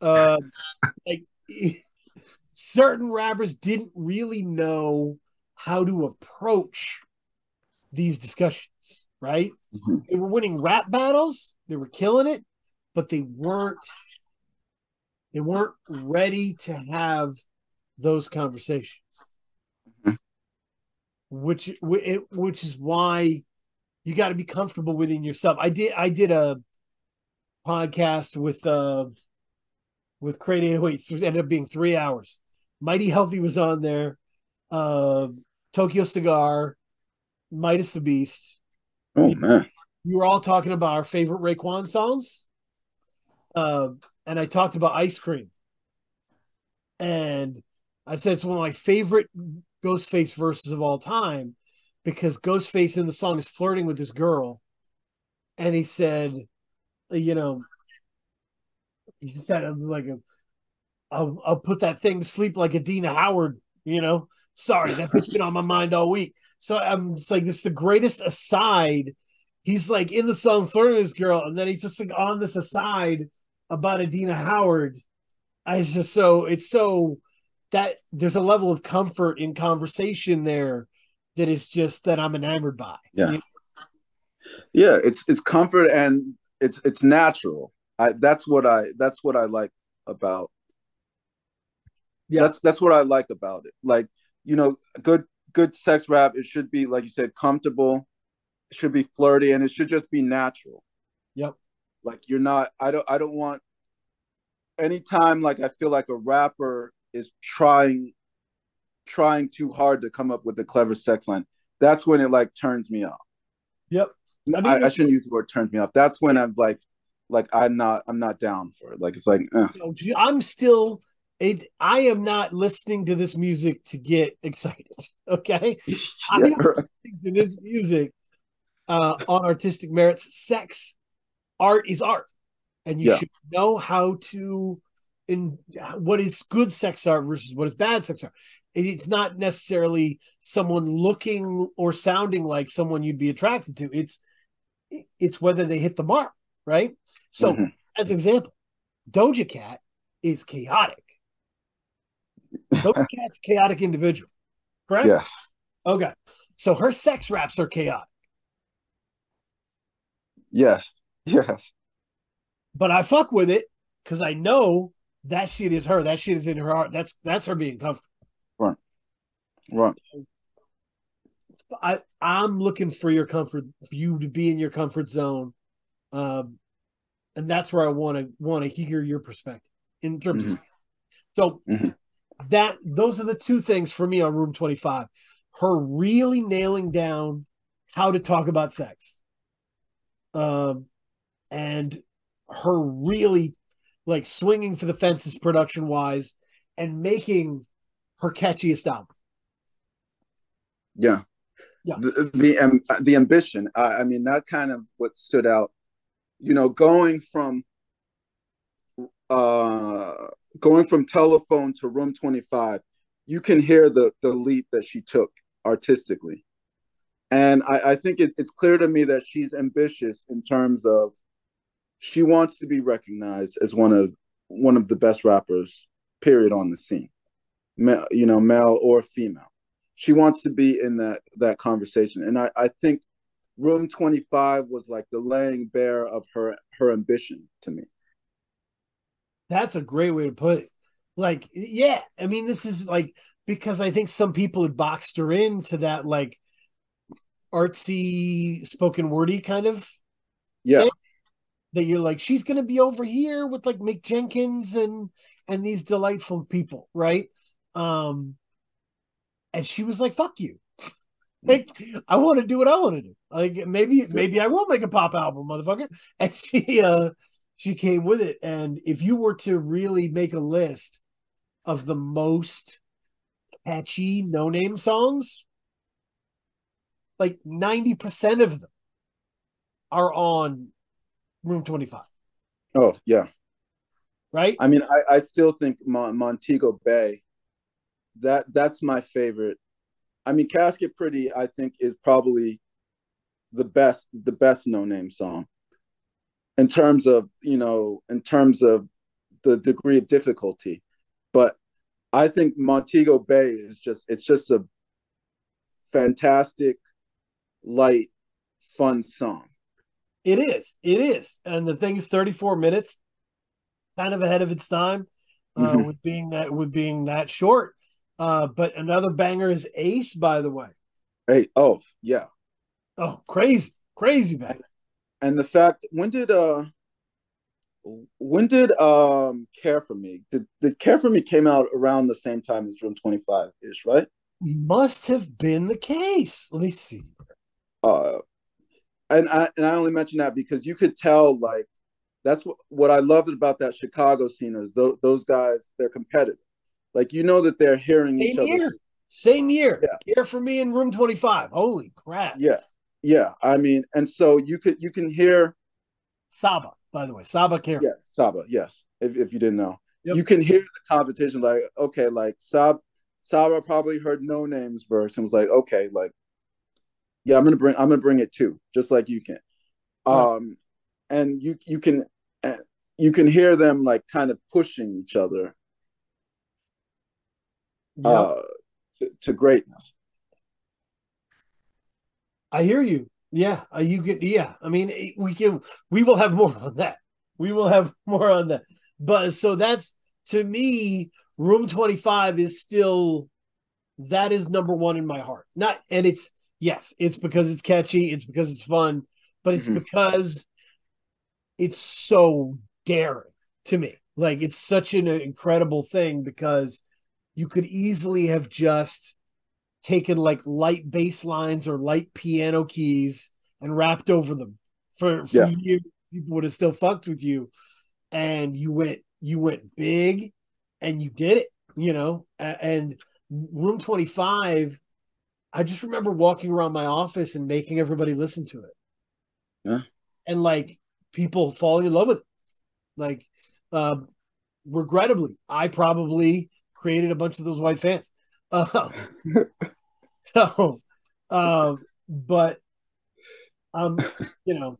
Uh, 0.00 0.38
like 1.06 1.24
certain 2.54 3.10
rappers 3.10 3.54
didn't 3.54 3.92
really 3.94 4.42
know 4.42 5.18
how 5.54 5.84
to 5.84 6.06
approach 6.06 7.00
these 7.92 8.18
discussions, 8.18 9.04
right? 9.20 9.52
Mhm. 9.74 10.06
They 10.08 10.16
were 10.16 10.28
winning 10.28 10.60
rap 10.60 10.90
battles, 10.90 11.54
they 11.68 11.76
were 11.76 11.88
killing 11.88 12.26
it, 12.26 12.44
but 12.94 13.08
they 13.08 13.20
weren't 13.20 13.78
they 15.32 15.40
weren't 15.40 15.74
ready 15.88 16.54
to 16.54 16.72
have 16.74 17.36
those 17.98 18.28
conversations. 18.28 19.00
Which 21.42 21.70
which 21.82 22.64
is 22.64 22.76
why 22.78 23.42
you 24.04 24.14
got 24.14 24.30
to 24.30 24.34
be 24.34 24.44
comfortable 24.44 24.96
within 24.96 25.24
yourself. 25.24 25.58
I 25.60 25.68
did 25.68 25.92
I 25.92 26.08
did 26.08 26.30
a 26.30 26.56
podcast 27.66 28.36
with 28.36 28.66
uh 28.66 29.06
with 30.20 30.38
Crate 30.38 30.64
808 30.64 31.10
it 31.10 31.22
ended 31.22 31.42
up 31.42 31.48
being 31.48 31.66
three 31.66 31.96
hours. 31.96 32.38
Mighty 32.80 33.08
Healthy 33.08 33.40
was 33.40 33.58
on 33.58 33.80
there, 33.80 34.18
uh, 34.70 35.28
Tokyo 35.72 36.04
Cigar, 36.04 36.76
Midas 37.50 37.92
the 37.92 38.00
Beast. 38.00 38.60
Oh 39.14 39.34
man. 39.34 39.68
We 40.04 40.14
were 40.14 40.24
all 40.24 40.40
talking 40.40 40.72
about 40.72 40.92
our 40.92 41.04
favorite 41.04 41.40
Raekwon 41.40 41.88
songs. 41.88 42.46
Uh, 43.54 43.88
and 44.24 44.38
I 44.38 44.46
talked 44.46 44.76
about 44.76 44.94
ice 44.94 45.18
cream. 45.18 45.50
And 46.98 47.62
I 48.06 48.14
said 48.14 48.34
it's 48.34 48.44
one 48.44 48.56
of 48.56 48.62
my 48.62 48.70
favorite 48.70 49.28
Ghostface 49.86 50.34
verses 50.34 50.72
of 50.72 50.82
all 50.82 50.98
time 50.98 51.54
because 52.04 52.38
Ghostface 52.38 52.96
in 52.96 53.06
the 53.06 53.12
song 53.12 53.38
is 53.38 53.48
flirting 53.48 53.86
with 53.86 53.96
this 53.96 54.12
girl. 54.12 54.60
And 55.58 55.74
he 55.74 55.84
said, 55.84 56.34
you 57.10 57.34
know, 57.34 57.62
he 59.20 59.34
said 59.40 59.64
like 59.78 60.06
a 60.06 60.18
I'll 61.10 61.40
I'll 61.46 61.56
put 61.60 61.80
that 61.80 62.02
thing 62.02 62.20
to 62.20 62.26
sleep 62.26 62.56
like 62.56 62.74
Adina 62.74 63.14
Howard, 63.14 63.60
you 63.84 64.00
know. 64.00 64.28
Sorry, 64.54 64.92
that 64.94 65.10
bitch 65.10 65.30
been 65.32 65.42
on 65.42 65.52
my 65.52 65.62
mind 65.62 65.94
all 65.94 66.10
week. 66.10 66.34
So 66.58 66.78
I'm 66.78 67.16
just 67.16 67.30
like, 67.30 67.44
this 67.44 67.58
is 67.58 67.62
the 67.62 67.70
greatest 67.70 68.20
aside. 68.20 69.14
He's 69.62 69.90
like 69.90 70.12
in 70.12 70.26
the 70.26 70.34
song 70.34 70.64
flirting 70.64 70.96
with 70.96 71.04
this 71.04 71.12
girl, 71.12 71.44
and 71.44 71.56
then 71.56 71.68
he's 71.68 71.82
just 71.82 72.00
like 72.00 72.10
on 72.16 72.40
this 72.40 72.56
aside 72.56 73.20
about 73.70 74.00
Adina 74.00 74.34
Howard. 74.34 74.98
I 75.64 75.82
just 75.82 76.12
so 76.12 76.46
it's 76.46 76.70
so 76.70 77.18
that 77.72 77.96
there's 78.12 78.36
a 78.36 78.40
level 78.40 78.70
of 78.70 78.82
comfort 78.82 79.38
in 79.38 79.54
conversation 79.54 80.44
there 80.44 80.86
that 81.36 81.48
is 81.48 81.66
just 81.66 82.04
that 82.04 82.18
I'm 82.18 82.34
enamored 82.34 82.76
by. 82.76 82.96
Yeah. 83.12 83.26
You 83.26 83.32
know? 83.32 83.40
Yeah, 84.72 84.98
it's 85.02 85.24
it's 85.28 85.40
comfort 85.40 85.90
and 85.92 86.34
it's 86.60 86.80
it's 86.84 87.02
natural. 87.02 87.72
I 87.98 88.10
that's 88.18 88.46
what 88.46 88.64
I 88.66 88.84
that's 88.96 89.24
what 89.24 89.36
I 89.36 89.46
like 89.46 89.72
about 90.06 90.50
Yeah. 92.28 92.42
that's 92.42 92.60
that's 92.60 92.80
what 92.80 92.92
I 92.92 93.00
like 93.02 93.26
about 93.30 93.66
it. 93.66 93.74
Like, 93.82 94.06
you 94.44 94.56
know, 94.56 94.76
good 95.02 95.24
good 95.52 95.74
sex 95.74 96.08
rap, 96.08 96.32
it 96.36 96.44
should 96.44 96.70
be 96.70 96.86
like 96.86 97.02
you 97.02 97.10
said, 97.10 97.34
comfortable, 97.34 98.06
it 98.70 98.76
should 98.76 98.92
be 98.92 99.02
flirty, 99.16 99.52
and 99.52 99.64
it 99.64 99.70
should 99.70 99.88
just 99.88 100.10
be 100.10 100.22
natural. 100.22 100.82
Yep. 101.34 101.54
Like 102.04 102.22
you're 102.28 102.38
not 102.38 102.70
I 102.78 102.92
don't 102.92 103.04
I 103.08 103.18
don't 103.18 103.36
want 103.36 103.60
anytime 104.78 105.42
like 105.42 105.58
I 105.60 105.68
feel 105.68 105.90
like 105.90 106.08
a 106.08 106.14
rapper 106.14 106.92
is 107.12 107.30
trying 107.42 108.12
trying 109.06 109.48
too 109.48 109.72
hard 109.72 110.02
to 110.02 110.10
come 110.10 110.30
up 110.30 110.44
with 110.44 110.58
a 110.58 110.64
clever 110.64 110.94
sex 110.94 111.28
line, 111.28 111.46
that's 111.80 112.06
when 112.06 112.20
it 112.20 112.30
like 112.30 112.50
turns 112.54 112.90
me 112.90 113.04
off. 113.04 113.16
Yep. 113.90 114.08
I 114.54 114.58
I, 114.60 114.86
I, 114.86 114.88
shouldn't 114.88 115.12
use 115.12 115.24
the 115.24 115.30
word 115.30 115.48
turns 115.48 115.72
me 115.72 115.78
off. 115.78 115.92
That's 115.92 116.20
when 116.20 116.36
I'm 116.36 116.54
like 116.56 116.78
like 117.28 117.48
I'm 117.52 117.76
not 117.76 118.02
I'm 118.06 118.18
not 118.18 118.38
down 118.38 118.72
for 118.78 118.92
it. 118.92 119.00
Like 119.00 119.16
it's 119.16 119.26
like 119.26 119.42
eh. 119.54 119.66
I'm 120.16 120.40
still 120.40 121.00
it 121.40 121.64
I 121.80 122.00
am 122.00 122.24
not 122.24 122.52
listening 122.52 123.06
to 123.06 123.14
this 123.14 123.36
music 123.36 123.84
to 123.86 123.98
get 123.98 124.38
excited. 124.42 124.86
Okay. 125.28 125.76
Yeah, 126.38 126.48
don't 126.48 126.90
think 127.02 127.22
to 127.24 127.30
this 127.30 127.56
music 127.60 128.12
uh 128.88 129.14
on 129.26 129.44
artistic 129.44 129.90
merits. 129.90 130.36
Sex 130.46 130.96
art 131.58 131.88
is 131.88 132.02
art. 132.02 132.26
And 132.84 133.00
you 133.00 133.10
Yeah. 133.10 133.18
should 133.18 133.30
know 133.50 133.76
how 133.76 134.18
to 134.20 134.80
in 135.28 135.58
what 135.98 136.20
is 136.20 136.42
good 136.42 136.72
sex 136.72 137.06
art 137.06 137.24
versus 137.24 137.54
what 137.54 137.66
is 137.66 137.74
bad 137.74 138.04
sex 138.04 138.22
art. 138.22 138.32
It's 138.74 139.06
not 139.08 139.38
necessarily 139.38 140.20
someone 140.40 140.84
looking 140.86 141.68
or 141.76 141.92
sounding 141.92 142.44
like 142.44 142.68
someone 142.68 143.02
you'd 143.02 143.18
be 143.18 143.30
attracted 143.30 143.76
to. 143.78 143.90
It's 143.92 144.20
it's 145.18 145.40
whether 145.40 145.64
they 145.64 145.78
hit 145.78 145.96
the 145.96 146.04
mark, 146.04 146.32
right? 146.66 146.96
So 147.32 147.54
Mhm. 147.54 147.72
as 147.98 148.10
an 148.10 148.16
example, 148.16 148.54
Doja 149.10 149.48
Cat 149.48 149.80
is 150.22 150.44
chaotic. 150.44 151.02
Doja 152.74 153.06
Cat's 153.12 153.38
a 153.38 153.40
chaotic 153.40 153.82
individual, 153.82 154.30
correct? 154.88 155.06
yes. 155.06 155.34
Okay. 155.84 156.12
So 156.56 156.74
her 156.74 156.92
sex 156.92 157.30
raps 157.30 157.58
are 157.58 157.66
chaotic, 157.66 158.08
Yes. 160.50 160.92
Yes. 161.26 161.72
but 162.74 162.90
I 162.92 163.02
fuck 163.02 163.32
with 163.32 163.50
it 163.50 163.64
because 164.04 164.22
I 164.22 164.34
know 164.34 164.92
that 165.28 165.48
shit 165.50 165.72
is 165.72 165.86
her. 165.86 166.02
That 166.02 166.20
shit 166.20 166.36
is 166.36 166.46
in 166.46 166.56
her 166.58 166.74
heart. 166.74 166.92
That's 166.92 167.14
that's 167.24 167.46
her 167.46 167.54
being 167.54 167.78
comfortable. 167.78 168.08
Right. 168.58 168.76
Right. 169.72 169.94
I 171.82 172.00
I'm 172.20 172.60
looking 172.60 172.90
for 172.90 173.10
your 173.10 173.26
comfort, 173.26 173.64
for 173.88 173.94
you 173.94 174.18
to 174.20 174.28
be 174.28 174.50
in 174.50 174.58
your 174.58 174.70
comfort 174.70 175.08
zone, 175.08 175.52
um, 176.12 176.58
and 177.34 177.50
that's 177.50 177.72
where 177.72 177.86
I 177.86 177.90
want 177.90 178.18
to 178.18 178.28
want 178.38 178.64
to 178.64 178.68
hear 178.68 179.02
your 179.02 179.20
perspective 179.20 179.62
in 180.02 180.20
terms 180.20 180.44
of. 180.44 180.60
So 181.34 181.62
Mhm. 181.68 181.94
that 182.48 182.78
those 182.84 183.20
are 183.20 183.24
the 183.24 183.34
two 183.34 183.60
things 183.60 183.92
for 183.92 184.06
me 184.06 184.20
on 184.20 184.34
Room 184.34 184.52
Twenty 184.52 184.74
Five. 184.74 185.08
Her 185.60 185.76
really 185.76 186.40
nailing 186.40 186.90
down 186.90 187.46
how 187.92 188.12
to 188.12 188.18
talk 188.18 188.48
about 188.48 188.74
sex, 188.74 189.20
um, 190.34 190.86
and 191.50 192.00
her 192.48 192.78
really 192.78 193.54
like 194.06 194.26
swinging 194.26 194.76
for 194.76 194.86
the 194.86 194.94
fences 194.94 195.38
production 195.38 195.88
wise, 195.88 196.34
and 196.78 197.02
making 197.02 197.64
her 198.20 198.30
catchiest 198.30 198.86
album. 198.86 199.14
Yeah. 200.96 201.22
Yeah. 201.84 201.96
The 201.98 202.30
the, 202.32 202.58
um, 202.58 202.80
the 203.00 203.16
ambition. 203.16 203.68
I, 203.74 203.98
I 203.98 204.04
mean, 204.04 204.24
that 204.24 204.46
kind 204.46 204.72
of 204.72 204.82
what 204.96 205.18
stood 205.18 205.46
out. 205.46 205.72
You 206.40 206.54
know, 206.54 206.68
going 206.68 207.20
from 207.20 207.64
uh 209.30 210.14
going 210.60 210.86
from 210.86 211.06
Telefone 211.06 211.74
to 211.80 211.88
room 211.88 212.14
25 212.14 212.80
you 213.26 213.40
can 213.40 213.60
hear 213.60 213.90
the 213.90 214.12
the 214.22 214.30
leap 214.30 214.66
that 214.72 214.86
she 214.86 215.00
took 215.00 215.30
artistically 215.64 216.44
and 217.30 217.62
i 217.66 217.90
i 217.90 217.96
think 217.96 218.20
it, 218.20 218.32
it's 218.38 218.50
clear 218.50 218.78
to 218.78 218.86
me 218.86 219.04
that 219.04 219.24
she's 219.26 219.52
ambitious 219.52 220.24
in 220.28 220.42
terms 220.42 220.86
of 220.86 221.12
she 221.98 222.22
wants 222.22 222.58
to 222.58 222.66
be 222.66 222.80
recognized 222.80 223.58
as 223.62 223.74
one 223.74 223.92
of 223.92 224.14
one 224.48 224.76
of 224.76 224.88
the 224.88 224.96
best 224.96 225.24
rappers 225.24 225.86
period 226.20 226.52
on 226.52 226.70
the 226.70 226.76
scene. 226.76 227.08
Ma- 227.76 228.06
you 228.10 228.26
know 228.26 228.40
male 228.40 228.78
or 228.82 229.02
female. 229.02 229.52
She 229.94 230.12
wants 230.12 230.42
to 230.42 230.50
be 230.50 230.78
in 230.80 230.96
that 230.98 231.20
that 231.36 231.58
conversation. 231.58 232.22
And 232.22 232.38
i 232.38 232.50
i 232.56 232.68
think 232.80 233.00
room 233.58 233.88
25 233.88 234.66
was 234.68 234.88
like 234.88 235.06
the 235.10 235.18
laying 235.18 235.66
bare 235.66 236.06
of 236.06 236.24
her 236.34 236.56
her 236.78 236.92
ambition 236.92 237.48
to 237.62 237.70
me. 237.70 237.84
That's 239.48 239.76
a 239.76 239.80
great 239.80 240.10
way 240.10 240.26
to 240.26 240.32
put 240.32 240.58
it. 240.58 240.72
Like, 241.16 241.48
yeah, 241.54 242.02
I 242.18 242.26
mean, 242.26 242.46
this 242.46 242.66
is 242.66 242.86
like 242.86 243.14
because 243.46 243.80
I 243.80 243.90
think 243.90 244.08
some 244.08 244.32
people 244.32 244.62
had 244.62 244.76
boxed 244.76 245.16
her 245.16 245.32
into 245.32 245.78
that 245.78 246.04
like 246.04 246.38
artsy 247.52 248.66
spoken 248.66 249.08
wordy 249.08 249.40
kind 249.40 249.66
of. 249.66 249.88
yeah 250.64 250.88
that 251.76 251.84
you're 251.84 252.00
like 252.00 252.20
she's 252.20 252.42
gonna 252.42 252.62
be 252.62 252.80
over 252.80 253.04
here 253.04 253.46
with 253.46 253.66
like 253.66 253.78
Mick 253.78 254.02
Jenkins 254.02 254.74
and 254.74 255.10
and 255.46 255.64
these 255.64 255.84
delightful 255.84 256.44
people, 256.44 256.88
right? 256.94 257.28
Um, 257.74 258.36
and 259.52 259.66
she 259.66 259.84
was 259.84 260.00
like, 260.00 260.14
"Fuck 260.14 260.40
you." 260.40 260.58
Like 261.42 261.68
I 262.08 262.16
want 262.16 262.40
to 262.40 262.46
do 262.46 262.58
what 262.58 262.66
I 262.66 262.78
want 262.78 262.96
to 262.96 263.02
do. 263.02 263.14
Like 263.30 263.66
maybe 263.66 264.06
maybe 264.08 264.40
I 264.40 264.46
will 264.48 264.66
make 264.66 264.82
a 264.82 264.88
pop 264.88 265.14
album, 265.14 265.48
motherfucker. 265.48 265.88
And 266.18 266.34
she 266.34 266.80
uh 266.80 267.10
she 267.56 267.74
came 267.74 268.04
with 268.04 268.20
it. 268.22 268.38
And 268.42 268.80
if 268.84 269.02
you 269.02 269.16
were 269.16 269.34
to 269.36 269.58
really 269.58 270.08
make 270.08 270.32
a 270.32 270.40
list 270.40 270.98
of 271.64 271.84
the 271.86 271.94
most 271.94 272.80
catchy 273.66 274.22
Noname 274.22 274.78
songs, 274.78 275.44
like 277.18 277.38
90% 277.46 278.42
of 278.42 278.60
them 278.60 278.70
are 279.92 280.12
on 280.12 280.68
Room 281.46 281.62
25, 281.62 282.00
Oh 282.78 282.96
yeah. 283.06 283.28
right? 284.32 284.56
I 284.58 284.66
mean, 284.66 284.82
I, 284.82 285.14
I 285.14 285.18
still 285.20 285.52
think 285.52 285.78
Mon- 285.86 286.16
Montego 286.16 286.80
Bay. 286.84 287.22
That 288.20 288.46
that's 288.52 288.82
my 288.82 289.00
favorite. 289.00 289.58
I 290.24 290.32
mean, 290.32 290.48
Casket 290.48 290.96
Pretty. 290.96 291.32
I 291.32 291.46
think 291.46 291.74
is 291.78 291.94
probably 292.02 292.60
the 293.52 293.64
best 293.64 294.08
the 294.12 294.32
best 294.32 294.66
Noname 294.66 295.12
song 295.12 295.46
in 296.58 296.66
terms 296.66 297.06
of 297.06 297.28
you 297.42 297.58
know 297.58 298.02
in 298.08 298.22
terms 298.22 298.62
of 298.62 298.88
the 299.44 299.56
degree 299.56 299.98
of 299.98 300.08
difficulty. 300.08 300.82
But 301.32 301.56
I 302.12 302.28
think 302.28 302.54
Montego 302.56 303.18
Bay 303.20 303.50
is 303.50 303.78
just 303.78 304.06
it's 304.08 304.24
just 304.24 304.50
a 304.50 304.64
fantastic, 305.92 306.78
light, 307.62 308.08
fun 308.76 309.02
song. 309.02 309.44
It 310.26 310.40
is. 310.40 310.76
It 310.82 311.00
is. 311.00 311.40
And 311.44 311.68
the 311.68 311.76
thing 311.76 311.96
is 311.96 312.08
34 312.08 312.56
minutes, 312.56 312.96
kind 313.96 314.12
of 314.12 314.22
ahead 314.22 314.42
of 314.42 314.50
its 314.50 314.66
time, 314.66 315.06
uh, 315.56 315.60
Mhm. 315.76 315.86
with 315.86 316.02
being 316.02 316.30
that 316.30 316.52
with 316.52 316.72
being 316.72 317.04
that 317.04 317.30
short. 317.30 317.74
Uh, 318.18 318.48
but 318.48 318.76
another 318.76 319.10
banger 319.10 319.50
is 319.50 319.68
Ace, 319.76 320.14
by 320.14 320.40
the 320.40 320.50
way. 320.50 320.66
Hey, 321.28 321.46
oh 321.54 321.80
yeah. 322.02 322.26
Oh, 322.98 323.22
crazy, 323.28 323.72
crazy 323.94 324.36
banger. 324.36 324.68
and 325.22 325.38
the 325.38 325.44
fact 325.44 325.86
when 325.92 326.10
did 326.10 326.30
uh 326.32 326.64
when 328.18 328.48
did 328.48 328.72
um 328.80 329.46
care 329.62 329.80
for 329.80 329.94
me 329.94 330.22
did, 330.32 330.44
did 330.60 330.76
care 330.80 330.98
for 330.98 331.08
me 331.08 331.22
came 331.22 331.46
out 331.46 331.68
around 331.72 332.08
the 332.08 332.14
same 332.16 332.42
time 332.42 332.68
as 332.68 332.82
room 332.82 332.94
25 332.96 333.50
ish 333.62 333.84
right 333.86 334.08
Must 334.40 335.06
have 335.06 335.38
been 335.38 335.68
the 335.68 335.76
case. 335.78 336.48
Let 336.50 336.62
me 336.62 336.70
see. 336.72 337.04
uh 337.84 338.18
and 339.10 339.28
i 339.28 339.48
and 339.56 339.66
i 339.66 339.72
only 339.74 339.92
mention 339.92 340.18
that 340.18 340.34
because 340.34 340.66
you 340.66 340.74
could 340.74 340.96
tell 340.96 341.38
like 341.38 341.66
that's 342.24 342.44
what, 342.44 342.56
what 342.68 342.90
i 342.90 342.98
loved 342.98 343.28
about 343.28 343.58
that 343.58 343.74
chicago 343.74 344.28
scene 344.28 344.56
is 344.56 344.72
those, 344.74 344.96
those 345.02 345.24
guys 345.24 345.72
they're 345.78 345.88
competitive 345.88 346.36
like 346.94 347.12
you 347.12 347.22
know 347.22 347.40
that 347.40 347.58
they're 347.58 347.76
hearing 347.76 348.20
each 348.20 348.36
Same 348.36 348.42
other 348.44 348.56
year. 348.56 348.72
Same 349.08 349.50
year. 349.50 349.80
Yeah. 349.82 350.14
Care 350.14 350.24
for 350.24 350.40
me 350.40 350.60
in 350.60 350.72
room 350.72 350.90
25. 350.90 351.50
Holy 351.50 351.92
crap. 351.94 352.34
yeah 352.38 352.58
yeah 353.02 353.32
i 353.42 353.56
mean 353.56 353.84
and 353.94 354.08
so 354.08 354.38
you 354.38 354.58
could 354.58 354.82
you 354.82 354.90
can 354.90 355.08
hear 355.08 355.54
Saba, 356.30 356.72
by 356.92 357.06
the 357.06 357.14
way. 357.14 357.22
Saba 357.22 357.58
care. 357.58 357.78
Yes, 357.82 358.08
Saba. 358.10 358.42
Yes, 358.48 358.82
if, 359.00 359.16
if 359.16 359.32
you 359.32 359.38
didn't 359.38 359.56
know, 359.56 359.78
Yep. 360.04 360.16
you 360.16 360.24
can 360.24 360.40
hear 360.40 360.60
the 360.60 360.94
competition. 360.94 361.40
Like, 361.40 361.62
okay, 361.78 362.08
like 362.08 362.34
Sab, 362.38 362.76
Saba 363.22 363.62
probably 363.62 363.98
heard 363.98 364.22
Noname's 364.22 364.84
verse 364.84 365.16
and 365.16 365.24
was 365.24 365.32
like, 365.32 365.48
okay, 365.48 365.88
like, 365.92 366.12
yeah, 367.26 367.36
I'm 367.36 367.42
gonna 367.42 367.56
bring, 367.56 367.74
I'm 367.76 367.88
gonna 367.88 368.00
bring 368.00 368.20
it 368.20 368.30
too, 368.30 368.60
just 368.72 368.92
like 368.92 369.08
you 369.08 369.20
can. 369.20 369.38
Um, 370.06 370.56
and 371.10 371.42
you 371.42 371.58
you 371.66 371.80
can 371.80 372.04
uh, 372.44 372.58
you 372.98 373.10
can 373.10 373.26
hear 373.26 373.56
them 373.56 373.82
like 373.82 374.02
kind 374.06 374.30
of 374.30 374.38
pushing 374.52 374.94
each 374.94 375.16
other 375.16 375.54
Yep. 377.96 378.06
uh 378.06 378.42
to, 379.00 379.10
to 379.22 379.32
greatness. 379.32 379.92
I 382.52 382.62
hear 382.62 382.80
you. 382.80 383.10
Yeah, 383.32 383.62
uh, 383.74 383.80
you 383.80 384.02
get. 384.02 384.22
Yeah, 384.22 384.54
I 384.62 384.68
mean, 384.68 384.92
eh, 384.94 385.10
we 385.16 385.34
can. 385.34 385.62
We 385.90 386.04
will 386.04 386.16
have 386.16 386.32
more 386.32 386.56
on 386.56 386.76
that. 386.76 386.98
We 387.38 387.52
will 387.52 387.68
have 387.68 387.92
more 388.06 388.30
on 388.30 388.48
that. 388.48 388.62
But 389.00 389.34
so 389.34 389.56
that's 389.56 389.96
to 390.26 390.44
me, 390.44 391.10
Room 391.38 391.66
Twenty 391.66 391.96
Five 391.96 392.38
is 392.38 392.60
still 392.60 393.28
that 393.98 394.30
is 394.30 394.48
number 394.48 394.74
one 394.74 394.96
in 394.96 395.06
my 395.06 395.18
heart. 395.18 395.46
Not, 395.56 395.80
and 395.90 396.06
it's 396.06 396.30
yes, 396.66 396.92
it's 396.98 397.16
because 397.16 397.50
it's 397.50 397.62
catchy. 397.62 398.10
It's 398.12 398.24
because 398.24 398.50
it's 398.50 398.62
fun, 398.64 399.02
but 399.44 399.54
it's 399.54 399.68
Mhm. 399.68 399.74
because 399.74 400.46
it's 401.58 401.78
so 401.78 402.58
daring 402.84 403.30
to 403.66 403.78
me. 403.78 403.94
Like 404.16 404.42
it's 404.42 404.58
such 404.58 404.94
an 404.94 405.06
incredible 405.06 405.82
thing 405.82 406.22
because 406.22 406.80
you 407.34 407.48
could 407.48 407.66
easily 407.66 408.26
have 408.28 408.48
just 408.48 409.16
taken 409.82 410.16
like 410.18 410.40
light 410.44 410.90
bass 410.90 411.24
lines 411.24 411.68
or 411.68 411.78
light 411.78 412.12
piano 412.14 412.64
keys 412.64 413.30
and 413.60 413.76
rapped 413.76 414.10
over 414.10 414.34
them 414.34 414.58
for, 414.98 415.26
for 415.26 415.36
Yeah. 415.36 415.48
years. 415.48 415.82
People 416.12 416.34
would 416.34 416.44
have 416.44 416.52
still 416.52 416.72
fucked 416.72 417.06
with 417.08 417.22
you, 417.22 417.50
and 418.10 418.56
you 418.56 418.72
went 418.72 419.00
you 419.20 419.38
went 419.38 419.74
big, 419.76 420.32
and 420.80 421.02
you 421.02 421.10
did 421.10 421.38
it. 421.38 421.48
You 421.76 421.92
know, 421.92 422.26
and 422.38 422.98
Room 423.30 423.78
Twenty 423.78 424.06
Five. 424.06 424.78
I 425.56 425.62
just 425.62 425.82
remember 425.82 426.10
walking 426.10 426.52
around 426.52 426.72
my 426.72 426.84
office 426.84 427.34
and 427.34 427.48
making 427.48 427.80
everybody 427.80 428.12
listen 428.12 428.44
to 428.48 428.58
it. 428.58 428.70
Yeah. 429.64 429.80
And 430.26 430.42
like 430.42 430.78
people 431.14 431.50
falling 431.50 431.86
in 431.86 431.94
love 431.94 432.08
with 432.08 432.18
it. 432.18 432.24
Like, 432.98 433.26
um, 433.72 434.08
regrettably, 434.66 435.34
I 435.48 435.68
probably 435.68 436.50
created 436.74 437.10
a 437.10 437.14
bunch 437.14 437.38
of 437.38 437.46
those 437.46 437.58
white 437.58 437.80
fans. 437.80 438.12
Uh, 438.52 438.90
so, 440.34 440.82
um, 441.30 441.78
but 442.06 442.58
um, 443.72 443.98
you 444.44 444.60
know, 444.60 444.78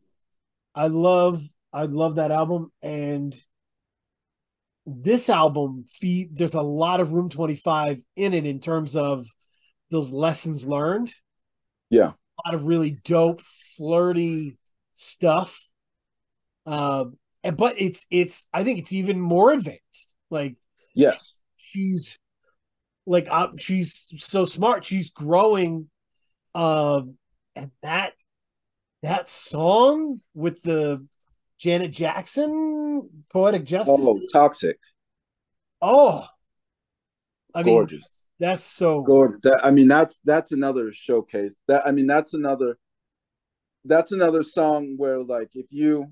I 0.75 0.87
love 0.87 1.41
I 1.73 1.85
love 1.85 2.15
that 2.15 2.29
album 2.29 2.71
and 2.83 3.35
this 4.85 5.27
album 5.27 5.85
feed 5.91 6.37
there's 6.37 6.53
a 6.53 6.61
lot 6.61 7.01
of 7.01 7.13
room 7.13 7.29
25 7.29 7.99
in 8.15 8.33
it 8.35 8.45
in 8.45 8.59
terms 8.59 8.95
of 8.95 9.25
those 9.89 10.11
lessons 10.11 10.65
learned 10.65 11.13
Yeah. 11.89 12.11
a 12.11 12.49
lot 12.49 12.53
of 12.55 12.67
really 12.67 12.91
dope 13.03 13.41
flirty 13.41 14.57
stuff 14.95 15.63
um 16.65 17.17
and, 17.43 17.55
but 17.55 17.75
it's 17.77 18.05
it's 18.09 18.47
i 18.53 18.63
think 18.63 18.79
it's 18.79 18.91
even 18.93 19.19
more 19.19 19.51
advanced 19.53 20.15
like 20.29 20.55
Yes. 20.95 21.33
she's 21.57 22.17
like 23.05 23.27
uh, 23.29 23.49
she's 23.57 24.07
so 24.17 24.43
smart 24.45 24.83
she's 24.83 25.11
growing 25.11 25.89
um 26.55 27.15
and 27.55 27.71
that 27.83 28.13
that 29.03 29.29
song 29.29 30.19
with 30.33 30.61
the 30.63 31.05
janet 31.59 31.91
jackson 31.91 33.07
poetic 33.31 33.63
justice 33.63 33.95
Oh, 33.99 34.19
toxic. 34.33 34.77
oh 35.81 36.27
i 37.55 37.63
mean 37.63 37.75
Gorgeous. 37.75 38.27
that's 38.39 38.63
so 38.63 39.01
Gorgeous. 39.01 39.39
That, 39.43 39.59
I 39.63 39.71
mean, 39.71 39.87
that's 39.87 40.19
that's 40.25 40.51
another 40.51 40.91
showcase. 40.91 41.57
That 41.67 41.85
I 41.87 41.91
mean, 41.91 42.07
that's 42.07 42.33
another 42.33 42.77
that's 43.85 44.11
another 44.11 44.43
song 44.43 44.95
where 44.97 45.19
like 45.19 45.49
if 45.55 45.65
you 45.69 46.11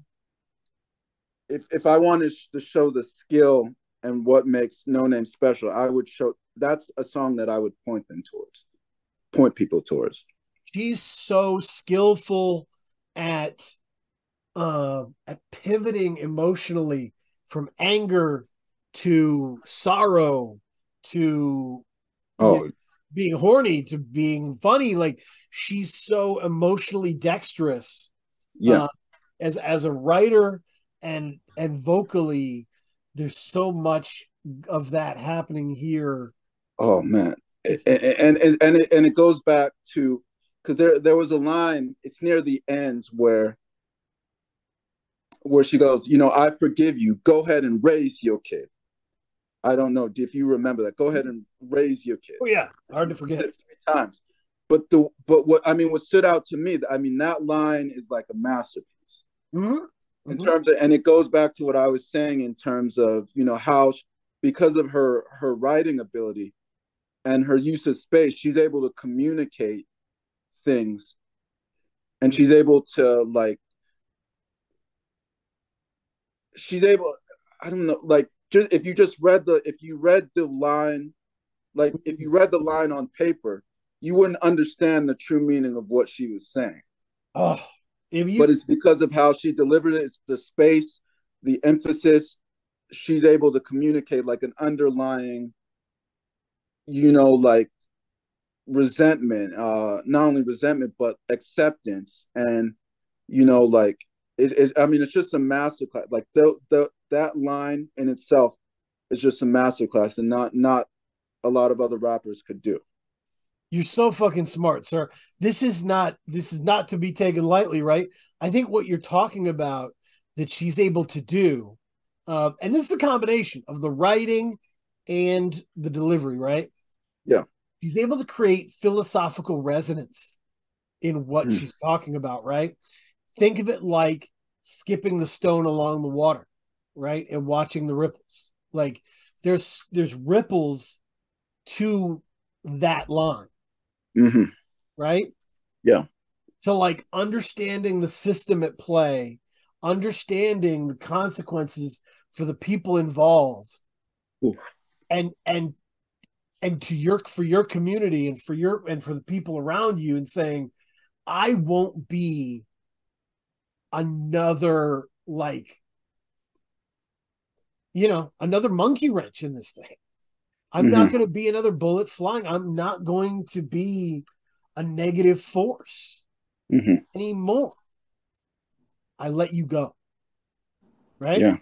if 1.49 1.63
if 1.71 1.85
I 1.85 1.97
wanted 1.97 2.31
to 2.53 2.59
show 2.59 2.89
the 2.89 3.03
skill 3.03 3.69
and 4.03 4.25
what 4.25 4.47
makes 4.47 4.85
Noname 4.87 5.27
special, 5.27 5.71
I 5.71 5.89
would 5.89 6.07
show 6.07 6.33
that's 6.57 6.89
a 6.97 7.03
song 7.03 7.35
that 7.35 7.49
I 7.49 7.59
would 7.59 7.73
point 7.85 8.07
them 8.07 8.23
towards, 8.23 8.65
point 9.33 9.55
people 9.55 9.81
towards. 9.81 10.23
she's 10.73 11.01
so 11.01 11.59
skillful 11.59 12.67
at 13.15 13.61
uh 14.55 15.03
at 15.27 15.39
pivoting 15.51 16.17
emotionally 16.17 17.13
from 17.45 17.69
anger 17.77 18.45
to 18.93 19.59
sorrow 19.65 20.59
to 21.05 21.83
Oh, 22.37 22.69
being 23.13 23.33
horny 23.33 23.83
to 23.83 23.97
being 23.97 24.55
funny 24.55 24.95
like 24.95 25.21
she's 25.49 25.95
so 25.95 26.39
emotionally 26.39 27.13
dexterous 27.13 28.11
yeah, 28.59 28.83
uh, 28.83 28.87
as 29.39 29.55
as 29.55 29.85
a 29.85 29.91
writer 29.91 30.61
and 31.01 31.39
and 31.57 31.79
vocally 31.79 32.67
there's 33.15 33.37
so 33.37 33.71
much 33.71 34.25
of 34.67 34.91
that 34.91 35.17
happening 35.17 35.69
here 35.73 36.31
oh 36.79 37.01
man, 37.01 37.35
and 37.63 37.79
and 37.87 38.37
and 38.37 38.57
and 38.61 38.75
it, 38.77 38.93
and 38.93 39.05
it 39.05 39.15
goes 39.15 39.41
back 39.41 39.71
to 39.93 40.21
because 40.61 40.77
there 40.77 40.99
there 40.99 41.15
was 41.15 41.31
a 41.31 41.37
line. 41.37 41.95
It's 42.03 42.21
near 42.21 42.41
the 42.41 42.61
ends 42.67 43.09
where 43.13 43.57
where 45.41 45.63
she 45.63 45.77
goes, 45.77 46.07
you 46.07 46.17
know, 46.17 46.31
I 46.31 46.51
forgive 46.51 46.97
you. 46.97 47.15
Go 47.23 47.41
ahead 47.41 47.63
and 47.63 47.79
raise 47.83 48.23
your 48.23 48.39
kid. 48.39 48.67
I 49.65 49.75
don't 49.75 49.93
know 49.93 50.09
if 50.15 50.33
you 50.35 50.45
remember 50.45 50.83
that. 50.83 50.95
Go 50.95 51.07
ahead 51.07 51.25
and 51.25 51.43
raise 51.59 52.05
your 52.05 52.17
kid. 52.17 52.35
oh 52.41 52.45
yeah 52.45 52.69
hard 52.91 53.09
to 53.09 53.15
forget 53.15 53.39
Three 53.41 53.93
times. 53.93 54.21
But 54.69 54.89
the 54.89 55.07
but 55.27 55.47
what 55.47 55.61
I 55.65 55.73
mean, 55.73 55.91
what 55.91 56.01
stood 56.01 56.23
out 56.25 56.45
to 56.47 56.57
me, 56.57 56.79
I 56.89 56.97
mean, 56.97 57.17
that 57.17 57.43
line 57.45 57.89
is 57.93 58.09
like 58.09 58.25
a 58.31 58.35
masterpiece. 58.35 59.25
Mhm. 59.53 59.87
in 60.27 60.37
Mhm. 60.37 60.45
terms 60.45 60.67
of 60.67 60.75
and 60.81 60.91
it 60.93 61.03
goes 61.03 61.27
back 61.29 61.53
to 61.55 61.63
what 61.63 61.75
i 61.75 61.87
was 61.87 62.07
saying 62.09 62.41
in 62.41 62.55
terms 62.55 62.97
of 62.97 63.29
you 63.35 63.43
know 63.45 63.55
how 63.55 63.91
sh- 63.91 64.01
because 64.41 64.75
of 64.75 64.89
her 64.89 65.23
her 65.39 65.53
writing 65.55 65.99
ability 65.99 66.51
and 67.25 67.45
her 67.45 67.55
use 67.55 67.85
of 67.85 67.95
space 67.95 68.33
she's 68.33 68.57
able 68.57 68.81
to 68.81 68.91
communicate 69.03 69.85
things 70.63 71.15
and 72.21 72.33
she's 72.33 72.51
able 72.51 72.81
to 72.81 73.21
like 73.41 73.59
she's 76.55 76.83
able 76.83 77.15
i 77.61 77.69
don't 77.69 77.85
know 77.85 77.99
like 78.03 78.27
just 78.51 78.71
if 78.71 78.85
you 78.85 78.93
just 78.93 79.17
read 79.19 79.45
the 79.45 79.61
if 79.65 79.81
you 79.81 79.97
read 79.97 80.29
the 80.35 80.45
line 80.45 81.13
like 81.73 81.93
if 82.05 82.19
you 82.19 82.29
read 82.29 82.51
the 82.51 82.57
line 82.57 82.91
on 82.91 83.09
paper 83.17 83.63
you 84.01 84.15
wouldn't 84.15 84.39
understand 84.41 85.09
the 85.09 85.15
true 85.15 85.39
meaning 85.39 85.75
of 85.75 85.85
what 85.87 86.09
she 86.09 86.27
was 86.27 86.47
saying 86.47 86.81
Oh, 87.35 87.61
if 88.11 88.29
you 88.29 88.39
but 88.39 88.49
it's 88.49 88.63
because 88.63 89.01
of 89.01 89.11
how 89.11 89.33
she 89.33 89.51
delivered 89.51 89.93
it. 89.93 90.03
It's 90.03 90.19
the 90.27 90.37
space, 90.37 91.01
the 91.43 91.59
emphasis. 91.63 92.37
She's 92.91 93.25
able 93.25 93.51
to 93.51 93.59
communicate 93.59 94.25
like 94.25 94.41
an 94.43 94.53
underlying, 94.57 95.53
you 96.87 97.11
know, 97.11 97.31
like 97.33 97.69
resentment. 98.67 99.53
Uh, 99.57 99.97
not 100.05 100.27
only 100.27 100.43
resentment 100.43 100.93
but 100.97 101.17
acceptance, 101.29 102.25
and 102.35 102.73
you 103.27 103.45
know, 103.45 103.63
like 103.63 103.99
it, 104.37 104.51
it, 104.53 104.71
I 104.77 104.85
mean, 104.85 105.01
it's 105.01 105.13
just 105.13 105.33
a 105.33 105.37
masterclass. 105.39 106.05
Like 106.11 106.25
the 106.33 106.55
the 106.69 106.89
that 107.11 107.37
line 107.37 107.87
in 107.97 108.09
itself 108.09 108.53
is 109.11 109.21
just 109.21 109.41
a 109.41 109.45
masterclass, 109.45 110.17
and 110.17 110.29
not 110.29 110.53
not 110.53 110.87
a 111.43 111.49
lot 111.49 111.71
of 111.71 111.79
other 111.81 111.97
rappers 111.97 112.43
could 112.45 112.61
do. 112.61 112.79
You're 113.71 113.83
so 113.83 114.11
fucking 114.11 114.45
smart, 114.45 114.85
sir. 114.85 115.09
This 115.39 115.63
is 115.63 115.83
not 115.83 116.17
this 116.27 116.53
is 116.53 116.59
not 116.59 116.89
to 116.89 116.97
be 116.97 117.13
taken 117.13 117.43
lightly, 117.43 117.81
right? 117.81 118.07
I 118.39 118.49
think 118.49 118.69
what 118.69 118.85
you're 118.85 118.97
talking 118.99 119.47
about 119.47 119.95
that 120.37 120.51
she's 120.51 120.79
able 120.79 121.05
to 121.05 121.21
do, 121.21 121.77
uh, 122.27 122.51
and 122.61 122.73
this 122.73 122.85
is 122.85 122.91
a 122.91 122.97
combination 122.97 123.63
of 123.67 123.81
the 123.81 123.89
writing 123.89 124.57
and 125.07 125.63
the 125.75 125.89
delivery, 125.89 126.37
right? 126.37 126.71
Yeah. 127.25 127.43
She's 127.81 127.97
able 127.97 128.17
to 128.17 128.25
create 128.25 128.73
philosophical 128.73 129.61
resonance 129.61 130.35
in 131.01 131.25
what 131.25 131.47
Hmm. 131.47 131.55
she's 131.55 131.77
talking 131.77 132.15
about, 132.15 132.43
right? 132.43 132.75
Think 133.37 133.59
of 133.59 133.69
it 133.69 133.83
like 133.83 134.29
skipping 134.61 135.19
the 135.19 135.27
stone 135.27 135.65
along 135.65 136.01
the 136.01 136.07
water, 136.07 136.47
right? 136.95 137.27
And 137.29 137.45
watching 137.45 137.87
the 137.87 137.95
ripples. 137.95 138.51
Like 138.73 139.01
there's 139.43 139.85
there's 139.91 140.13
ripples 140.13 140.99
to 141.67 142.21
that 142.63 143.09
line 143.09 143.47
hmm 144.15 144.45
right? 144.97 145.27
Yeah. 145.83 146.03
So 146.61 146.77
like 146.77 147.05
understanding 147.13 148.01
the 148.01 148.07
system 148.07 148.63
at 148.63 148.77
play, 148.77 149.39
understanding 149.83 150.87
the 150.87 150.95
consequences 150.95 152.01
for 152.31 152.45
the 152.45 152.53
people 152.53 152.97
involved, 152.97 153.77
and 155.09 155.31
and 155.45 155.73
and 156.61 156.81
to 156.83 156.95
your 156.95 157.19
for 157.19 157.43
your 157.43 157.63
community 157.63 158.27
and 158.27 158.41
for 158.41 158.53
your 158.53 158.83
and 158.87 159.03
for 159.03 159.13
the 159.13 159.21
people 159.21 159.57
around 159.57 159.99
you, 159.99 160.17
and 160.17 160.27
saying, 160.27 160.71
I 161.27 161.53
won't 161.53 162.07
be 162.07 162.63
another 163.95 165.05
like 165.25 165.81
you 167.93 168.07
know 168.07 168.31
another 168.39 168.69
monkey 168.69 169.09
wrench 169.09 169.41
in 169.41 169.55
this 169.55 169.71
thing. 169.71 169.95
I'm 170.71 170.91
not 170.91 171.09
going 171.09 171.21
to 171.21 171.31
be 171.31 171.47
another 171.47 171.71
bullet 171.71 172.09
flying. 172.09 172.45
I'm 172.45 172.75
not 172.75 173.05
going 173.05 173.45
to 173.53 173.61
be 173.61 174.25
a 174.75 174.83
negative 174.83 175.39
force 175.39 176.21
hmm 176.69 176.95
anymore. 177.15 177.73
I 179.17 179.29
let 179.29 179.53
you 179.53 179.65
go. 179.65 179.95
Right? 181.17 181.39
Yeah. 181.39 181.57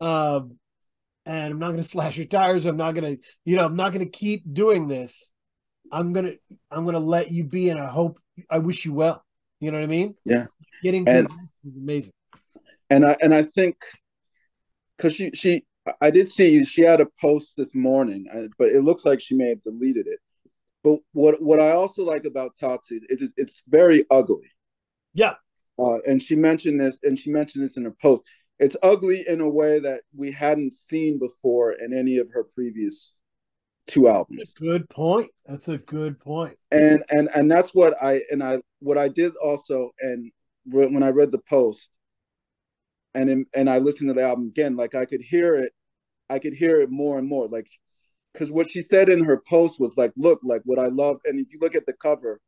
Um, 0.00 0.58
and 1.26 1.52
I'm 1.52 1.58
not 1.58 1.72
gonna 1.72 1.82
slash 1.82 2.16
your 2.16 2.26
tires. 2.26 2.64
I'm 2.64 2.78
not 2.78 2.94
gonna, 2.94 3.16
you 3.44 3.56
know, 3.56 3.66
I'm 3.66 3.76
not 3.76 3.92
gonna 3.92 4.06
keep 4.06 4.42
doing 4.50 4.88
this. 4.88 5.30
I'm 5.92 6.14
gonna 6.14 6.32
I'm 6.70 6.86
gonna 6.86 6.98
let 6.98 7.30
you 7.30 7.44
be 7.44 7.68
and 7.68 7.78
I 7.78 7.88
hope 7.88 8.18
I 8.48 8.58
wish 8.58 8.86
you 8.86 8.94
well. 8.94 9.22
You 9.60 9.70
know 9.70 9.78
what 9.78 9.84
I 9.84 9.88
mean? 9.88 10.14
Yeah. 10.24 10.46
Getting 10.82 11.04
to 11.04 11.12
And- 11.12 11.28
is 11.66 11.76
amazing. 11.76 12.12
and 12.90 13.04
I 13.04 13.16
and 13.20 13.34
I 13.34 13.42
think 13.42 13.76
because 14.96 15.14
she 15.14 15.30
she 15.34 15.64
I 16.00 16.10
did 16.10 16.28
see 16.28 16.64
she 16.64 16.82
had 16.82 17.00
a 17.00 17.06
post 17.20 17.56
this 17.56 17.74
morning, 17.74 18.26
uh, 18.32 18.48
but 18.58 18.68
it 18.68 18.82
looks 18.82 19.04
like 19.04 19.20
she 19.20 19.34
may 19.34 19.50
have 19.50 19.62
deleted 19.62 20.06
it. 20.06 20.18
But 20.82 20.98
what 21.12 21.42
what 21.42 21.60
I 21.60 21.72
also 21.72 22.04
like 22.04 22.24
about 22.24 22.56
Toxic 22.58 23.02
is 23.08 23.22
it's, 23.22 23.32
it's 23.36 23.62
very 23.68 24.04
ugly. 24.10 24.50
Yeah. 25.14 25.34
Uh, 25.78 25.98
and 26.06 26.22
she 26.22 26.36
mentioned 26.36 26.80
this, 26.80 26.98
and 27.02 27.18
she 27.18 27.30
mentioned 27.30 27.64
this 27.64 27.76
in 27.76 27.84
her 27.84 27.94
post. 28.00 28.22
It's 28.58 28.76
ugly 28.82 29.28
in 29.28 29.42
a 29.42 29.48
way 29.48 29.78
that 29.80 30.00
we 30.14 30.30
hadn't 30.30 30.72
seen 30.72 31.18
before 31.18 31.72
in 31.72 31.92
any 31.92 32.16
of 32.16 32.28
her 32.32 32.44
previous 32.54 33.18
two 33.86 34.08
albums 34.08 34.54
Good 34.58 34.88
point. 34.88 35.30
That's 35.46 35.68
a 35.68 35.78
good 35.78 36.18
point. 36.18 36.56
and 36.70 37.02
and 37.10 37.28
and 37.34 37.50
that's 37.50 37.74
what 37.74 37.94
I 38.02 38.20
and 38.30 38.42
I 38.42 38.60
what 38.80 38.98
I 38.98 39.08
did 39.08 39.34
also 39.36 39.90
and 40.00 40.30
when 40.66 41.02
I 41.02 41.10
read 41.10 41.32
the 41.32 41.40
post 41.48 41.90
and 43.14 43.30
in, 43.30 43.46
and 43.54 43.70
I 43.70 43.78
listened 43.78 44.08
to 44.08 44.14
the 44.14 44.22
album 44.22 44.48
again 44.48 44.76
like 44.76 44.94
I 44.94 45.04
could 45.04 45.22
hear 45.22 45.54
it 45.56 45.72
I 46.28 46.38
could 46.38 46.54
hear 46.54 46.80
it 46.80 46.90
more 46.90 47.18
and 47.18 47.28
more 47.28 47.48
like 47.48 47.68
because 48.32 48.50
what 48.50 48.68
she 48.68 48.82
said 48.82 49.08
in 49.08 49.24
her 49.24 49.42
post 49.48 49.80
was 49.80 49.96
like 49.96 50.12
look 50.16 50.40
like 50.42 50.62
what 50.64 50.78
I 50.78 50.86
love 50.86 51.18
and 51.24 51.38
if 51.38 51.52
you 51.52 51.58
look 51.60 51.76
at 51.76 51.86
the 51.86 51.94
cover 51.94 52.40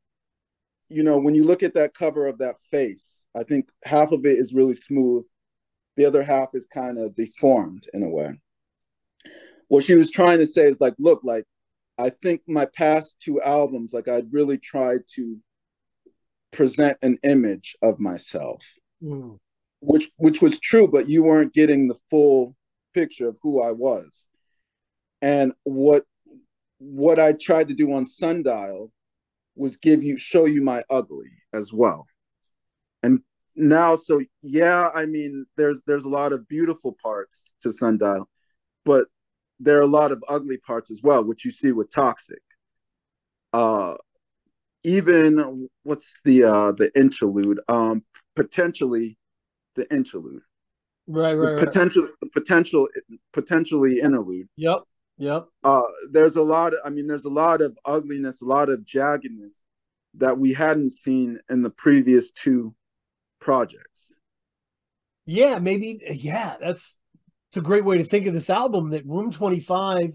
you 0.88 1.02
know 1.02 1.18
when 1.18 1.34
you 1.34 1.44
look 1.44 1.62
at 1.62 1.74
that 1.74 1.94
cover 1.94 2.26
of 2.26 2.38
that 2.38 2.56
face 2.70 3.24
I 3.34 3.44
think 3.44 3.68
half 3.84 4.12
of 4.12 4.26
it 4.26 4.38
is 4.38 4.52
really 4.52 4.74
smooth 4.74 5.24
the 5.98 6.06
other 6.06 6.22
half 6.22 6.50
is 6.54 6.66
kind 6.72 6.96
of 6.96 7.16
deformed 7.16 7.88
in 7.92 8.04
a 8.04 8.08
way. 8.08 8.30
What 9.66 9.84
she 9.84 9.94
was 9.94 10.12
trying 10.12 10.38
to 10.38 10.46
say 10.46 10.62
is 10.62 10.80
like 10.80 10.94
look 10.98 11.20
like 11.24 11.44
I 11.98 12.10
think 12.10 12.42
my 12.46 12.66
past 12.66 13.16
two 13.20 13.42
albums, 13.42 13.92
like 13.92 14.06
I'd 14.06 14.32
really 14.32 14.58
tried 14.58 15.00
to 15.16 15.36
present 16.50 16.96
an 17.02 17.18
image 17.22 17.76
of 17.82 17.98
myself, 18.00 18.64
Mm. 19.02 19.38
which 19.80 20.10
which 20.16 20.40
was 20.42 20.58
true, 20.58 20.88
but 20.88 21.08
you 21.08 21.22
weren't 21.22 21.52
getting 21.54 21.86
the 21.88 21.98
full 22.10 22.56
picture 22.94 23.28
of 23.28 23.38
who 23.42 23.62
I 23.62 23.72
was. 23.72 24.26
And 25.22 25.52
what 25.64 26.04
what 26.78 27.18
I 27.18 27.32
tried 27.32 27.68
to 27.68 27.74
do 27.74 27.92
on 27.92 28.06
Sundial 28.06 28.92
was 29.56 29.76
give 29.76 30.02
you 30.02 30.16
show 30.18 30.46
you 30.46 30.62
my 30.62 30.82
ugly 30.88 31.30
as 31.52 31.72
well. 31.72 32.06
And 33.02 33.20
now 33.56 33.96
so 33.96 34.20
yeah, 34.42 34.90
I 34.94 35.06
mean 35.06 35.46
there's 35.56 35.80
there's 35.86 36.04
a 36.04 36.08
lot 36.08 36.32
of 36.32 36.48
beautiful 36.48 36.96
parts 37.02 37.44
to 37.62 37.72
Sundial, 37.72 38.28
but 38.84 39.06
there 39.60 39.78
are 39.78 39.82
a 39.82 39.86
lot 39.86 40.12
of 40.12 40.22
ugly 40.28 40.58
parts 40.58 40.90
as 40.90 41.02
well, 41.02 41.24
which 41.24 41.44
you 41.44 41.50
see 41.50 41.72
with 41.72 41.90
Toxic. 41.90 42.42
Uh 43.52 43.96
even 44.84 45.68
what's 45.82 46.20
the 46.24 46.44
uh 46.44 46.72
the 46.72 46.90
interlude? 46.94 47.60
Um 47.68 48.04
potentially 48.36 49.16
the 49.74 49.92
interlude. 49.92 50.42
Right, 51.06 51.34
right, 51.34 51.54
right. 51.54 51.64
potential 51.64 52.08
the 52.20 52.28
potential 52.28 52.88
potentially 53.32 54.00
interlude. 54.00 54.48
Yep. 54.56 54.82
Yep. 55.18 55.46
Uh 55.64 55.82
there's 56.10 56.36
a 56.36 56.42
lot 56.42 56.74
of, 56.74 56.80
I 56.84 56.90
mean 56.90 57.06
there's 57.06 57.24
a 57.24 57.30
lot 57.30 57.60
of 57.60 57.76
ugliness, 57.84 58.42
a 58.42 58.44
lot 58.46 58.68
of 58.68 58.80
jaggedness 58.80 59.54
that 60.14 60.38
we 60.38 60.52
hadn't 60.52 60.90
seen 60.90 61.40
in 61.50 61.62
the 61.62 61.70
previous 61.70 62.30
two 62.30 62.74
projects. 63.40 64.14
Yeah, 65.26 65.58
maybe. 65.58 66.00
Yeah, 66.10 66.56
that's 66.60 66.96
it's 67.48 67.56
a 67.56 67.62
great 67.62 67.84
way 67.84 67.98
to 67.98 68.04
think 68.04 68.26
of 68.26 68.34
this 68.34 68.50
album. 68.50 68.90
That 68.90 69.06
Room 69.06 69.30
Twenty 69.30 69.60
Five 69.60 70.12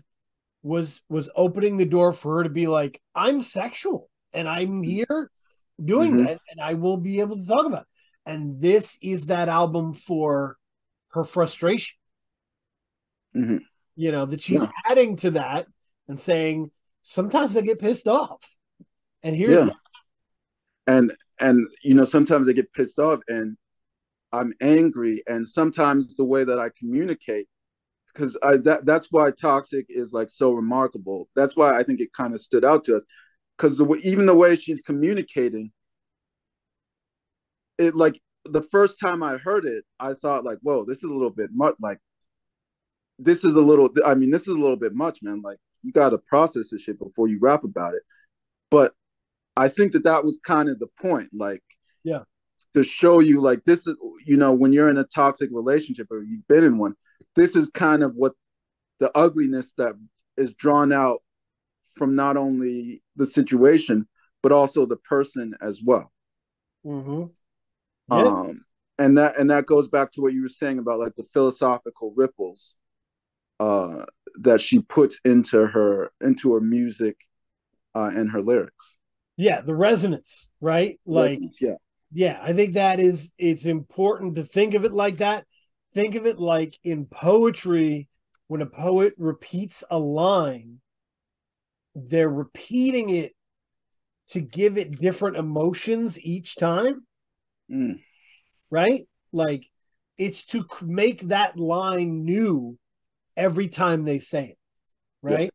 was 0.63 1.01
was 1.09 1.29
opening 1.35 1.77
the 1.77 1.85
door 1.85 2.13
for 2.13 2.37
her 2.37 2.43
to 2.43 2.49
be 2.49 2.67
like, 2.67 2.99
I'm 3.13 3.41
sexual 3.41 4.09
and 4.33 4.47
I'm 4.47 4.83
here 4.83 5.29
doing 5.83 6.13
Mhm. 6.13 6.25
that, 6.25 6.39
and 6.51 6.61
I 6.61 6.73
will 6.75 6.97
be 6.97 7.19
able 7.19 7.37
to 7.37 7.45
talk 7.45 7.65
about. 7.65 7.81
It. 7.81 7.87
And 8.25 8.59
this 8.59 8.97
is 9.01 9.25
that 9.27 9.49
album 9.49 9.93
for 9.93 10.57
her 11.09 11.23
frustration. 11.23 11.97
Mhm. 13.35 13.65
You 13.95 14.11
know 14.11 14.25
that 14.25 14.41
she's 14.41 14.61
Yeah. 14.61 14.71
adding 14.85 15.15
to 15.17 15.31
that 15.31 15.67
and 16.07 16.19
saying, 16.19 16.71
sometimes 17.01 17.57
I 17.57 17.61
get 17.61 17.79
pissed 17.79 18.07
off, 18.07 18.55
and 19.21 19.35
here's 19.35 19.65
Yeah. 19.65 19.73
and 20.87 21.13
and 21.39 21.67
you 21.81 21.93
know 21.95 22.05
sometimes 22.05 22.47
i 22.47 22.51
get 22.51 22.71
pissed 22.73 22.99
off 22.99 23.19
and 23.27 23.57
i'm 24.33 24.53
angry 24.61 25.23
and 25.27 25.47
sometimes 25.47 26.15
the 26.15 26.23
way 26.23 26.43
that 26.43 26.59
i 26.59 26.69
communicate 26.77 27.47
because 28.07 28.37
i 28.43 28.57
that, 28.57 28.85
that's 28.85 29.07
why 29.09 29.31
toxic 29.31 29.85
is 29.89 30.13
like 30.13 30.29
so 30.29 30.51
remarkable 30.51 31.29
that's 31.35 31.55
why 31.55 31.75
i 31.77 31.81
think 31.83 31.99
it 32.01 32.11
kind 32.13 32.33
of 32.33 32.41
stood 32.41 32.65
out 32.65 32.83
to 32.83 32.95
us 32.97 33.03
because 33.63 33.77
the 33.77 33.85
even 34.03 34.25
the 34.25 34.35
way 34.35 34.55
she's 34.55 34.81
communicating 34.81 35.71
it 37.77 37.95
like 37.95 38.19
the 38.45 38.61
first 38.61 38.99
time 38.99 39.23
i 39.23 39.37
heard 39.37 39.65
it 39.65 39.85
i 39.99 40.13
thought 40.13 40.43
like 40.43 40.57
whoa 40.61 40.83
this 40.83 40.97
is 40.97 41.09
a 41.09 41.13
little 41.13 41.29
bit 41.29 41.49
much 41.53 41.75
like 41.81 41.99
this 43.19 43.45
is 43.45 43.55
a 43.55 43.61
little 43.61 43.89
i 44.05 44.13
mean 44.13 44.31
this 44.31 44.41
is 44.41 44.55
a 44.55 44.59
little 44.59 44.75
bit 44.75 44.93
much 44.93 45.19
man 45.21 45.41
like 45.41 45.57
you 45.81 45.91
got 45.91 46.09
to 46.09 46.17
process 46.17 46.69
this 46.71 46.81
shit 46.81 46.99
before 46.99 47.27
you 47.27 47.37
rap 47.41 47.63
about 47.63 47.93
it 47.93 48.03
but 48.69 48.93
I 49.55 49.67
think 49.67 49.93
that 49.93 50.03
that 50.05 50.23
was 50.23 50.39
kind 50.43 50.69
of 50.69 50.79
the 50.79 50.87
point. 50.99 51.29
Like, 51.31 51.61
Yeah. 52.03 52.23
to 52.73 52.83
show 52.83 53.19
you 53.19 53.39
like 53.39 53.63
this 53.65 53.85
is 53.85 53.95
you 54.25 54.35
know 54.35 54.51
when 54.51 54.73
you're 54.73 54.89
in 54.89 54.97
a 54.97 55.03
toxic 55.03 55.49
relationship 55.51 56.07
or 56.09 56.23
you've 56.23 56.47
been 56.47 56.63
in 56.63 56.79
one 56.79 56.95
this 57.35 57.55
is 57.55 57.69
kind 57.69 58.03
of 58.03 58.15
what 58.15 58.33
the 58.99 59.15
ugliness 59.15 59.73
that 59.77 59.93
is 60.37 60.53
drawn 60.53 60.91
out 60.91 61.21
from 61.95 62.15
not 62.15 62.37
only 62.37 63.01
the 63.15 63.25
situation 63.25 64.07
but 64.43 64.51
also 64.51 64.85
the 64.85 64.97
person 64.97 65.55
as 65.61 65.81
well 65.83 66.11
Mm-hmm. 66.85 67.23
um 68.11 68.61
and 68.99 69.17
that 69.17 69.37
and 69.39 69.49
that 69.49 69.65
goes 69.65 69.87
back 69.87 70.11
to 70.11 70.21
what 70.21 70.33
you 70.33 70.41
were 70.41 70.49
saying 70.49 70.79
about 70.79 70.99
like 70.99 71.15
the 71.15 71.25
philosophical 71.33 72.13
ripples 72.15 72.75
uh 73.59 74.05
that 74.35 74.61
she 74.61 74.79
puts 74.79 75.19
into 75.25 75.65
her 75.67 76.11
into 76.21 76.53
her 76.53 76.61
music 76.61 77.17
uh 77.95 78.11
and 78.15 78.31
her 78.31 78.41
lyrics 78.41 78.97
Yeah, 79.37 79.61
the 79.61 79.75
resonance, 79.75 80.49
right? 80.61 80.99
Like, 81.05 81.43
yeah 81.59 81.75
yeah, 82.13 82.39
I 82.41 82.53
think 82.53 82.75
that 82.75 82.99
is 82.99 83.33
it's 83.39 83.65
important 83.65 84.35
to 84.35 84.43
think 84.43 84.75
of 84.75 84.85
it 84.85 84.93
like 84.93 85.17
that. 85.17 85.45
Think 85.95 86.15
of 86.15 86.27
it 86.27 86.39
like 86.39 86.79
in 86.83 87.07
poetry, 87.07 88.09
when 88.47 88.61
a 88.61 88.67
poet 88.67 89.13
repeats 89.17 89.83
a 89.91 89.99
line, 89.99 90.81
they're 91.95 92.29
repeating 92.29 93.09
it 93.09 93.33
to 94.29 94.41
give 94.41 94.77
it 94.77 94.91
different 94.99 95.37
emotions 95.37 96.19
each 96.19 96.55
time, 96.55 97.05
Mm, 97.69 97.99
right? 98.69 99.07
Like 99.31 99.69
it's 100.17 100.45
to 100.47 100.65
make 100.81 101.21
that 101.29 101.57
line 101.57 102.23
new 102.25 102.77
every 103.35 103.67
time 103.67 104.05
they 104.05 104.19
say 104.19 104.49
it, 104.51 104.57
right? 105.21 105.53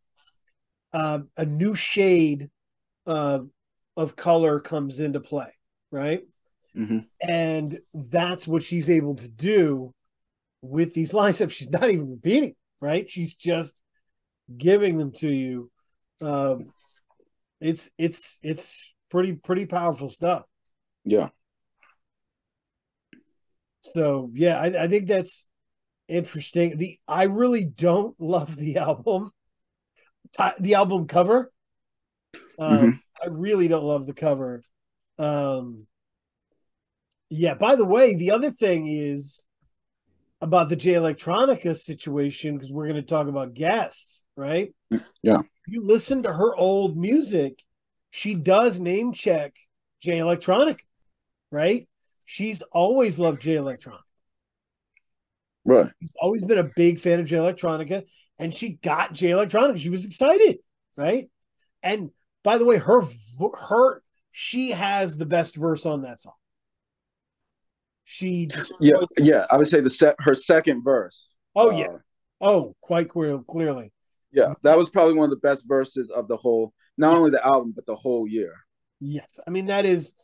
Um, 0.93 1.29
a 1.37 1.45
new 1.45 1.75
shade 1.75 2.51
uh, 3.07 3.41
of 3.97 4.17
color 4.17 4.61
comes 4.61 5.01
into 5.01 5.21
play, 5.21 5.53
right? 5.91 6.23
mhm. 6.75 7.09
And 7.21 7.81
that's 7.95 8.47
what 8.47 8.63
she's 8.63 8.89
able 8.91 9.17
to 9.17 9.29
do 9.29 9.93
with 10.63 10.95
these 10.95 11.15
lines 11.15 11.41
up. 11.41 11.51
She's 11.51 11.71
not 11.71 11.91
even 11.91 12.11
repeating, 12.11 12.55
right? 12.81 13.09
She's 13.11 13.35
just 13.35 13.83
giving 14.57 14.99
them 14.99 15.13
to 15.15 15.29
you. 15.33 15.71
Um, 16.21 16.73
it's 17.61 17.91
it's 17.99 18.39
it's 18.43 18.95
pretty 19.11 19.33
pretty 19.33 19.67
powerful 19.67 20.09
stuff. 20.09 20.45
yeah 21.05 21.31
So 23.81 24.31
yeah, 24.35 24.59
I, 24.59 24.85
I 24.85 24.89
think 24.89 25.07
that's 25.09 25.47
interesting. 26.09 26.77
The 26.79 26.99
I 27.07 27.25
really 27.25 27.65
don't 27.65 28.15
love 28.21 28.57
the 28.57 28.79
album, 28.79 29.31
the 30.61 30.75
album 30.75 31.07
cover. 31.07 31.53
Um, 32.59 32.79
Mhm. 32.81 33.01
I 33.23 33.27
really 33.29 33.69
don't 33.69 33.85
love 33.85 34.07
the 34.07 34.13
cover. 34.13 34.61
Um, 35.19 35.87
yeah. 37.31 37.55
By 37.55 37.75
the 37.77 37.85
way, 37.85 38.15
the 38.15 38.33
other 38.33 38.51
thing 38.51 38.87
is 38.89 39.47
about 40.41 40.69
the 40.69 40.77
Jay 40.77 40.93
Electronica 40.93 41.77
situation 41.77 42.57
because 42.57 42.71
we're 42.73 42.87
going 42.89 43.01
to 43.01 43.03
talk 43.03 43.27
about 43.27 43.55
guests, 43.55 44.25
right? 44.37 44.73
Yeah. 45.23 45.43
You 45.69 45.85
listen 45.85 46.23
to 46.23 46.33
her 46.33 46.57
old 46.57 46.97
music, 46.97 47.63
she 48.09 48.35
does 48.35 48.81
name 48.81 49.13
check 49.13 49.55
Jay 50.01 50.19
Electronica, 50.19 50.79
right? 51.53 51.87
She's 52.25 52.63
always 52.73 53.19
loved 53.19 53.43
Jay 53.43 53.57
Electronica. 53.57 54.01
right 55.67 55.91
She's 56.01 56.15
always 56.21 56.43
been 56.45 56.57
a 56.57 56.69
big 56.75 56.99
fan 56.99 57.21
of 57.21 57.27
Jay 57.27 57.37
Electronica, 57.37 58.05
and 58.39 58.55
she 58.55 58.71
got 58.71 59.13
Jay 59.13 59.29
Electronica. 59.31 59.79
She 59.79 59.91
was 59.91 60.07
excited, 60.07 60.59
right? 60.97 61.29
And 61.83 62.13
by 62.43 62.57
the 62.57 62.65
way, 62.65 62.79
her 62.79 63.03
her 63.61 64.03
she 64.33 64.71
has 64.71 65.19
the 65.19 65.27
best 65.27 65.55
verse 65.55 65.85
on 65.85 66.03
that 66.03 66.19
song. 66.19 66.33
She 68.05 68.49
yeah 68.81 69.01
yeah 69.19 69.45
i 69.51 69.59
would 69.59 69.69
say 69.69 69.83
the 69.83 69.91
set 69.91 70.17
her 70.21 70.35
second 70.35 70.83
verse 70.83 71.35
oh 71.55 71.71
uh, 71.71 71.77
yeah 71.77 71.97
oh 72.41 72.75
quite 72.81 73.11
clear, 73.11 73.39
clearly 73.47 73.93
yeah 74.33 74.53
that 74.63 74.77
was 74.77 74.91
probably 74.91 75.15
one 75.15 75.25
of 75.25 75.31
the 75.31 75.49
best 75.49 75.67
verses 75.67 76.11
of 76.11 76.29
the 76.29 76.37
whole 76.37 76.73
not 76.97 77.17
only 77.17 77.31
the 77.31 77.47
album 77.47 77.73
but 77.75 77.87
the 77.87 77.95
whole 77.95 78.27
year 78.27 78.53
yes. 79.01 79.39
I 79.47 79.51
mean 79.51 79.67
that 79.67 79.87
is 79.87 80.15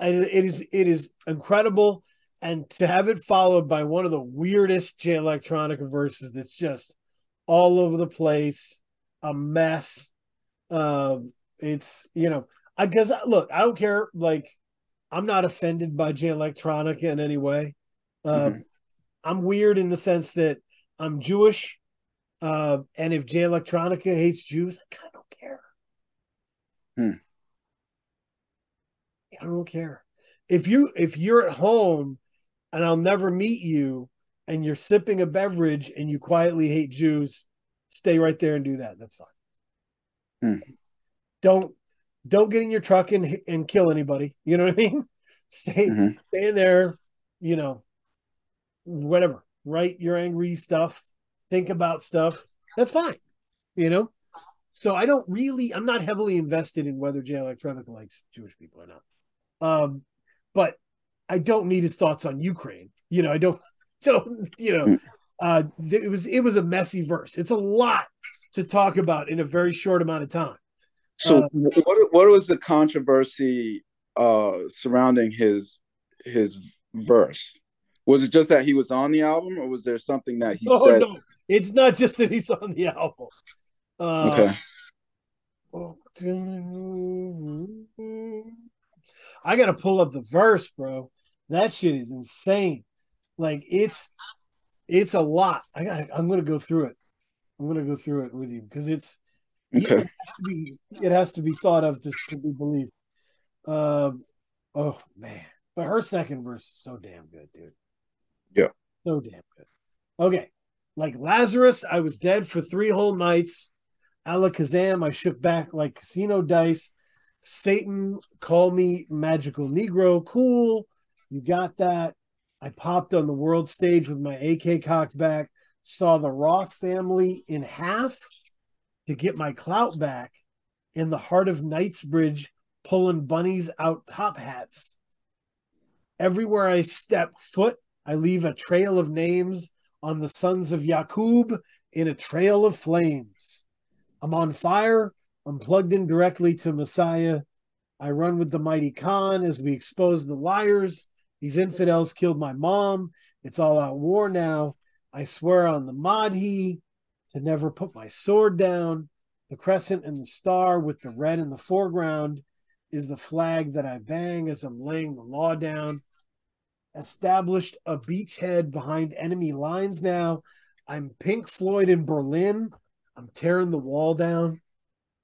it 0.00 0.44
is 0.44 0.64
it 0.72 0.86
is 0.86 1.10
incredible, 1.26 2.04
and 2.40 2.68
to 2.70 2.86
have 2.86 3.08
it 3.08 3.24
followed 3.24 3.68
by 3.68 3.82
one 3.84 4.04
of 4.04 4.10
the 4.10 4.20
weirdest 4.20 4.98
Jay 5.00 5.14
Electronica 5.16 5.90
verses 5.90 6.32
that's 6.32 6.54
just 6.54 6.94
all 7.46 7.80
over 7.80 7.96
the 7.96 8.06
place, 8.06 8.80
a 9.22 9.34
mess. 9.34 10.10
Um, 10.70 11.30
it's 11.58 12.06
you 12.14 12.30
know, 12.30 12.46
I 12.76 12.86
guess 12.86 13.10
look, 13.26 13.50
I 13.52 13.60
don't 13.60 13.76
care. 13.76 14.08
Like, 14.14 14.48
I'm 15.10 15.26
not 15.26 15.44
offended 15.44 15.96
by 15.96 16.12
Jay 16.12 16.28
Electronica 16.28 17.04
in 17.04 17.18
any 17.20 17.36
way. 17.36 17.74
Uh, 18.24 18.50
Mhm. 18.50 18.64
I'm 19.24 19.42
weird 19.42 19.78
in 19.78 19.88
the 19.88 19.96
sense 19.96 20.34
that 20.34 20.58
I'm 20.98 21.20
Jewish, 21.20 21.77
uh, 22.40 22.78
and 22.96 23.12
if 23.12 23.26
Jay 23.26 23.40
Electronica 23.40 24.14
hates 24.14 24.42
Jews, 24.42 24.78
I 24.78 24.94
kind 24.94 25.08
of 25.08 25.12
don't 25.12 25.38
care. 25.40 25.60
Hmm. 26.96 27.12
I 29.40 29.44
don't 29.44 29.68
care. 29.68 30.04
If 30.48 30.66
you 30.66 30.90
if 30.96 31.16
you're 31.18 31.48
at 31.48 31.56
home 31.56 32.18
and 32.72 32.84
I'll 32.84 32.96
never 32.96 33.30
meet 33.30 33.60
you 33.60 34.08
and 34.46 34.64
you're 34.64 34.74
sipping 34.74 35.20
a 35.20 35.26
beverage 35.26 35.92
and 35.94 36.08
you 36.08 36.18
quietly 36.18 36.68
hate 36.68 36.90
Jews, 36.90 37.44
stay 37.88 38.18
right 38.18 38.38
there 38.38 38.56
and 38.56 38.64
do 38.64 38.78
that. 38.78 38.98
That's 38.98 39.16
fine. 39.16 39.26
Hmm. 40.42 40.56
Don't 41.42 41.74
don't 42.26 42.50
get 42.50 42.62
in 42.62 42.70
your 42.70 42.80
truck 42.80 43.12
and 43.12 43.38
and 43.46 43.68
kill 43.68 43.90
anybody. 43.90 44.32
You 44.44 44.56
know 44.56 44.64
what 44.66 44.74
I 44.74 44.76
mean? 44.76 45.04
Stay 45.50 45.86
Mhm. 45.88 46.18
stay 46.28 46.48
in 46.48 46.54
there, 46.54 46.94
you 47.40 47.56
know, 47.56 47.82
whatever. 48.84 49.42
Write 49.64 49.98
your 49.98 50.14
angry 50.14 50.56
stuff, 50.56 51.02
think 51.50 51.70
about 51.70 52.02
stuff. 52.02 52.42
That's 52.76 52.90
fine. 52.90 53.16
You 53.76 53.90
know? 53.90 54.10
So 54.74 54.94
I 54.94 55.06
don't 55.06 55.24
really 55.28 55.74
I'm 55.74 55.86
not 55.86 56.02
heavily 56.02 56.36
invested 56.36 56.86
in 56.86 56.98
whether 56.98 57.20
Jay 57.20 57.34
Electronica 57.34 57.88
likes 57.88 58.24
Jewish 58.34 58.56
people 58.58 58.80
or 58.80 58.86
not. 58.86 59.02
Um, 59.60 60.02
but 60.54 60.76
I 61.28 61.38
don't 61.38 61.66
need 61.66 61.82
his 61.82 61.96
thoughts 61.96 62.24
on 62.24 62.40
Ukraine. 62.40 62.90
You 63.10 63.22
know, 63.22 63.32
I 63.32 63.38
don't 63.38 63.60
so 64.00 64.36
you 64.56 64.78
know, 64.78 64.98
uh 65.40 65.64
it 65.90 66.08
was 66.08 66.26
it 66.26 66.40
was 66.40 66.56
a 66.56 66.62
messy 66.62 67.02
verse. 67.04 67.36
It's 67.36 67.50
a 67.50 67.56
lot 67.56 68.06
to 68.52 68.62
talk 68.62 68.96
about 68.96 69.28
in 69.28 69.40
a 69.40 69.44
very 69.44 69.72
short 69.72 70.00
amount 70.00 70.22
of 70.22 70.30
time. 70.30 70.56
so 71.16 71.38
Uh, 71.38 71.48
what 71.84 72.12
what 72.12 72.28
was 72.28 72.46
the 72.46 72.56
controversy 72.56 73.84
uh 74.16 74.58
surrounding 74.68 75.32
his 75.32 75.80
his 76.24 76.58
verse 76.94 77.56
was 78.06 78.22
it 78.22 78.28
just 78.28 78.48
that 78.48 78.64
he 78.64 78.74
was 78.74 78.90
on 78.90 79.12
the 79.12 79.22
album 79.22 79.58
or 79.58 79.68
was 79.68 79.84
there 79.84 79.98
something 79.98 80.38
that 80.38 80.56
he 80.56 80.66
oh 80.70 80.84
said 80.86 81.00
no, 81.00 81.16
it's 81.48 81.72
not 81.72 81.96
just 81.96 82.18
that 82.18 82.30
he's 82.30 82.50
on 82.50 82.74
the 82.74 82.88
album. 82.88 83.28
Uh, 84.00 84.30
okay 84.32 84.56
I 89.44 89.56
gotta 89.56 89.74
pull 89.74 90.00
up 90.00 90.12
the 90.12 90.24
verse, 90.30 90.68
bro. 90.70 91.10
That 91.48 91.72
shit 91.72 91.94
is 91.94 92.10
insane. 92.10 92.84
Like 93.36 93.64
it's 93.68 94.12
it's 94.86 95.14
a 95.14 95.20
lot. 95.20 95.64
I 95.74 95.84
got 95.84 96.08
I'm 96.12 96.28
gonna 96.28 96.42
go 96.42 96.58
through 96.58 96.86
it. 96.86 96.96
I'm 97.58 97.68
gonna 97.68 97.84
go 97.84 97.96
through 97.96 98.26
it 98.26 98.34
with 98.34 98.50
you 98.50 98.62
because 98.62 98.88
it's 98.88 99.18
okay 99.74 99.96
it 99.96 99.98
has 99.98 100.34
to 100.36 100.42
be 100.44 100.78
it 101.02 101.12
has 101.12 101.32
to 101.32 101.42
be 101.42 101.52
thought 101.52 101.84
of 101.84 102.00
to, 102.00 102.12
to 102.30 102.36
be 102.36 102.52
believed. 102.52 102.92
Um 103.66 104.24
oh 104.74 104.98
man. 105.16 105.44
But 105.76 105.86
her 105.86 106.02
second 106.02 106.42
verse 106.42 106.64
is 106.64 106.80
so 106.82 106.96
damn 106.96 107.26
good, 107.26 107.48
dude. 107.52 107.72
Yeah. 108.54 108.68
So 109.06 109.20
damn 109.20 109.42
good. 109.56 109.66
Okay. 110.18 110.50
Like 110.98 111.16
Lazarus, 111.16 111.84
I 111.88 112.00
was 112.00 112.18
dead 112.18 112.48
for 112.48 112.60
three 112.60 112.88
whole 112.88 113.14
nights. 113.14 113.70
Alakazam, 114.26 115.06
I 115.06 115.12
shook 115.12 115.40
back 115.40 115.72
like 115.72 115.94
casino 115.94 116.42
dice. 116.42 116.90
Satan, 117.40 118.18
call 118.40 118.72
me 118.72 119.06
magical 119.08 119.68
Negro. 119.68 120.26
Cool. 120.26 120.88
You 121.30 121.40
got 121.40 121.76
that. 121.76 122.14
I 122.60 122.70
popped 122.70 123.14
on 123.14 123.28
the 123.28 123.32
world 123.32 123.68
stage 123.68 124.08
with 124.08 124.18
my 124.18 124.34
AK 124.34 124.82
cocked 124.82 125.16
back, 125.16 125.52
saw 125.84 126.18
the 126.18 126.32
Roth 126.32 126.74
family 126.74 127.44
in 127.46 127.62
half 127.62 128.18
to 129.06 129.14
get 129.14 129.38
my 129.38 129.52
clout 129.52 130.00
back 130.00 130.32
in 130.96 131.10
the 131.10 131.16
heart 131.16 131.46
of 131.48 131.62
Knightsbridge, 131.62 132.52
pulling 132.82 133.24
bunnies 133.24 133.70
out 133.78 134.02
top 134.10 134.36
hats. 134.36 134.98
Everywhere 136.18 136.66
I 136.66 136.80
step 136.80 137.34
foot, 137.38 137.76
I 138.04 138.16
leave 138.16 138.44
a 138.44 138.52
trail 138.52 138.98
of 138.98 139.08
names 139.08 139.70
on 140.02 140.20
the 140.20 140.28
sons 140.28 140.72
of 140.72 140.84
Yakub 140.84 141.58
in 141.92 142.08
a 142.08 142.14
trail 142.14 142.64
of 142.64 142.76
flames. 142.76 143.64
I'm 144.22 144.34
on 144.34 144.52
fire. 144.52 145.12
I'm 145.46 145.58
plugged 145.58 145.92
in 145.92 146.06
directly 146.06 146.54
to 146.56 146.72
Messiah. 146.72 147.40
I 148.00 148.10
run 148.10 148.38
with 148.38 148.50
the 148.50 148.58
mighty 148.58 148.90
Khan 148.90 149.42
as 149.42 149.60
we 149.60 149.72
expose 149.72 150.26
the 150.26 150.34
liars. 150.34 151.06
These 151.40 151.56
infidels 151.56 152.12
killed 152.12 152.38
my 152.38 152.52
mom. 152.52 153.12
It's 153.42 153.58
all 153.58 153.80
out 153.80 153.98
war 153.98 154.28
now. 154.28 154.76
I 155.12 155.24
swear 155.24 155.66
on 155.66 155.86
the 155.86 155.92
Mahdi 155.92 156.80
to 157.32 157.40
never 157.40 157.70
put 157.70 157.94
my 157.94 158.08
sword 158.08 158.56
down. 158.56 159.08
The 159.50 159.56
crescent 159.56 160.04
and 160.04 160.16
the 160.16 160.26
star 160.26 160.78
with 160.78 161.00
the 161.00 161.10
red 161.10 161.38
in 161.38 161.50
the 161.50 161.58
foreground 161.58 162.42
is 162.90 163.08
the 163.08 163.16
flag 163.16 163.72
that 163.74 163.86
I 163.86 163.98
bang 163.98 164.48
as 164.48 164.64
I'm 164.64 164.80
laying 164.80 165.14
the 165.14 165.22
law 165.22 165.54
down. 165.54 166.02
Established 166.98 167.76
a 167.86 167.96
beachhead 167.96 168.70
behind 168.70 169.14
enemy 169.16 169.52
lines 169.52 170.02
now. 170.02 170.42
I'm 170.86 171.10
Pink 171.18 171.48
Floyd 171.48 171.88
in 171.88 172.04
Berlin. 172.04 172.70
I'm 173.16 173.28
tearing 173.32 173.70
the 173.70 173.78
wall 173.78 174.14
down. 174.14 174.60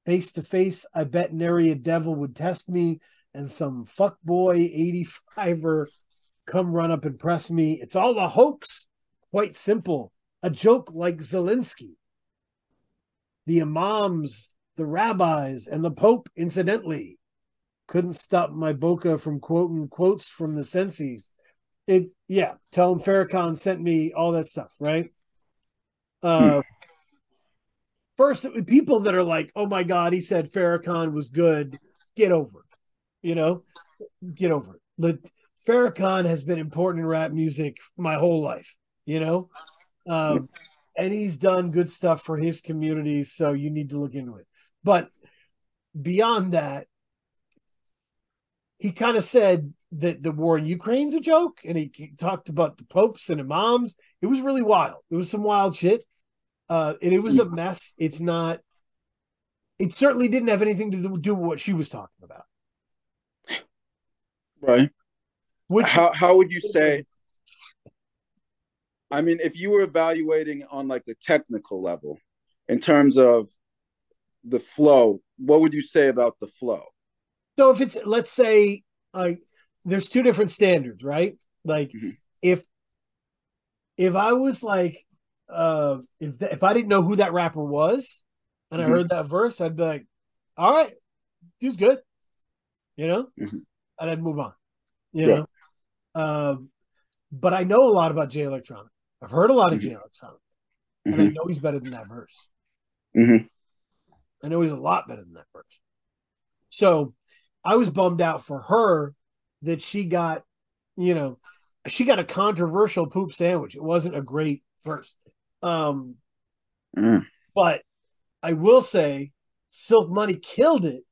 Face 0.07 0.33
to 0.33 0.43
face, 0.43 0.87
I 0.95 1.05
bet 1.05 1.33
nary 1.33 1.71
a 1.71 1.75
devil 1.75 2.15
would 2.17 2.37
test 2.37 2.69
me, 2.69 3.01
and 3.33 3.51
some 3.51 3.87
fuckboy 3.87 5.07
85er 5.33 5.87
come 6.47 6.73
run 6.73 6.91
up 6.91 7.05
and 7.05 7.19
press 7.19 7.51
me. 7.51 7.81
It's 7.81 7.97
all 7.97 8.19
a 8.19 8.29
hoax. 8.29 8.87
Quite 9.33 9.57
simple. 9.57 10.13
A 10.43 10.51
joke 10.51 10.93
like 10.93 11.17
Zelensky. 11.17 11.97
The 13.47 13.63
imams, 13.63 14.55
the 14.77 14.87
rabbis, 14.87 15.67
and 15.67 15.83
the 15.83 15.91
Pope, 15.91 16.29
incidentally, 16.37 17.19
couldn't 17.89 18.15
stop 18.15 18.53
my 18.53 18.73
boca 18.73 19.19
from 19.19 19.41
quoting 19.41 19.89
quotes 19.89 20.29
from 20.29 20.55
the 20.55 20.65
senses. 20.65 21.33
It 21.87 22.11
yeah, 22.29 22.53
tell 22.73 22.93
him 22.93 22.99
Farrakhan 22.99 23.57
sent 23.57 23.81
me 23.81 24.13
all 24.13 24.33
that 24.33 24.47
stuff, 24.47 24.75
right? 24.79 25.11
Uh 26.23 26.63
first 28.17 28.47
people 28.67 29.01
that 29.01 29.15
are 29.15 29.23
like, 29.23 29.51
oh 29.57 29.67
my 29.67 29.83
god, 29.83 30.13
he 30.13 30.21
said 30.21 30.51
Farrakhan 30.51 31.13
was 31.13 31.31
good, 31.31 31.79
get 32.17 32.33
over 32.33 32.61
it. 32.61 33.29
You 33.29 33.35
know, 33.35 33.65
get 34.35 34.51
over 34.51 34.77
it. 34.77 34.81
But 34.99 35.19
Farrakhan 35.67 36.27
has 36.27 36.45
been 36.45 36.59
important 36.59 37.03
in 37.03 37.07
rap 37.07 37.33
music 37.33 37.79
my 37.97 38.15
whole 38.15 38.43
life, 38.43 38.77
you 39.07 39.21
know? 39.21 39.49
Um, 40.07 40.49
and 40.97 41.13
he's 41.13 41.39
done 41.39 41.71
good 41.71 41.91
stuff 41.91 42.23
for 42.23 42.37
his 42.37 42.61
community, 42.61 43.25
so 43.25 43.53
you 43.53 43.71
need 43.71 43.91
to 43.91 43.99
look 43.99 44.15
into 44.15 44.37
it. 44.37 44.47
But 44.83 45.09
beyond 46.01 46.53
that, 46.53 46.87
he 48.79 48.93
kind 48.93 49.17
of 49.17 49.25
said 49.25 49.73
that 49.99 50.23
the 50.23 50.33
war 50.33 50.59
in 50.59 50.67
Ukraine's 50.67 51.15
a 51.15 51.21
joke, 51.21 51.61
and 51.65 51.77
he 51.77 52.13
talked 52.19 52.49
about 52.49 52.77
the 52.77 52.85
popes 52.85 53.31
and 53.31 53.41
imams. 53.41 53.97
It 54.23 54.27
was 54.27 54.41
really 54.41 54.63
wild. 54.63 55.03
It 55.11 55.17
was 55.17 55.31
some 55.31 55.43
wild 55.43 55.77
shit, 55.77 56.05
uh, 56.69 56.95
and 57.03 57.13
it 57.13 57.23
was 57.23 57.39
a 57.39 57.45
mess. 57.45 57.95
It's 57.99 58.21
not. 58.21 58.61
It 59.79 59.95
certainly 59.95 60.29
didn't 60.29 60.49
have 60.49 60.63
anything 60.63 60.93
to 60.93 61.19
do, 61.19 61.35
with 61.35 61.47
what 61.47 61.61
she 61.61 61.73
was 61.73 61.89
talking 61.89 62.23
about. 62.23 62.45
Right. 64.61 64.91
Which 65.67 65.87
how 65.87 66.13
how 66.13 66.37
would 66.37 66.51
you 66.51 66.61
say 66.61 67.05
I 69.15 69.23
mean, 69.23 69.39
if 69.41 69.57
you 69.57 69.71
were 69.71 69.83
evaluating 69.83 70.65
on 70.71 70.89
like 70.89 71.05
a 71.09 71.15
technical 71.15 71.81
level 71.81 72.19
in 72.69 72.81
terms 72.81 73.17
of 73.17 73.49
the 74.43 74.59
flow, 74.59 75.21
what 75.39 75.61
would 75.61 75.73
you 75.73 75.83
say 75.83 76.09
about 76.09 76.37
the 76.41 76.49
flow? 76.49 76.83
So 77.57 77.71
if 77.71 77.81
it's 77.81 77.97
let's 78.05 78.33
say 78.33 78.83
like 79.13 79.41
there's 79.85 80.09
two 80.09 80.23
different 80.23 80.51
standards, 80.51 81.03
right? 81.05 81.37
Like 81.65 81.91
Mhm. 81.93 82.17
if 82.43 82.65
if 83.97 84.17
I 84.17 84.33
was 84.33 84.63
like 84.63 85.05
uh 85.49 85.99
if 86.21 86.39
th- 86.39 86.53
if 86.53 86.65
I 86.65 86.73
didn't 86.73 86.89
know 86.89 87.03
who 87.03 87.17
that 87.17 87.33
rapper 87.33 87.63
was 87.65 88.25
and 88.71 88.81
I 88.81 88.85
Mhm. 88.87 88.89
heard 88.89 89.09
that 89.11 89.27
verse, 89.27 89.61
I'd 89.61 89.77
be 89.77 89.83
like, 89.83 90.07
all 90.57 90.73
right, 90.75 90.95
he's 91.59 91.77
good. 91.77 92.01
You 92.97 93.07
know? 93.09 93.29
Mhm. 93.39 93.63
And 94.01 94.11
I'd 94.11 94.23
move 94.23 94.39
on. 94.39 94.53
You 95.13 95.27
Right. 95.27 95.45
know? 96.15 96.21
Um 96.21 96.71
but 97.33 97.53
I 97.53 97.65
know 97.65 97.89
a 97.89 97.93
lot 97.93 98.11
about 98.13 98.31
Jay 98.31 98.43
Electronica. 98.43 98.89
I've 99.23 99.31
heard 99.31 99.51
a 99.51 99.55
lot 99.55 99.73
of 99.73 99.79
Mhm. 99.79 99.83
Jay 99.83 99.97
Electronica. 99.97 100.39
And 101.07 101.15
I 101.21 101.27
Mhm. 101.27 101.35
know 101.35 101.45
he's 101.47 101.59
better 101.59 101.79
than 101.81 101.91
that 101.91 102.09
verse. 102.09 102.49
Mhm. 103.17 103.49
I 104.43 104.49
know 104.49 104.61
he's 104.61 104.71
a 104.73 104.77
lot 104.77 105.09
better 105.09 105.23
than 105.25 105.35
that 105.35 105.47
verse. 105.53 105.81
So 106.71 107.15
I 107.65 107.77
was 107.77 107.91
bummed 107.91 108.21
out 108.21 108.45
for 108.45 108.61
her 108.63 109.15
that 109.65 109.83
she 109.83 110.05
got, 110.05 110.43
you 110.97 111.15
know, 111.15 111.39
she 111.87 112.05
got 112.05 112.19
a 112.19 112.25
controversial 112.25 113.07
poop 113.07 113.33
sandwich. 113.33 113.75
It 113.75 113.83
wasn't 113.83 114.17
a 114.17 114.23
great 114.23 114.63
verse. 114.85 115.17
Um, 115.63 116.17
Mm. 116.97 117.27
but 117.55 117.83
I 118.43 118.53
will 118.53 118.81
say 118.81 119.33
Silk 119.71 120.09
Money 120.09 120.37
killed 120.37 120.85
it. 120.85 121.03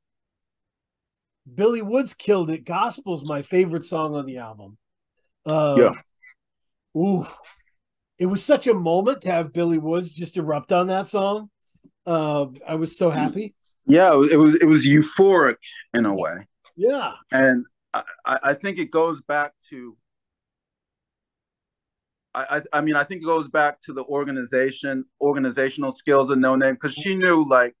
Billy 1.53 1.81
Woods 1.81 2.13
killed 2.13 2.49
it. 2.49 2.63
Gospel's 2.63 3.25
my 3.27 3.41
favorite 3.41 3.83
song 3.83 4.15
on 4.15 4.25
the 4.25 4.37
album. 4.37 4.77
Uh, 5.45 5.75
Yeah. 5.77 6.99
Ooh. 7.01 7.25
It 8.17 8.27
was 8.27 8.43
such 8.45 8.67
a 8.67 8.73
moment 8.73 9.21
to 9.23 9.31
have 9.31 9.51
Billy 9.51 9.77
Woods 9.79 10.13
just 10.13 10.37
erupt 10.37 10.71
on 10.71 10.87
that 10.87 11.09
song. 11.09 11.49
Uh, 12.05 12.45
I 12.65 12.75
was 12.75 12.97
so 12.97 13.09
happy. 13.09 13.55
Yeah, 13.85 14.11
it 14.13 14.37
was 14.37 14.55
it 14.55 14.65
was 14.67 14.85
euphoric 14.85 15.57
in 15.93 16.05
a 16.05 16.15
way, 16.15 16.47
Yeah. 16.77 17.13
and 17.31 17.65
I, 17.93 18.03
I 18.25 18.53
think 18.53 18.79
it 18.79 18.91
goes 18.91 19.21
back 19.21 19.53
to. 19.69 19.95
I, 22.33 22.57
I 22.57 22.77
I 22.77 22.81
mean 22.81 22.95
I 22.95 23.03
think 23.03 23.21
it 23.21 23.25
goes 23.25 23.47
back 23.47 23.79
to 23.81 23.93
the 23.93 24.03
organization 24.05 25.05
organizational 25.21 25.91
skills 25.91 26.29
of 26.29 26.39
Noname 26.39 26.73
because 26.73 26.93
she 26.93 27.15
knew 27.15 27.47
like, 27.47 27.75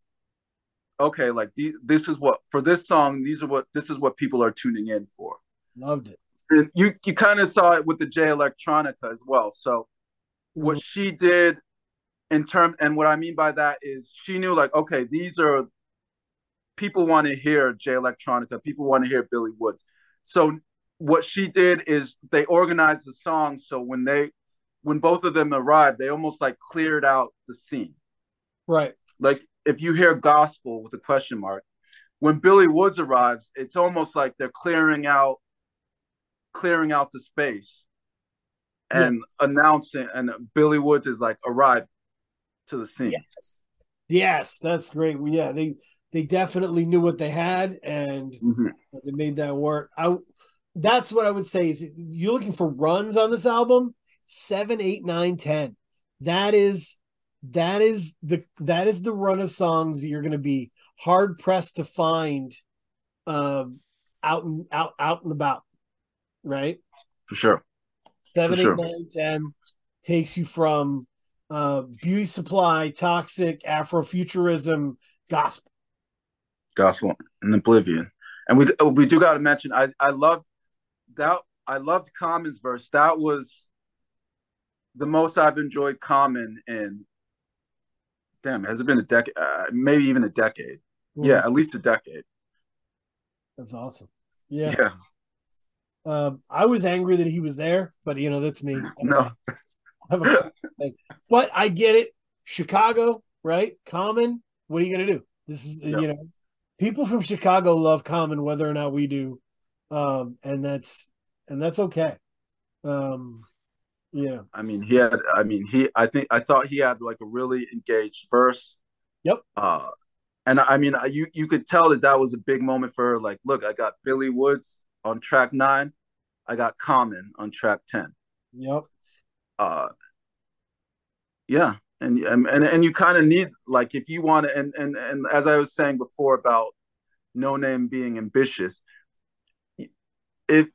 okay, 0.99 1.31
like 1.31 1.49
the, 1.55 1.73
this 1.83 2.07
is 2.07 2.19
what 2.19 2.39
for 2.49 2.61
this 2.61 2.87
song 2.87 3.23
these 3.23 3.41
are 3.41 3.47
what 3.47 3.65
this 3.73 3.89
is 3.89 3.97
what 3.97 4.17
people 4.17 4.43
are 4.43 4.51
tuning 4.51 4.87
in 4.87 5.07
for. 5.17 5.37
Loved 5.75 6.09
it. 6.09 6.19
And 6.51 6.69
you 6.75 6.91
you 7.05 7.13
kind 7.13 7.39
of 7.39 7.49
saw 7.49 7.73
it 7.73 7.85
with 7.85 7.97
the 7.97 8.05
Jay 8.05 8.27
Electronica 8.27 9.11
as 9.11 9.21
well. 9.25 9.49
So 9.49 9.87
what 10.53 10.77
mm-hmm. 10.77 10.81
she 10.81 11.11
did 11.11 11.57
in 12.29 12.43
term 12.43 12.75
and 12.79 12.95
what 12.95 13.07
I 13.07 13.15
mean 13.15 13.35
by 13.35 13.51
that 13.53 13.77
is 13.81 14.13
she 14.23 14.37
knew 14.37 14.53
like 14.53 14.73
okay 14.75 15.03
these 15.03 15.39
are 15.39 15.65
people 16.77 17.05
want 17.07 17.27
to 17.27 17.35
hear 17.35 17.73
Jay 17.73 17.93
Electronica 17.93 18.61
people 18.63 18.85
want 18.85 19.03
to 19.03 19.09
hear 19.09 19.27
Billy 19.29 19.51
Woods 19.59 19.83
so 20.23 20.57
what 20.97 21.23
she 21.23 21.47
did 21.47 21.83
is 21.87 22.15
they 22.31 22.45
organized 22.45 23.05
the 23.05 23.13
songs 23.13 23.65
so 23.67 23.79
when 23.81 24.03
they 24.05 24.31
when 24.81 24.99
both 24.99 25.23
of 25.23 25.33
them 25.33 25.53
arrived 25.53 25.99
they 25.99 26.09
almost 26.09 26.41
like 26.41 26.57
cleared 26.59 27.05
out 27.05 27.29
the 27.47 27.53
scene 27.53 27.93
Right. 28.67 28.93
like 29.19 29.43
if 29.65 29.81
you 29.81 29.93
hear 29.93 30.15
gospel 30.15 30.81
with 30.83 30.93
a 30.93 30.97
question 30.97 31.39
mark 31.39 31.63
when 32.19 32.39
Billy 32.39 32.67
Woods 32.67 32.99
arrives 32.99 33.51
it's 33.55 33.75
almost 33.75 34.15
like 34.15 34.33
they're 34.37 34.51
clearing 34.53 35.05
out 35.05 35.37
clearing 36.53 36.91
out 36.91 37.11
the 37.11 37.19
space 37.19 37.87
and 38.91 39.21
announcing 39.39 40.07
and 40.13 40.29
Billy 40.53 40.79
Woods 40.79 41.07
is 41.07 41.19
like 41.19 41.37
arrived 41.45 41.87
to 42.67 42.77
the 42.77 42.85
scene. 42.85 43.11
Yes. 43.11 43.65
Yes, 44.07 44.59
that's 44.61 44.93
great. 44.93 45.17
Yeah, 45.25 45.51
they 45.51 45.75
they 46.13 46.23
definitely 46.23 46.85
knew 46.85 47.01
what 47.01 47.17
they 47.17 47.29
had 47.31 47.79
and 47.83 48.31
Mhm. 48.33 48.71
they 49.03 49.11
made 49.11 49.35
that 49.37 49.55
work. 49.55 49.89
I 49.97 50.15
that's 50.75 51.11
what 51.11 51.25
I 51.25 51.31
would 51.31 51.45
say 51.45 51.69
is 51.69 51.83
you're 51.95 52.33
looking 52.33 52.51
for 52.51 52.67
runs 52.67 53.17
on 53.17 53.29
this 53.29 53.45
album, 53.45 53.93
seven, 54.25 54.79
eight, 54.81 55.03
nine, 55.05 55.37
ten. 55.37 55.75
That 56.21 56.53
is 56.53 56.99
that 57.49 57.81
is 57.81 58.15
the 58.23 58.43
that 58.59 58.87
is 58.87 59.01
the 59.01 59.11
run 59.13 59.39
of 59.41 59.51
songs 59.51 59.99
that 60.01 60.07
you're 60.07 60.21
gonna 60.21 60.37
be 60.37 60.71
hard 60.99 61.37
pressed 61.39 61.75
to 61.75 61.83
find 61.83 62.55
um 63.27 63.79
out 64.23 64.45
and 64.45 64.65
out 64.71 64.93
out 64.99 65.23
and 65.23 65.31
about, 65.31 65.63
right? 66.43 66.79
For 67.25 67.35
sure. 67.35 67.65
Seven, 68.35 68.55
For 68.55 68.59
eight, 68.59 68.63
sure. 68.63 68.75
nine, 68.77 69.07
ten 69.11 69.53
takes 70.03 70.37
you 70.37 70.45
from 70.45 71.07
uh, 71.49 71.81
beauty 72.01 72.25
supply, 72.25 72.89
toxic, 72.89 73.61
Afrofuturism, 73.63 74.95
gospel. 75.29 75.71
Gospel 76.75 77.15
and 77.41 77.53
Oblivion. 77.53 78.11
And 78.47 78.57
we 78.57 78.65
we 78.85 79.05
do 79.05 79.19
gotta 79.19 79.39
mention 79.39 79.71
I 79.73 79.89
I 79.99 80.09
loved 80.09 80.45
that 81.15 81.39
I 81.65 81.77
loved 81.77 82.11
Common's 82.13 82.59
verse. 82.59 82.89
That 82.89 83.19
was 83.19 83.67
the 84.95 85.05
most 85.05 85.37
I've 85.37 85.57
enjoyed 85.57 85.99
Common 85.99 86.61
in 86.67 87.05
damn, 88.43 88.63
has 88.65 88.81
it 88.81 88.85
been 88.85 88.99
a 88.99 89.03
decade? 89.03 89.33
Uh, 89.37 89.65
maybe 89.71 90.03
even 90.05 90.23
a 90.23 90.29
decade. 90.29 90.79
Yeah, 91.15 91.39
at 91.39 91.53
least 91.53 91.75
a 91.75 91.79
decade. 91.79 92.23
that's 93.57 93.73
awesome. 93.73 94.09
Yeah, 94.49 94.75
Yeah. 94.77 94.91
Um, 96.05 96.41
I 96.49 96.65
was 96.65 96.83
angry 96.83 97.15
that 97.15 97.27
he 97.27 97.39
was 97.39 97.55
there, 97.55 97.93
but 98.03 98.17
you 98.17 98.29
know 98.29 98.41
that's 98.41 98.61
me. 98.61 98.75
I 99.01 99.03
No. 99.03 99.31
have. 100.09 100.51
But 101.29 101.49
I 101.53 101.69
get 101.69 101.95
it. 101.95 102.13
Chicago, 102.43 103.23
right? 103.41 103.77
Common. 103.85 104.43
What 104.67 104.81
are 104.81 104.85
you 104.85 104.91
gonna 104.93 105.07
do? 105.07 105.23
This 105.47 105.65
is 105.65 105.81
Yep. 105.81 106.01
you 106.01 106.07
know, 106.09 106.27
people 106.83 107.05
from 107.05 107.21
Chicago 107.21 107.75
love 107.75 108.03
Common, 108.03 108.43
whether 108.43 108.69
or 108.69 108.73
not 108.73 108.91
we 108.91 109.07
do, 109.07 109.39
um, 109.89 110.37
and 110.43 110.63
that's 110.63 111.09
and 111.47 111.61
that's 111.61 111.79
okay. 111.79 112.15
Um, 112.83 113.43
yeah. 114.11 114.39
I 114.53 114.61
mean, 114.63 114.81
he 114.81 114.95
had. 114.95 115.15
I 115.33 115.43
mean, 115.43 115.65
he. 115.65 115.89
I 115.95 116.07
think. 116.07 116.27
I 116.29 116.39
thought 116.39 116.67
he 116.67 116.77
had 116.77 117.01
like 117.01 117.17
a 117.21 117.25
really 117.25 117.67
engaged 117.71 118.27
verse. 118.29 118.75
Yep. 119.23 119.37
Uh, 119.55 119.89
and 120.45 120.59
I 120.59 120.77
mean, 120.77 120.93
you 121.09 121.27
you 121.33 121.47
could 121.47 121.65
tell 121.65 121.89
that 121.89 122.01
that 122.01 122.19
was 122.19 122.33
a 122.33 122.37
big 122.37 122.61
moment 122.61 122.93
for 122.93 123.11
her. 123.11 123.19
Like, 123.19 123.39
look, 123.45 123.63
I 123.63 123.71
got 123.71 123.93
Billy 124.03 124.29
Woods 124.29 124.85
on 125.05 125.21
track 125.21 125.53
nine. 125.53 125.93
I 126.45 126.57
got 126.57 126.77
Common 126.77 127.31
on 127.37 127.49
track 127.51 127.79
ten. 127.87 128.13
Yep. 128.51 128.83
Uh, 129.57 129.87
yeah, 131.47 131.75
and 132.03 132.19
and 132.19 132.47
and, 132.47 132.63
and 132.65 132.83
you 132.83 132.91
kind 132.91 133.17
of 133.17 133.25
need 133.25 133.49
like 133.67 133.95
if 133.95 134.09
you 134.09 134.21
want 134.21 134.47
to, 134.47 134.57
and 134.57 134.73
and 134.77 134.95
and 134.95 135.25
as 135.33 135.47
I 135.47 135.57
was 135.57 135.73
saying 135.73 135.97
before 135.97 136.35
about 136.35 136.75
Noname 137.35 137.89
being 137.89 138.17
ambitious, 138.17 138.81
it 140.47 140.67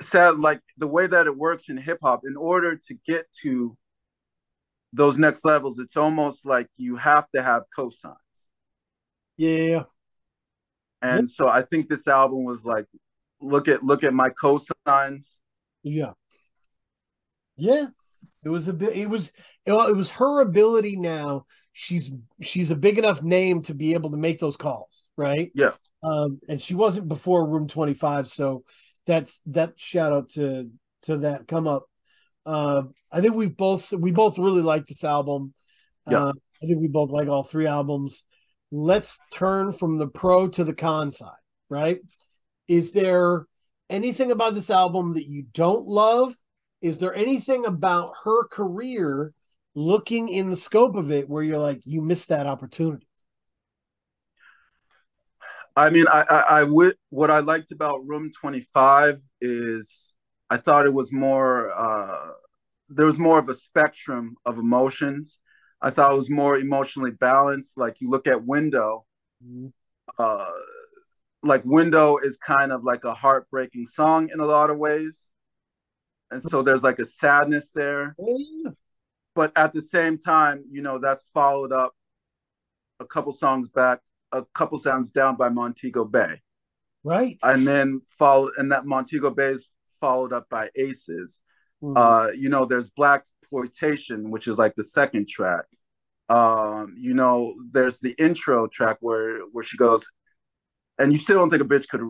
sad 0.00 0.38
like 0.38 0.60
the 0.78 0.86
way 0.88 1.06
that 1.06 1.26
it 1.26 1.36
works 1.36 1.68
in 1.68 1.76
hip 1.76 1.98
hop 2.02 2.22
in 2.26 2.36
order 2.36 2.74
to 2.74 2.94
get 3.06 3.26
to 3.42 3.76
those 4.92 5.18
next 5.18 5.44
levels 5.44 5.78
it's 5.78 5.96
almost 5.96 6.44
like 6.46 6.66
you 6.76 6.96
have 6.96 7.26
to 7.34 7.42
have 7.42 7.62
cosigns 7.76 8.48
Yeah. 9.36 9.84
and 11.02 11.28
so 11.28 11.48
i 11.48 11.62
think 11.62 11.88
this 11.88 12.08
album 12.08 12.44
was 12.44 12.64
like 12.64 12.86
look 13.40 13.68
at 13.68 13.84
look 13.84 14.02
at 14.02 14.14
my 14.14 14.30
cosigns 14.30 15.38
Yeah. 15.82 16.12
Yeah. 17.60 17.86
It 18.44 18.48
was 18.48 18.68
a 18.68 18.72
bit 18.72 18.96
it 18.96 19.08
was 19.08 19.32
it 19.66 19.72
was 19.72 20.10
her 20.10 20.40
ability 20.40 20.96
now. 20.96 21.46
She's 21.72 22.12
she's 22.40 22.70
a 22.70 22.76
big 22.76 22.98
enough 22.98 23.22
name 23.22 23.62
to 23.62 23.74
be 23.74 23.94
able 23.94 24.10
to 24.10 24.16
make 24.16 24.38
those 24.38 24.56
calls, 24.56 25.08
right? 25.16 25.50
Yeah. 25.54 25.72
Um 26.02 26.40
and 26.48 26.60
she 26.60 26.74
wasn't 26.74 27.08
before 27.08 27.46
room 27.46 27.68
25, 27.68 28.28
so 28.28 28.64
that's 29.06 29.40
that 29.46 29.74
shout 29.76 30.12
out 30.12 30.28
to 30.30 30.70
to 31.02 31.18
that 31.18 31.46
come 31.46 31.66
up. 31.66 31.84
Uh, 32.46 32.82
I 33.10 33.20
think 33.20 33.34
we've 33.34 33.56
both 33.56 33.92
we 33.92 34.12
both 34.12 34.38
really 34.38 34.62
like 34.62 34.86
this 34.86 35.04
album. 35.04 35.54
Yeah. 36.10 36.24
Uh, 36.24 36.32
I 36.62 36.66
think 36.66 36.80
we 36.80 36.88
both 36.88 37.10
like 37.10 37.28
all 37.28 37.42
three 37.42 37.66
albums. 37.66 38.24
Let's 38.70 39.18
turn 39.32 39.72
from 39.72 39.98
the 39.98 40.06
pro 40.06 40.48
to 40.48 40.64
the 40.64 40.74
con 40.74 41.10
side, 41.10 41.30
right? 41.68 41.98
Is 42.68 42.92
there 42.92 43.46
anything 43.88 44.30
about 44.30 44.54
this 44.54 44.70
album 44.70 45.14
that 45.14 45.26
you 45.26 45.46
don't 45.52 45.86
love? 45.86 46.34
Is 46.80 46.98
there 46.98 47.14
anything 47.14 47.66
about 47.66 48.12
her 48.24 48.46
career 48.48 49.32
looking 49.74 50.28
in 50.28 50.50
the 50.50 50.56
scope 50.56 50.96
of 50.96 51.10
it 51.10 51.28
where 51.28 51.42
you're 51.42 51.58
like, 51.58 51.82
you 51.84 52.00
missed 52.02 52.28
that 52.28 52.46
opportunity? 52.46 53.06
I 55.76 55.90
mean, 55.90 56.06
I, 56.08 56.24
I, 56.28 56.60
I 56.60 56.64
would. 56.64 56.96
What 57.10 57.30
I 57.30 57.40
liked 57.40 57.70
about 57.70 58.06
Room 58.06 58.30
Twenty 58.38 58.60
Five 58.60 59.22
is 59.40 60.12
I 60.50 60.56
thought 60.56 60.86
it 60.86 60.92
was 60.92 61.12
more. 61.12 61.70
Uh, 61.74 62.32
there 62.88 63.06
was 63.06 63.18
more 63.18 63.38
of 63.38 63.48
a 63.48 63.54
spectrum 63.54 64.36
of 64.44 64.58
emotions. 64.58 65.38
I 65.80 65.90
thought 65.90 66.12
it 66.12 66.16
was 66.16 66.28
more 66.28 66.58
emotionally 66.58 67.12
balanced. 67.12 67.78
Like 67.78 68.00
you 68.00 68.10
look 68.10 68.26
at 68.26 68.44
Window, 68.44 69.06
uh, 70.18 70.50
like 71.42 71.64
Window 71.64 72.16
is 72.18 72.36
kind 72.36 72.72
of 72.72 72.82
like 72.82 73.04
a 73.04 73.14
heartbreaking 73.14 73.86
song 73.86 74.28
in 74.32 74.40
a 74.40 74.46
lot 74.46 74.70
of 74.70 74.76
ways, 74.76 75.29
and 76.30 76.40
so 76.42 76.62
there's 76.62 76.82
like 76.82 76.98
a 76.98 77.06
sadness 77.06 77.72
there. 77.72 78.14
Yeah. 78.18 78.70
But 79.34 79.52
at 79.56 79.72
the 79.72 79.82
same 79.82 80.18
time, 80.18 80.64
you 80.70 80.82
know, 80.82 80.98
that's 80.98 81.24
followed 81.32 81.72
up 81.72 81.94
a 82.98 83.04
couple 83.06 83.32
songs 83.32 83.68
back 83.68 84.00
a 84.32 84.44
couple 84.54 84.78
sounds 84.78 85.10
down 85.10 85.34
by 85.36 85.48
Montego 85.48 86.04
Bay, 86.04 86.40
Right. 87.02 87.36
and 87.42 87.66
then 87.66 88.00
follow, 88.06 88.48
and 88.58 88.70
that 88.70 88.86
Montego 88.86 89.30
Bay 89.30 89.48
is 89.48 89.70
followed 90.00 90.32
up 90.32 90.48
by 90.48 90.70
Aces. 90.76 91.40
Mhm. 91.82 91.94
Uh, 91.96 92.30
you 92.32 92.48
know, 92.48 92.64
there's 92.64 92.88
Black 92.90 93.24
Exploitation, 93.42 94.30
which 94.30 94.46
is 94.46 94.56
like 94.58 94.74
the 94.76 94.84
second 94.84 95.26
track. 95.28 95.64
Um, 96.28 96.94
you 96.96 97.12
know, 97.14 97.54
there's 97.72 97.98
the 97.98 98.12
intro 98.18 98.68
track 98.68 98.98
where 99.00 99.40
where 99.46 99.64
she 99.64 99.76
goes, 99.76 100.06
and 100.98 101.10
you 101.10 101.18
still 101.18 101.38
don't 101.38 101.50
think 101.50 101.62
a 101.62 101.64
bitch 101.64 101.88
could 101.88 102.02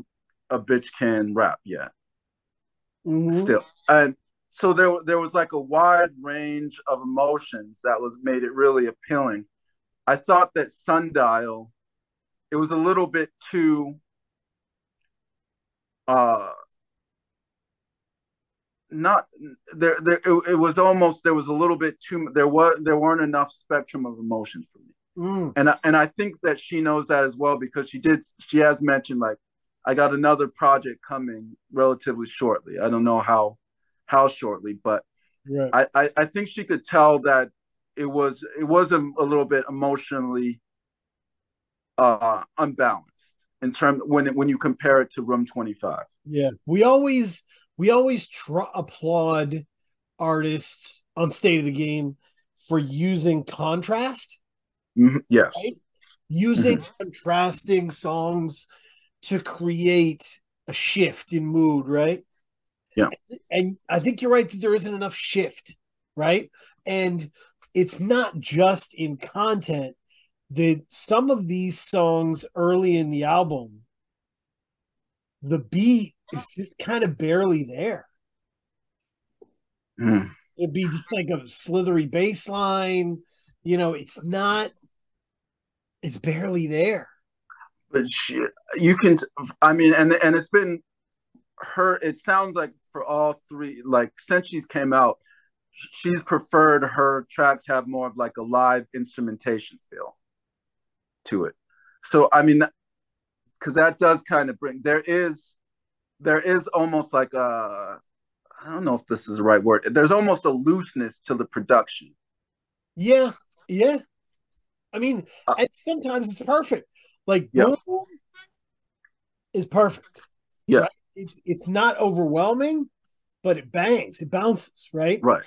a 0.51 0.59
bitch 0.59 0.89
can 0.99 1.33
rap 1.33 1.59
yet, 1.65 1.93
Mhm. 3.07 3.33
still, 3.33 3.65
and 3.89 4.17
so 4.49 4.73
there 4.73 4.93
there 5.05 5.19
was 5.19 5.35
like 5.35 5.53
a 5.53 5.61
wide 5.61 6.11
range 6.21 6.81
of 6.87 7.03
emotions 7.03 7.81
that 7.85 8.01
was 8.01 8.17
made 8.23 8.43
it 8.45 8.53
really 8.55 8.87
appealing. 8.87 9.47
I 10.07 10.17
thought 10.17 10.53
that 10.55 10.71
Sundial, 10.73 11.73
it 12.51 12.57
was 12.57 12.71
a 12.71 12.77
little 12.77 13.07
bit 13.07 13.31
too 13.51 14.01
uh 16.09 16.51
not 18.91 19.27
there 19.77 19.97
there 20.03 20.21
it, 20.25 20.49
it 20.51 20.55
was 20.59 20.77
almost 20.79 21.23
there 21.23 21.35
was 21.35 21.47
a 21.47 21.53
little 21.53 21.77
bit 21.77 22.01
too 22.01 22.29
there 22.35 22.49
was 22.49 22.81
there 22.83 22.97
weren't 22.99 23.21
enough 23.21 23.53
spectrum 23.53 24.05
of 24.07 24.19
emotions 24.19 24.69
for 24.73 24.79
me 24.81 24.87
Mm. 25.19 25.53
and 25.57 25.69
I, 25.69 25.79
and 25.85 25.97
I 25.97 26.07
think 26.07 26.41
that 26.43 26.59
she 26.59 26.81
knows 26.81 27.09
that 27.09 27.25
as 27.25 27.37
well 27.37 27.59
because 27.59 27.91
she 27.91 27.99
did 27.99 28.25
she 28.39 28.59
has 28.59 28.81
mentioned 28.81 29.21
like 29.21 29.37
I 29.87 29.95
got 29.95 30.15
another 30.15 30.49
project 30.49 31.01
coming 31.07 31.57
relatively 31.73 32.27
shortly. 32.27 32.79
I 32.79 32.89
don't 32.91 33.05
know 33.05 33.21
how 33.21 33.59
how 34.07 34.29
shortly 34.29 34.75
but 34.75 35.05
Right. 35.49 35.71
I, 35.73 35.87
I, 36.05 36.11
I 36.19 36.25
think 36.27 36.49
she 36.49 36.65
could 36.65 36.85
tell 36.85 37.19
that 37.21 37.49
it 37.97 38.05
was 38.05 38.45
it 38.59 38.65
was 38.65 38.93
a, 38.93 38.99
a 38.99 39.25
little 39.25 39.47
bit 39.47 39.65
emotionally 39.69 40.61
uh 41.99 42.43
unbalanced 42.59 43.37
in 43.63 43.73
terms 43.73 44.03
when 44.07 44.27
when 44.35 44.49
you 44.49 44.59
compare 44.59 45.01
it 45.01 45.11
to 45.13 45.23
room 45.23 45.47
25 45.47 46.05
Yeah, 46.27 46.51
we 46.67 46.83
always 46.83 47.43
we 47.77 47.91
always 47.91 48.29
tr- 48.29 48.61
applaud 48.75 49.67
artists 50.19 51.03
on 51.17 51.31
State 51.31 51.61
of 51.61 51.65
the 51.65 51.73
Game 51.73 52.17
for 52.69 52.79
using 52.79 53.43
contrast, 53.43 54.41
Mhm, 54.97 55.23
yes. 55.31 55.57
Right. 55.65 55.77
using 56.29 56.85
contrasting 57.01 57.91
songs 57.91 58.69
to 59.23 59.41
create 59.41 60.41
a 60.67 60.73
shift 60.73 61.33
in 61.33 61.45
mood, 61.45 61.89
right? 61.89 62.25
Yeah. 62.97 63.09
And 63.51 63.77
I 63.89 64.01
think 64.01 64.23
you're 64.23 64.31
right 64.31 64.49
that 64.49 64.61
there 64.61 64.75
isn't 64.75 64.95
enough 64.95 65.15
shift, 65.15 65.77
right? 66.17 66.51
And 66.87 67.31
it's 67.75 68.01
not 68.01 68.39
just 68.39 68.95
in 68.95 69.17
content. 69.17 69.97
That 70.53 70.83
some 70.89 71.31
of 71.31 71.47
these 71.47 71.79
songs 71.79 72.45
early 72.57 72.97
in 72.97 73.11
the 73.11 73.23
album, 73.25 73.83
the 75.43 75.61
beat 75.61 76.17
is 76.33 76.45
just 76.57 76.77
kind 76.77 77.05
of 77.05 77.17
barely 77.17 77.63
there. 77.63 78.07
Mm. 80.01 80.31
It'd 80.59 80.73
be 80.73 80.85
just 80.85 81.13
like 81.13 81.29
a 81.31 81.47
slithery 81.47 82.07
bass 82.07 82.49
line. 82.49 83.19
You 83.63 83.79
know, 83.79 83.93
it's 83.93 84.23
not, 84.25 84.73
it's 86.03 86.19
barely 86.19 86.67
there. 86.67 87.09
But 87.91 88.09
she 88.09 88.45
you 88.77 88.97
can 88.97 89.17
i 89.63 89.73
mean 89.73 89.93
and 89.95 90.15
and 90.23 90.37
it's 90.37 90.49
been 90.49 90.83
her 91.59 91.99
it 92.03 92.19
sounds 92.19 92.57
like 92.57 92.73
for 92.93 93.05
all 93.05 93.41
three 93.49 93.83
like 93.85 94.13
since 94.19 94.49
she's 94.49 94.67
came 94.67 94.93
out 94.93 95.19
she's 95.73 96.23
preferred 96.23 96.85
her 96.85 97.27
tracks 97.31 97.65
have 97.67 97.87
more 97.87 98.07
of 98.07 98.17
like 98.17 98.37
a 98.39 98.43
live 98.43 98.87
instrumentation 98.95 99.79
feel 99.91 100.17
to 101.25 101.45
it 101.45 101.55
so 102.03 102.29
i 102.33 102.43
mean 102.43 102.63
because 103.59 103.75
that 103.75 103.99
does 103.99 104.23
kind 104.23 104.51
of 104.51 104.59
bring 104.59 104.81
there 104.83 105.03
is 105.07 105.55
there 106.19 106.41
is 106.41 106.67
almost 106.69 107.13
like 107.13 107.33
a 107.35 107.99
i 108.65 108.71
don't 108.71 108.85
know 108.85 108.95
if 108.95 109.07
this 109.07 109.29
is 109.29 109.37
the 109.37 109.43
right 109.43 109.63
word 109.63 109.87
there's 109.93 110.13
almost 110.13 110.45
a 110.45 110.51
looseness 110.51 111.19
to 111.19 111.35
the 111.35 111.45
production 111.45 112.15
Yeah, 112.97 113.33
yeah. 113.69 113.99
I 114.93 114.99
mean, 114.99 115.27
Uh, 115.47 115.55
and 115.59 115.69
sometimes 115.73 116.29
it's 116.29 116.43
perfect. 116.43 116.89
Like. 117.27 117.51
Boom 117.53 117.77
is 119.53 119.67
perfect. 119.67 120.23
Yeah. 120.67 120.81
Right? 120.81 120.91
It's 121.17 121.39
it's 121.45 121.69
not 121.69 121.99
overwhelming, 121.99 122.89
but 123.43 123.57
it 123.57 123.73
bangs, 123.73 124.21
it 124.21 124.31
bounces, 124.31 124.89
right? 124.93 125.19
right 125.23 125.43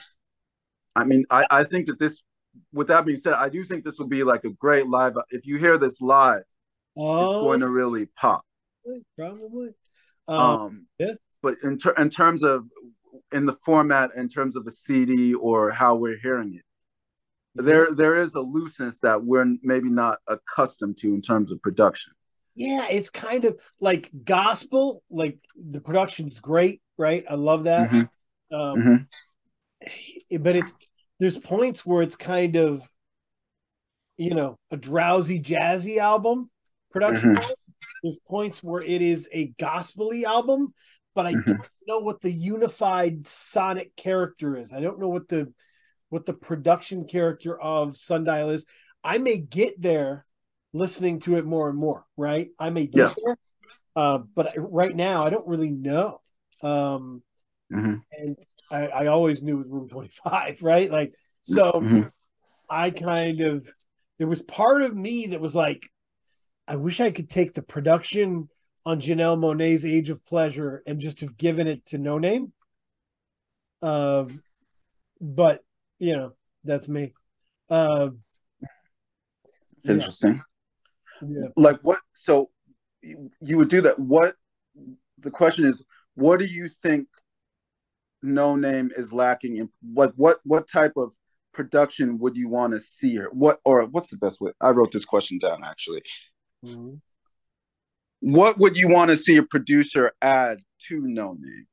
i 0.95 1.03
mean 1.03 1.25
i 1.31 1.43
i 1.49 1.63
think 1.63 1.87
that 1.87 1.97
this 1.97 2.21
with 2.71 2.87
that 2.87 3.03
being 3.03 3.17
said 3.17 3.33
i 3.33 3.49
do 3.49 3.63
think 3.63 3.83
this 3.83 3.97
will 3.97 4.07
be 4.07 4.23
like 4.23 4.43
a 4.43 4.51
great 4.51 4.85
live 4.87 5.13
if 5.31 5.47
you 5.47 5.57
hear 5.57 5.75
this 5.75 5.99
live 6.01 6.43
Oh, 6.95 7.25
it's 7.25 7.33
going 7.33 7.59
to 7.61 7.69
really 7.69 8.05
pop. 8.05 8.45
probably. 9.17 9.69
Um, 10.27 10.39
Um, 10.39 10.87
yeah. 10.99 11.13
But 11.41 11.55
in, 11.63 11.77
ter- 11.77 11.95
in 11.97 12.09
terms 12.09 12.43
of 12.43 12.65
in 13.31 13.45
the 13.45 13.57
format, 13.65 14.11
in 14.15 14.29
terms 14.29 14.55
of 14.55 14.65
a 14.67 14.71
CD 14.71 15.33
or 15.33 15.71
how 15.71 15.95
we're 15.95 16.19
hearing 16.19 16.53
it, 16.53 16.63
there 17.55 17.93
there 17.93 18.15
is 18.15 18.35
a 18.35 18.41
looseness 18.41 18.99
that 18.99 19.23
we're 19.23 19.45
maybe 19.61 19.89
not 19.89 20.19
accustomed 20.27 20.97
to 20.97 21.13
in 21.13 21.21
terms 21.21 21.51
of 21.51 21.61
production. 21.61 22.13
yeah, 22.55 22.87
it's 22.89 23.09
kind 23.09 23.45
of 23.45 23.59
like 23.81 24.09
gospel. 24.23 25.03
Like 25.09 25.39
the 25.55 25.79
production's 25.81 26.39
great, 26.39 26.81
right? 26.97 27.23
I 27.29 27.35
love 27.35 27.65
that. 27.65 27.89
Mhm, 27.89 28.09
Um, 28.51 29.07
mhm. 30.31 30.39
but 30.39 30.55
it's 30.55 30.73
there's 31.19 31.37
points 31.37 31.85
where 31.85 32.01
it's 32.03 32.15
kind 32.15 32.55
of 32.55 32.87
you 34.17 34.33
know 34.35 34.57
a 34.71 34.77
drowsy 34.77 35.39
jazzy 35.39 35.97
album 35.97 36.49
production 36.91 37.33
Mhm. 37.33 37.49
there's 38.03 38.19
points 38.27 38.63
where 38.63 38.81
it 38.81 39.01
is 39.01 39.27
a 39.31 39.47
gospely 39.59 40.25
album 40.25 40.73
but 41.15 41.25
i 41.25 41.33
Mhm. 41.33 41.45
don't 41.45 41.67
know 41.87 41.99
what 41.99 42.21
the 42.21 42.31
unified 42.31 43.25
sonic 43.25 43.95
character 43.95 44.55
is 44.55 44.71
i 44.71 44.79
don't 44.79 44.99
know 44.99 45.07
what 45.09 45.27
the 45.27 45.51
what 46.13 46.25
the 46.27 46.33
production 46.33 47.05
character 47.05 47.59
of 47.59 47.97
sundial 47.97 48.51
is 48.51 48.65
i 49.03 49.17
may 49.17 49.37
get 49.37 49.81
there 49.81 50.23
listening 50.71 51.19
to 51.19 51.37
it 51.37 51.45
more 51.45 51.69
and 51.69 51.79
more 51.79 52.05
right 52.15 52.49
i 52.59 52.69
may 52.69 52.85
get 52.85 52.99
Yeah. 52.99 53.13
there 53.23 53.37
uh, 53.95 54.19
but 54.35 54.53
right 54.57 54.95
now 54.95 55.25
i 55.25 55.29
don't 55.29 55.47
really 55.47 55.71
know 55.71 56.19
um 56.61 57.21
Mhm, 57.71 58.03
and 58.11 58.37
I, 58.69 58.87
I 58.87 59.05
always 59.07 59.41
knew 59.41 59.55
it 59.55 59.63
was 59.63 59.71
room 59.71 59.89
25 59.89 60.61
right 60.61 60.91
like 60.91 61.13
so 61.43 61.71
mhm. 61.73 62.11
i 62.69 62.91
kind 62.91 63.41
of 63.41 63.67
there 64.19 64.27
was 64.27 64.43
part 64.43 64.83
of 64.83 64.95
me 64.95 65.27
that 65.27 65.41
was 65.41 65.55
like 65.55 65.89
i 66.67 66.75
wish 66.75 67.01
i 67.01 67.09
could 67.09 67.29
take 67.29 67.53
the 67.53 67.63
production 67.63 68.49
on 68.85 68.99
Janelle 68.99 69.37
Monáe's 69.39 69.85
Age 69.85 70.09
of 70.09 70.25
Pleasure 70.25 70.83
and 70.85 70.99
just 70.99 71.21
have 71.21 71.37
given 71.37 71.67
it 71.67 71.85
to 71.85 71.97
Noname. 71.97 72.51
Um, 73.81 74.43
but 75.21 75.61
you 76.03 76.15
know 76.17 76.33
that's 76.65 76.89
me. 76.89 77.13
Uh, 77.69 78.09
Interesting. 79.85 80.41
yeah. 81.21 81.47
Like 81.55 81.79
what? 81.81 81.99
So 82.13 82.49
you 83.01 83.57
would 83.57 83.69
do 83.69 83.81
that. 83.81 83.97
What? 83.97 84.35
The 85.19 85.31
question 85.31 85.65
is, 85.65 85.81
what 86.15 86.39
do 86.39 86.45
you 86.45 86.67
think 86.67 87.07
Noname 88.23 88.91
is 88.97 89.13
lacking 89.13 89.57
in? 89.57 89.69
What 89.81 90.13
what 90.17 90.37
what 90.43 90.67
type 90.67 90.93
of 90.97 91.11
production 91.53 92.17
would 92.19 92.35
you 92.35 92.49
want 92.49 92.73
to 92.73 92.79
see 92.79 93.17
or 93.17 93.29
What 93.31 93.59
or 93.63 93.85
what's 93.85 94.09
the 94.09 94.17
best 94.17 94.41
way? 94.41 94.51
I 94.59 94.71
wrote 94.71 94.91
this 94.91 95.05
question 95.05 95.39
down 95.39 95.63
actually. 95.63 96.01
Mhm. 96.65 96.99
What 98.19 98.57
would 98.57 98.75
you 98.75 98.89
want 98.89 99.09
to 99.09 99.17
see 99.17 99.37
a 99.37 99.43
producer 99.43 100.11
add 100.21 100.59
to 100.87 101.01
Noname? 101.01 101.67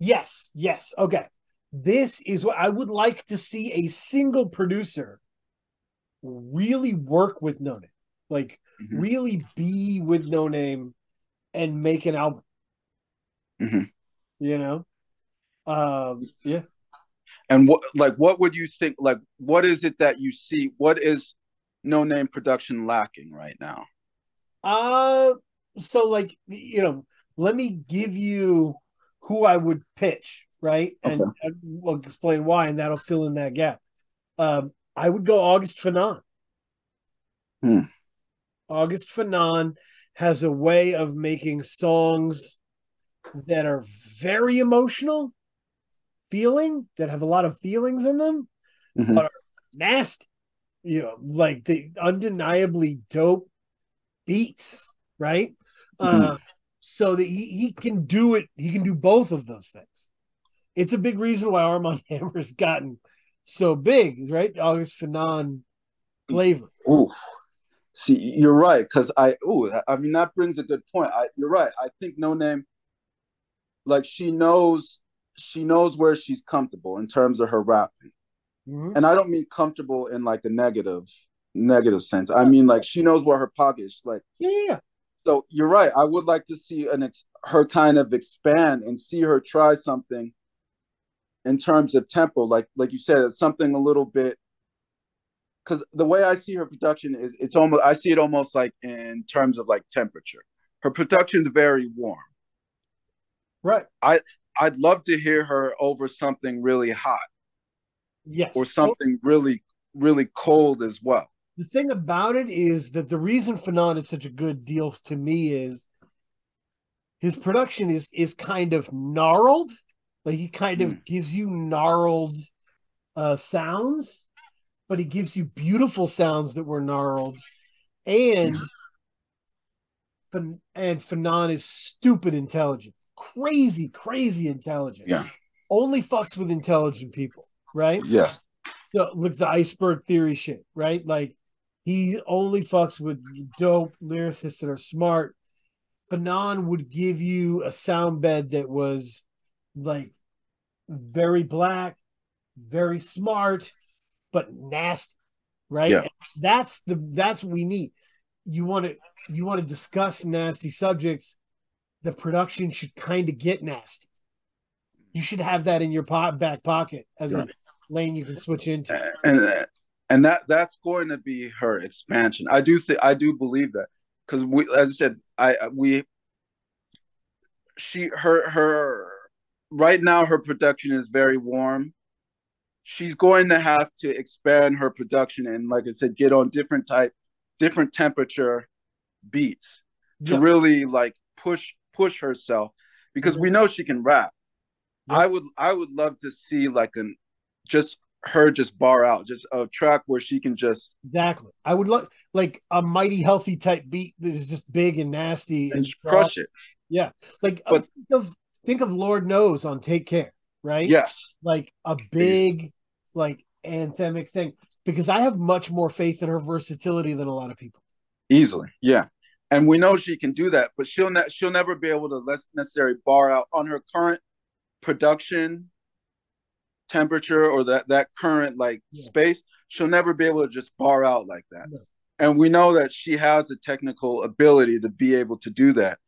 Yes, 0.00 0.50
yes. 0.54 0.94
Okay. 0.96 1.26
This 1.72 2.20
is 2.24 2.44
what 2.44 2.56
I 2.56 2.68
would 2.68 2.88
like 2.88 3.24
to 3.26 3.36
see 3.36 3.72
a 3.72 3.88
single 3.88 4.46
producer 4.46 5.20
really 6.22 6.94
work 6.94 7.42
with 7.42 7.60
Noname. 7.60 7.90
Like 8.30 8.60
Mhm. 8.80 9.00
really 9.00 9.42
be 9.54 10.00
with 10.00 10.28
Noname 10.28 10.92
and 11.54 11.82
make 11.82 12.06
an 12.06 12.14
album. 12.14 12.42
Mhm. 13.60 13.90
You 14.38 14.58
know? 14.58 14.86
Um, 15.66 16.22
yeah. 16.44 16.62
And 17.50 17.68
what 17.68 17.82
like 17.94 18.16
what 18.16 18.40
would 18.40 18.54
you 18.54 18.66
think? 18.66 18.96
Like 18.98 19.18
what 19.38 19.64
is 19.64 19.84
it 19.84 19.98
that 19.98 20.18
you 20.18 20.32
see? 20.32 20.72
What 20.76 21.02
is 21.02 21.34
Noname 21.84 22.30
production 22.30 22.86
lacking 22.86 23.32
right 23.32 23.56
now? 23.60 23.86
Uh 24.62 25.34
so 25.78 26.08
like 26.08 26.36
you 26.46 26.82
know, 26.82 27.06
let 27.36 27.54
me 27.54 27.70
give 27.70 28.16
you 28.16 28.74
who 29.20 29.44
I 29.44 29.56
would 29.56 29.82
pitch, 29.96 30.47
right? 30.60 30.94
And, 31.02 31.20
Okay. 31.20 31.32
and 31.42 31.56
we'll 31.62 32.00
explain 32.00 32.44
why, 32.44 32.68
and 32.68 32.78
that'll 32.78 32.96
fill 32.96 33.26
in 33.26 33.34
that 33.34 33.54
gap. 33.54 33.80
Um, 34.38 34.72
I 34.96 35.08
would 35.08 35.24
go 35.24 35.40
August 35.40 35.78
Fanon. 35.78 36.20
Hmm. 37.62 37.80
August 38.68 39.08
Fanon 39.10 39.74
has 40.14 40.42
a 40.42 40.50
way 40.50 40.94
of 40.94 41.14
making 41.14 41.62
songs 41.62 42.60
that 43.46 43.66
are 43.66 43.84
very 44.20 44.58
emotional, 44.58 45.32
feeling 46.30 46.88
that 46.98 47.10
have 47.10 47.22
a 47.22 47.26
lot 47.26 47.44
of 47.44 47.58
feelings 47.58 48.04
in 48.04 48.18
them, 48.18 48.48
Mhm. 48.96 49.14
but 49.14 49.24
are 49.26 49.30
nasty. 49.72 50.26
You 50.82 51.02
know, 51.02 51.18
like 51.20 51.64
the 51.64 51.90
undeniably 52.00 53.00
dope 53.10 53.50
beats, 54.24 54.92
right? 55.18 55.54
Uh, 55.98 56.36
so 56.80 57.16
that 57.16 57.24
he, 57.24 57.46
he 57.46 57.72
can 57.72 58.06
do 58.06 58.34
it, 58.36 58.46
he 58.56 58.70
can 58.70 58.84
do 58.84 58.94
both 58.94 59.32
of 59.32 59.46
those 59.46 59.70
things. 59.70 60.10
It's 60.78 60.92
a 60.92 60.98
big 60.98 61.18
reason 61.18 61.50
why 61.50 61.62
Armand 61.62 62.02
Hammer's 62.08 62.52
gotten 62.52 63.00
so 63.44 63.74
big, 63.74 64.30
right? 64.30 64.56
August 64.56 65.00
Fanon 65.00 65.62
flavor. 66.28 66.68
Ooh, 66.88 67.10
see, 67.92 68.16
you're 68.16 68.52
right. 68.54 68.84
Because 68.84 69.10
I, 69.16 69.34
ooh, 69.44 69.72
I 69.88 69.96
mean, 69.96 70.12
that 70.12 70.36
brings 70.36 70.56
a 70.58 70.62
good 70.62 70.82
point. 70.94 71.10
I, 71.12 71.24
you're 71.36 71.48
right. 71.50 71.72
I 71.82 71.88
think 72.00 72.16
Noname, 72.20 72.62
like 73.86 74.04
she 74.04 74.30
knows, 74.30 75.00
she 75.36 75.64
knows 75.64 75.96
where 75.96 76.14
she's 76.14 76.42
comfortable 76.42 76.98
in 76.98 77.08
terms 77.08 77.40
of 77.40 77.48
her 77.48 77.60
rapping, 77.62 78.12
Mhm. 78.68 78.92
and 78.96 79.04
I 79.04 79.16
don't 79.16 79.30
mean 79.30 79.46
comfortable 79.50 80.06
in 80.06 80.22
like 80.22 80.44
a 80.44 80.50
negative, 80.50 81.08
negative 81.56 82.04
sense. 82.04 82.30
I 82.30 82.44
mean 82.44 82.68
like 82.68 82.84
she 82.84 83.02
knows 83.02 83.24
where 83.24 83.38
her 83.38 83.50
pocket 83.56 83.82
is. 83.86 84.00
Like, 84.04 84.22
yeah. 84.38 84.78
so 85.26 85.44
you're 85.48 85.66
right. 85.68 85.90
I 85.96 86.04
would 86.04 86.26
like 86.26 86.46
to 86.46 86.56
see 86.56 86.86
an 86.88 87.02
ex- 87.02 87.24
her 87.46 87.66
kind 87.66 87.98
of 87.98 88.12
expand 88.14 88.82
and 88.84 88.98
see 89.00 89.22
her 89.22 89.40
try 89.40 89.74
something 89.74 90.32
in 91.48 91.58
terms 91.58 91.94
of 91.94 92.08
tempo, 92.08 92.42
like 92.42 92.66
like 92.76 92.92
you 92.92 92.98
said, 92.98 93.32
something 93.32 93.74
a 93.74 93.78
little 93.78 94.04
bit 94.06 94.36
because 95.64 95.84
the 95.92 96.04
way 96.06 96.22
I 96.22 96.34
see 96.34 96.54
her 96.54 96.66
production 96.66 97.14
is 97.14 97.36
it's 97.40 97.56
almost 97.56 97.82
I 97.82 97.92
see 97.94 98.10
it 98.10 98.18
almost 98.18 98.54
like 98.54 98.72
in 98.82 99.24
terms 99.30 99.58
of 99.58 99.66
like 99.68 99.82
temperature. 99.90 100.42
Her 100.82 100.90
production's 100.90 101.48
very 101.48 101.90
warm. 101.96 102.18
right. 103.62 103.84
I 104.02 104.20
I'd 104.60 104.76
love 104.78 105.04
to 105.04 105.18
hear 105.18 105.44
her 105.44 105.74
over 105.80 106.08
something 106.08 106.62
really 106.62 106.90
hot 106.90 107.28
Yes. 108.24 108.52
or 108.56 108.64
something 108.66 109.18
really 109.22 109.62
really 109.94 110.28
cold 110.36 110.82
as 110.82 111.00
well. 111.02 111.28
the 111.56 111.64
thing 111.64 111.90
about 111.90 112.36
it 112.36 112.48
is 112.48 112.92
that 112.92 113.08
the 113.08 113.18
reason 113.18 113.56
Fanon 113.56 113.98
is 113.98 114.08
such 114.08 114.24
a 114.24 114.30
good 114.30 114.64
deal 114.64 114.90
to 115.08 115.16
me 115.16 115.52
is 115.52 115.86
his 117.18 117.36
production 117.36 117.90
is 117.90 118.08
is 118.12 118.32
kind 118.34 118.72
of 118.74 118.92
gnarled. 118.92 119.72
Like 120.28 120.36
he 120.36 120.48
kind 120.48 120.82
of 120.82 121.06
gives 121.06 121.34
you 121.34 121.48
gnarled 121.48 122.36
uh 123.16 123.36
sounds, 123.36 124.26
but 124.86 124.98
he 124.98 125.06
gives 125.06 125.34
you 125.34 125.46
beautiful 125.46 126.06
sounds 126.06 126.52
that 126.52 126.64
were 126.64 126.82
gnarled. 126.82 127.38
And 128.04 128.58
Fan- 130.30 130.60
and 130.74 131.00
Fanon 131.00 131.50
is 131.50 131.64
stupid 131.64 132.34
intelligent. 132.34 132.94
Crazy, 133.16 133.88
crazy 133.88 134.48
intelligent. 134.48 135.08
Yeah. 135.08 135.30
Only 135.70 136.02
fucks 136.02 136.36
with 136.36 136.50
intelligent 136.50 137.14
people, 137.14 137.44
right? 137.74 138.02
Yes. 138.04 138.42
the, 138.92 139.08
look 139.14 139.34
the 139.34 139.48
iceberg 139.48 140.04
theory 140.04 140.34
shit, 140.34 140.62
right? 140.74 141.06
Like 141.06 141.36
he 141.86 142.20
only 142.26 142.62
fucks 142.62 143.00
with 143.00 143.24
dope 143.58 143.94
lyricists 144.02 144.58
that 144.58 144.68
are 144.68 144.76
smart. 144.76 145.34
Fanon 146.12 146.64
would 146.64 146.90
give 146.90 147.22
you 147.22 147.64
a 147.64 147.72
sound 147.72 148.20
bed 148.20 148.50
that 148.50 148.68
was 148.68 149.24
like 149.74 150.12
very 150.88 151.42
black, 151.42 151.96
very 152.56 153.00
smart, 153.00 153.72
but 154.32 154.52
nasty, 154.52 155.14
right? 155.70 155.90
Yeah. 155.90 156.06
That's 156.40 156.80
the 156.82 156.98
that's 157.12 157.42
what 157.44 157.52
we 157.52 157.64
need. 157.64 157.92
You 158.44 158.64
want 158.64 158.86
to 158.86 158.96
you 159.28 159.44
want 159.44 159.60
to 159.60 159.66
discuss 159.66 160.24
nasty 160.24 160.70
subjects. 160.70 161.36
The 162.02 162.12
production 162.12 162.70
should 162.70 162.94
kind 162.94 163.28
of 163.28 163.38
get 163.38 163.62
nasty. 163.62 164.06
You 165.12 165.22
should 165.22 165.40
have 165.40 165.64
that 165.64 165.82
in 165.82 165.90
your 165.92 166.04
pot, 166.04 166.38
back 166.38 166.62
pocket 166.62 167.06
as 167.18 167.32
Yeah. 167.32 167.42
a 167.42 167.46
lane 167.90 168.14
you 168.14 168.24
can 168.24 168.36
switch 168.36 168.68
into. 168.68 168.94
and 169.24 169.66
and 170.10 170.24
that 170.24 170.42
that's 170.48 170.78
going 170.82 171.08
to 171.08 171.18
be 171.18 171.50
her 171.60 171.80
expansion. 171.80 172.46
I 172.50 172.60
do 172.60 172.78
think 172.78 172.98
I 173.02 173.14
do 173.14 173.34
believe 173.36 173.72
that 173.72 173.88
because 174.26 174.44
we, 174.44 174.66
as 174.76 174.88
I 174.88 174.92
said, 174.92 175.16
I 175.36 175.56
we 175.72 176.04
she 177.76 178.08
her 178.08 178.48
her 178.50 179.12
right 179.70 180.02
now 180.02 180.24
her 180.24 180.38
production 180.38 180.92
is 180.92 181.08
very 181.08 181.36
warm. 181.36 181.92
She's 182.84 183.14
going 183.14 183.50
to 183.50 183.58
have 183.58 183.90
to 184.00 184.10
expand 184.10 184.78
her 184.78 184.90
production 184.90 185.46
and, 185.46 185.68
like 185.68 185.84
I 185.86 185.92
said, 185.92 186.16
get 186.16 186.32
on 186.32 186.48
different 186.48 186.86
type, 186.86 187.12
different 187.58 187.92
temperature 187.92 188.66
beats 189.28 189.82
to 190.24 190.32
Yeah. 190.32 190.38
really 190.40 190.84
like 190.84 191.14
push 191.36 191.74
push 191.92 192.20
herself 192.20 192.72
because 193.14 193.36
we 193.36 193.48
mm-hmm. 193.48 193.54
know 193.54 193.66
she 193.66 193.84
can 193.84 194.02
rap. 194.02 194.32
Yeah. 195.08 195.18
I 195.18 195.26
would 195.26 195.44
I 195.56 195.72
would 195.72 195.90
love 195.90 196.18
to 196.20 196.30
see 196.30 196.68
like 196.68 196.92
an 196.96 197.16
just 197.68 197.98
her 198.24 198.50
just 198.50 198.78
bar 198.78 199.04
out, 199.04 199.26
just 199.26 199.46
a 199.52 199.66
track 199.66 200.02
where 200.06 200.20
she 200.20 200.40
can 200.40 200.56
just 200.56 200.94
Exactly. 201.04 201.52
I 201.64 201.74
would 201.74 201.88
like 201.88 202.08
like 202.32 202.62
a 202.70 202.80
mighty 202.82 203.22
healthy 203.22 203.56
type 203.56 203.84
beat 203.88 204.14
that 204.20 204.34
is 204.34 204.48
just 204.48 204.70
big 204.72 204.98
and 204.98 205.10
nasty 205.10 205.70
and 205.70 205.84
and 205.84 205.94
crush 206.04 206.38
it. 206.38 206.48
Yeah. 206.88 207.10
Like 207.42 207.62
But- 207.66 207.88
of 208.12 208.34
think 208.66 208.80
of 208.80 208.92
Lord 208.92 209.26
knows 209.26 209.64
on 209.64 209.80
Take 209.80 210.06
Care, 210.06 210.32
right? 210.62 210.88
Yes. 210.88 211.34
Like 211.42 211.72
a 211.84 211.96
big 212.10 212.72
like 213.14 213.44
anthemic 213.64 214.30
thing 214.30 214.52
because 214.84 215.08
I 215.08 215.20
have 215.20 215.36
much 215.36 215.70
more 215.70 215.90
faith 215.90 216.22
in 216.22 216.28
her 216.28 216.40
versatility 216.40 217.14
than 217.14 217.28
a 217.28 217.34
lot 217.34 217.50
of 217.50 217.56
people. 217.56 217.82
Easily. 218.30 218.68
Yeah. 218.80 219.06
And 219.50 219.66
we 219.66 219.78
know 219.78 219.96
she 219.96 220.16
can 220.18 220.32
do 220.32 220.50
that, 220.50 220.72
but 220.76 220.86
she'll 220.86 221.10
ne- 221.10 221.28
she'll 221.30 221.50
never 221.50 221.74
be 221.74 221.88
able 221.88 222.10
to 222.10 222.18
less 222.18 222.46
necessarily 222.54 222.96
bar 223.06 223.30
out 223.30 223.48
on 223.52 223.66
her 223.66 223.82
current 223.94 224.20
production 224.82 225.70
temperature 226.88 227.48
or 227.50 227.64
that 227.64 227.88
that 227.88 228.08
current 228.18 228.56
like 228.58 228.82
Yeah. 228.92 229.04
space. 229.04 229.42
She'll 229.68 229.88
never 229.88 230.14
be 230.14 230.26
able 230.26 230.42
to 230.42 230.48
just 230.52 230.70
bar 230.78 231.04
out 231.04 231.26
like 231.26 231.44
that. 231.50 231.70
No. 231.70 231.80
And 232.18 232.38
we 232.38 232.48
know 232.48 232.72
that 232.74 232.92
she 232.92 233.16
has 233.16 233.48
the 233.48 233.56
technical 233.56 234.24
ability 234.24 234.80
to 234.80 234.88
be 234.88 235.14
able 235.14 235.38
to 235.38 235.50
do 235.50 235.72
that. 235.74 235.98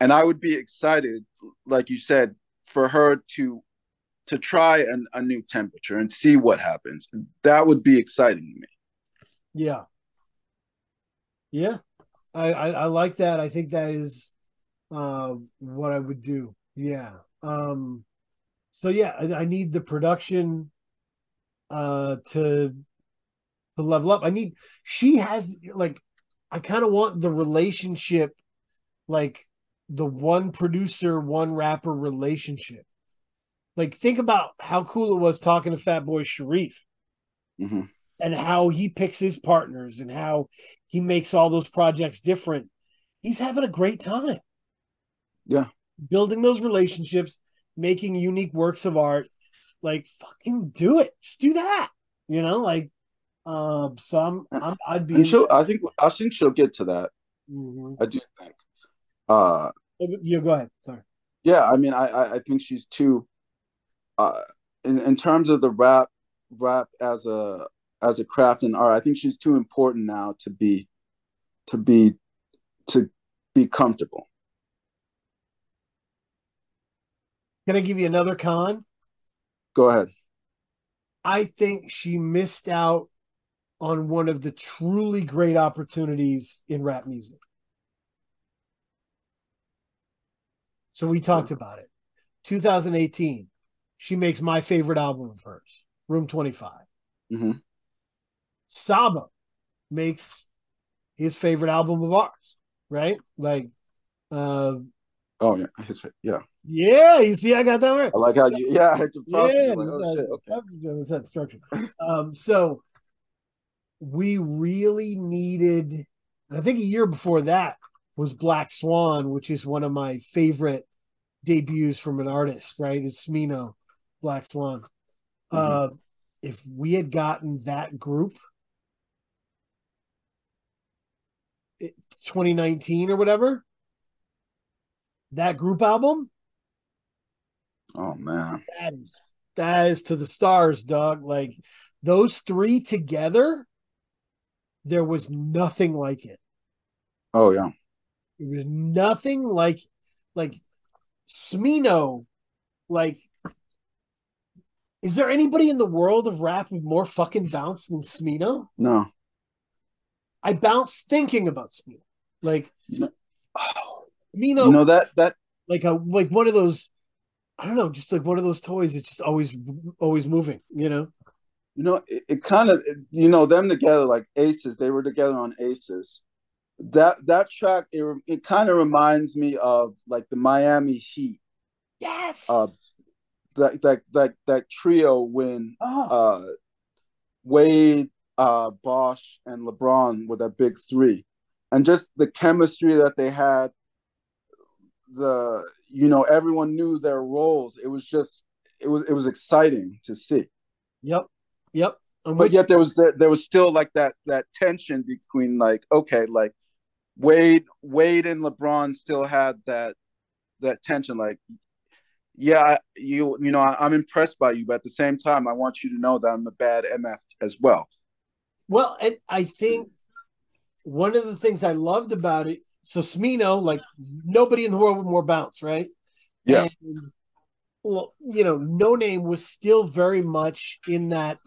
And 0.00 0.12
I 0.12 0.22
would 0.22 0.40
be 0.40 0.54
excited, 0.54 1.24
like 1.66 1.90
you 1.90 1.98
said, 1.98 2.34
for 2.66 2.88
her 2.88 3.22
to 3.36 3.62
to 4.26 4.38
try 4.38 4.78
an, 4.80 5.06
a 5.14 5.22
new 5.22 5.40
temperature 5.40 5.96
and 5.96 6.12
see 6.12 6.36
what 6.36 6.60
happens. 6.60 7.08
That 7.44 7.66
would 7.66 7.82
be 7.82 7.98
exciting 7.98 8.52
to 8.54 8.60
me. 8.60 8.66
Yeah. 9.54 9.84
Yeah. 11.50 11.78
I, 12.34 12.52
I, 12.52 12.68
I 12.70 12.84
like 12.84 13.16
that. 13.16 13.40
I 13.40 13.48
think 13.48 13.70
that 13.70 13.94
is 13.94 14.34
uh, 14.94 15.34
what 15.60 15.92
I 15.92 15.98
would 15.98 16.22
do. 16.22 16.54
Yeah. 16.76 17.12
Um 17.42 18.04
so 18.70 18.90
yeah, 18.90 19.12
I, 19.18 19.40
I 19.40 19.44
need 19.46 19.72
the 19.72 19.80
production 19.80 20.70
uh 21.70 22.16
to 22.26 22.74
to 23.76 23.82
level 23.82 24.12
up. 24.12 24.20
I 24.24 24.30
need 24.30 24.54
she 24.84 25.16
has 25.16 25.58
like 25.74 25.98
I 26.50 26.58
kind 26.58 26.84
of 26.84 26.92
want 26.92 27.22
the 27.22 27.30
relationship 27.30 28.32
like 29.08 29.47
the 29.88 30.06
one 30.06 30.52
producer, 30.52 31.18
one 31.20 31.54
rapper 31.54 31.92
relationship. 31.94 32.84
Like 33.76 33.94
think 33.94 34.18
about 34.18 34.50
how 34.60 34.84
cool 34.84 35.16
it 35.16 35.20
was 35.20 35.38
talking 35.38 35.74
to 35.74 35.82
Fatboi 35.82 36.24
Sharif 36.26 36.84
hmm 37.58 37.90
and 38.20 38.34
how 38.34 38.68
he 38.68 38.88
picks 38.88 39.18
his 39.18 39.38
partners 39.38 40.00
and 40.00 40.10
how 40.10 40.48
he 40.86 41.00
makes 41.00 41.34
all 41.34 41.50
those 41.50 41.68
projects 41.68 42.20
different. 42.20 42.68
He's 43.22 43.38
having 43.38 43.64
a 43.64 43.68
great 43.68 44.00
time. 44.00 44.38
Yeah. 45.46 45.66
Building 46.10 46.42
those 46.42 46.60
relationships, 46.60 47.38
making 47.76 48.14
unique 48.14 48.54
works 48.54 48.84
of 48.84 48.96
art. 48.96 49.28
Like 49.82 50.08
fucking 50.20 50.70
do 50.70 51.00
it. 51.00 51.12
Just 51.22 51.40
do 51.40 51.54
that. 51.54 51.90
You 52.28 52.42
know, 52.42 52.58
like 52.58 52.90
um 53.46 53.96
so 53.98 54.18
I'm, 54.18 54.46
I'm 54.60 54.76
I'd 54.86 55.06
be 55.06 55.24
she'll, 55.24 55.46
I 55.50 55.64
think, 55.64 55.80
I 55.98 56.10
think 56.10 56.32
she'll 56.32 56.50
get 56.50 56.74
to 56.74 56.84
that. 56.86 57.10
Mhm. 57.50 57.96
I 58.00 58.06
do 58.06 58.20
think. 58.38 58.54
Uh, 59.28 59.70
Yeah, 60.00 60.38
go 60.38 60.50
ahead. 60.50 60.70
Sorry. 60.84 61.00
yeah, 61.44 61.68
I 61.70 61.76
mean, 61.76 61.92
I, 61.92 62.06
I, 62.06 62.34
I 62.34 62.38
think 62.40 62.62
she's 62.62 62.86
too. 62.86 63.26
Uh, 64.16 64.40
in 64.84 64.98
in 64.98 65.16
terms 65.16 65.48
of 65.48 65.60
the 65.60 65.70
rap, 65.70 66.08
rap 66.50 66.88
as 67.00 67.26
a 67.26 67.66
as 68.00 68.20
a 68.20 68.24
craft 68.24 68.62
and 68.62 68.76
art, 68.76 68.94
I 68.94 69.00
think 69.00 69.16
she's 69.16 69.36
too 69.36 69.56
important 69.56 70.06
now 70.06 70.34
to 70.40 70.50
be, 70.50 70.88
to 71.66 71.76
be, 71.76 72.14
to 72.88 73.10
be 73.54 73.66
comfortable. 73.66 74.28
Can 77.66 77.76
I 77.76 77.80
give 77.80 77.98
you 77.98 78.06
another 78.06 78.34
con? 78.34 78.84
Go 79.74 79.90
ahead. 79.90 80.08
I 81.24 81.44
think 81.44 81.90
she 81.90 82.18
missed 82.18 82.68
out 82.68 83.08
on 83.80 84.08
one 84.08 84.28
of 84.28 84.40
the 84.40 84.52
truly 84.52 85.22
great 85.22 85.56
opportunities 85.56 86.62
in 86.68 86.82
rap 86.82 87.06
music. 87.06 87.38
So 90.98 91.06
we 91.06 91.20
talked 91.20 91.52
about 91.52 91.78
it. 91.78 91.88
2018, 92.42 93.46
she 93.98 94.16
makes 94.16 94.42
my 94.42 94.60
favorite 94.60 94.98
album 94.98 95.30
of 95.30 95.40
hers, 95.44 95.84
Room 96.08 96.26
25. 96.26 96.72
hmm 97.30 97.52
Saba 98.66 99.26
makes 99.92 100.44
his 101.16 101.36
favorite 101.36 101.70
album 101.70 102.02
of 102.02 102.12
ours, 102.12 102.56
right? 102.90 103.16
Like, 103.36 103.68
uh, 104.32 104.74
Oh 105.38 105.56
yeah, 105.56 105.66
his, 105.86 106.04
yeah. 106.24 106.38
yeah, 106.64 107.20
you 107.20 107.34
see, 107.34 107.54
I 107.54 107.62
got 107.62 107.78
that 107.80 107.92
right. 107.92 108.10
I 108.12 108.18
like 108.18 108.34
how 108.34 108.48
you. 108.48 108.66
Yeah, 108.68 108.90
I 108.90 108.96
had 108.96 109.12
to 109.12 109.22
process. 109.30 109.54
Yeah, 109.54 109.74
like, 109.74 109.88
oh 109.88 110.14
shit. 110.16 110.26
Okay. 110.28 111.10
That 111.10 111.28
structure. 111.28 111.60
Um, 112.00 112.34
so 112.34 112.82
we 114.00 114.38
really 114.38 115.14
needed, 115.14 116.06
I 116.50 116.60
think 116.60 116.80
a 116.80 116.84
year 116.84 117.06
before 117.06 117.42
that 117.42 117.76
was 118.16 118.34
Black 118.34 118.72
Swan, 118.72 119.30
which 119.30 119.48
is 119.48 119.64
one 119.64 119.84
of 119.84 119.92
my 119.92 120.18
favorite 120.18 120.87
debuts 121.48 121.98
from 121.98 122.20
an 122.20 122.28
artist, 122.28 122.74
right? 122.78 123.02
It's 123.02 123.26
Smino, 123.26 123.74
Black 124.20 124.44
Swan. 124.44 124.84
Uh, 125.50 125.88
if 126.42 126.62
we 126.76 126.92
had 126.92 127.10
gotten 127.10 127.60
that 127.60 127.98
group, 127.98 128.34
it- 131.80 131.94
2019 132.24 133.10
or 133.10 133.16
whatever, 133.16 133.64
that 135.32 135.56
group 135.56 135.80
album, 135.82 136.30
Oh 137.94 138.14
man. 138.14 138.62
that 138.78 138.92
is 138.92 139.22
that 139.56 139.90
is 139.90 140.02
to 140.04 140.16
the 140.16 140.26
stars, 140.26 140.82
dog. 140.82 141.24
Like 141.24 141.56
those 142.02 142.38
three 142.38 142.80
together, 142.80 143.66
there 144.84 145.04
was 145.04 145.30
nothing 145.30 145.94
like 145.94 146.24
it. 146.26 146.38
Oh 147.32 147.50
yeah. 147.52 147.70
There 148.38 148.48
was 148.48 148.64
nothing 148.66 149.44
like 149.44 149.80
like 150.34 150.60
Smino. 151.28 152.26
Like, 152.88 153.18
is 155.02 155.14
there 155.14 155.30
anybody 155.30 155.68
in 155.70 155.78
the 155.78 155.86
world 155.86 156.26
of 156.26 156.40
rap 156.40 156.70
with 156.70 156.82
more 156.82 157.04
fucking 157.04 157.48
bounce 157.48 157.86
than 157.86 158.02
Smino? 158.02 158.68
No. 158.76 159.06
I 160.42 160.52
bounce 160.54 161.04
thinking 161.08 161.48
about 161.48 161.72
Smino. 161.72 162.00
Like 162.42 162.72
Oh, 163.56 164.04
Smino, 164.36 164.66
you 164.66 164.72
know 164.72 164.84
that 164.84 165.08
that 165.16 165.34
like 165.68 165.84
a 165.84 165.92
like 165.92 166.28
one 166.30 166.46
of 166.46 166.54
those. 166.54 166.90
I 167.58 167.66
don't 167.66 167.76
know, 167.76 167.88
just 167.90 168.12
like 168.12 168.24
one 168.24 168.38
of 168.38 168.44
those 168.44 168.60
toys. 168.60 168.94
It's 168.94 169.08
just 169.08 169.20
always 169.20 169.56
always 169.98 170.26
moving. 170.26 170.60
You 170.74 170.88
know. 170.88 171.08
you 171.74 171.82
know 171.84 172.02
it, 172.06 172.22
it 172.28 172.42
kind 172.44 172.70
of 172.70 172.84
you 173.10 173.28
know 173.28 173.46
them 173.46 173.68
together 173.68 174.04
like 174.04 174.26
Aces. 174.36 174.76
They 174.78 174.90
were 174.90 175.02
together 175.02 175.34
on 175.34 175.54
Aces. 175.60 176.22
That 176.78 177.26
that 177.26 177.50
track 177.50 177.86
it 177.92 178.04
it 178.26 178.44
kind 178.44 178.68
of 178.68 178.76
reminds 178.76 179.36
me 179.36 179.56
of 179.56 179.96
like 180.06 180.28
the 180.30 180.36
Miami 180.36 180.94
Heat. 180.94 181.40
Yes. 182.00 182.48
Uh, 182.48 182.68
that 183.56 183.82
that 183.82 184.02
that 184.12 184.34
that 184.46 184.70
trio 184.70 185.22
when 185.22 185.76
oh, 185.80 186.02
uh 186.04 186.44
Wade, 187.44 188.10
uh 188.36 188.70
Bosh, 188.70 189.40
and 189.46 189.66
LeBron 189.66 190.28
were 190.28 190.36
that 190.36 190.56
big 190.56 190.78
three, 190.88 191.24
and 191.72 191.84
just 191.84 192.08
the 192.16 192.30
chemistry 192.30 192.94
that 192.94 193.16
they 193.16 193.30
had. 193.30 193.68
The 195.14 195.62
you 195.88 196.08
know 196.08 196.22
everyone 196.22 196.76
knew 196.76 196.98
their 196.98 197.22
roles. 197.22 197.78
It 197.82 197.88
was 197.88 198.06
just 198.06 198.44
it 198.78 198.88
was 198.88 199.08
it 199.08 199.14
was 199.14 199.26
exciting 199.26 199.98
to 200.04 200.14
see. 200.14 200.44
yep, 201.02 201.26
yep. 201.72 201.96
And 202.24 202.36
but 202.36 202.50
yet 202.50 202.68
there 202.68 202.78
was 202.78 202.94
that 202.94 203.14
there 203.18 203.30
was 203.30 203.44
still 203.44 203.72
like 203.72 203.90
that 203.94 204.14
that 204.26 204.44
tension 204.54 205.02
between 205.06 205.56
like 205.58 205.82
okay 205.90 206.26
like 206.26 206.52
Wade 207.18 207.64
Wade 207.82 208.26
and 208.26 208.42
LeBron 208.42 208.94
still 208.94 209.24
had 209.24 209.56
that 209.66 209.94
that 210.60 210.82
tension 210.82 211.18
like 211.18 211.38
yeah 212.36 212.78
you 212.96 213.36
you 213.40 213.50
know 213.50 213.60
I, 213.60 213.76
I'm 213.78 213.92
impressed 213.92 214.38
by 214.38 214.52
you 214.52 214.64
but 214.64 214.74
at 214.74 214.82
the 214.84 214.90
same 214.90 215.18
time 215.18 215.46
I 215.46 215.52
want 215.52 215.82
you 215.82 215.90
to 215.90 216.00
know 216.00 216.18
that 216.18 216.28
I'm 216.28 216.46
a 216.46 216.52
bad 216.52 216.84
MF 216.84 217.18
as 217.40 217.58
well 217.60 217.88
Well, 218.68 218.96
and 219.00 219.16
I 219.28 219.44
think 219.44 219.88
one 220.84 221.16
of 221.16 221.26
the 221.26 221.36
things 221.36 221.64
I 221.64 221.72
loved 221.72 222.12
about 222.12 222.46
it, 222.46 222.60
so 222.82 223.00
Smino, 223.00 223.60
like 223.62 223.80
nobody 224.24 224.64
in 224.64 224.72
the 224.72 224.78
world 224.78 224.98
with 224.98 225.06
more 225.06 225.22
bounce, 225.22 225.62
right? 225.62 225.88
Yeah. 226.44 226.68
And, 226.82 227.12
well, 227.82 228.14
you 228.20 228.44
know, 228.44 228.58
Noname 228.58 229.22
was 229.22 229.46
still 229.46 229.84
very 229.84 230.22
much 230.22 230.78
in 230.86 231.10
that, 231.10 231.38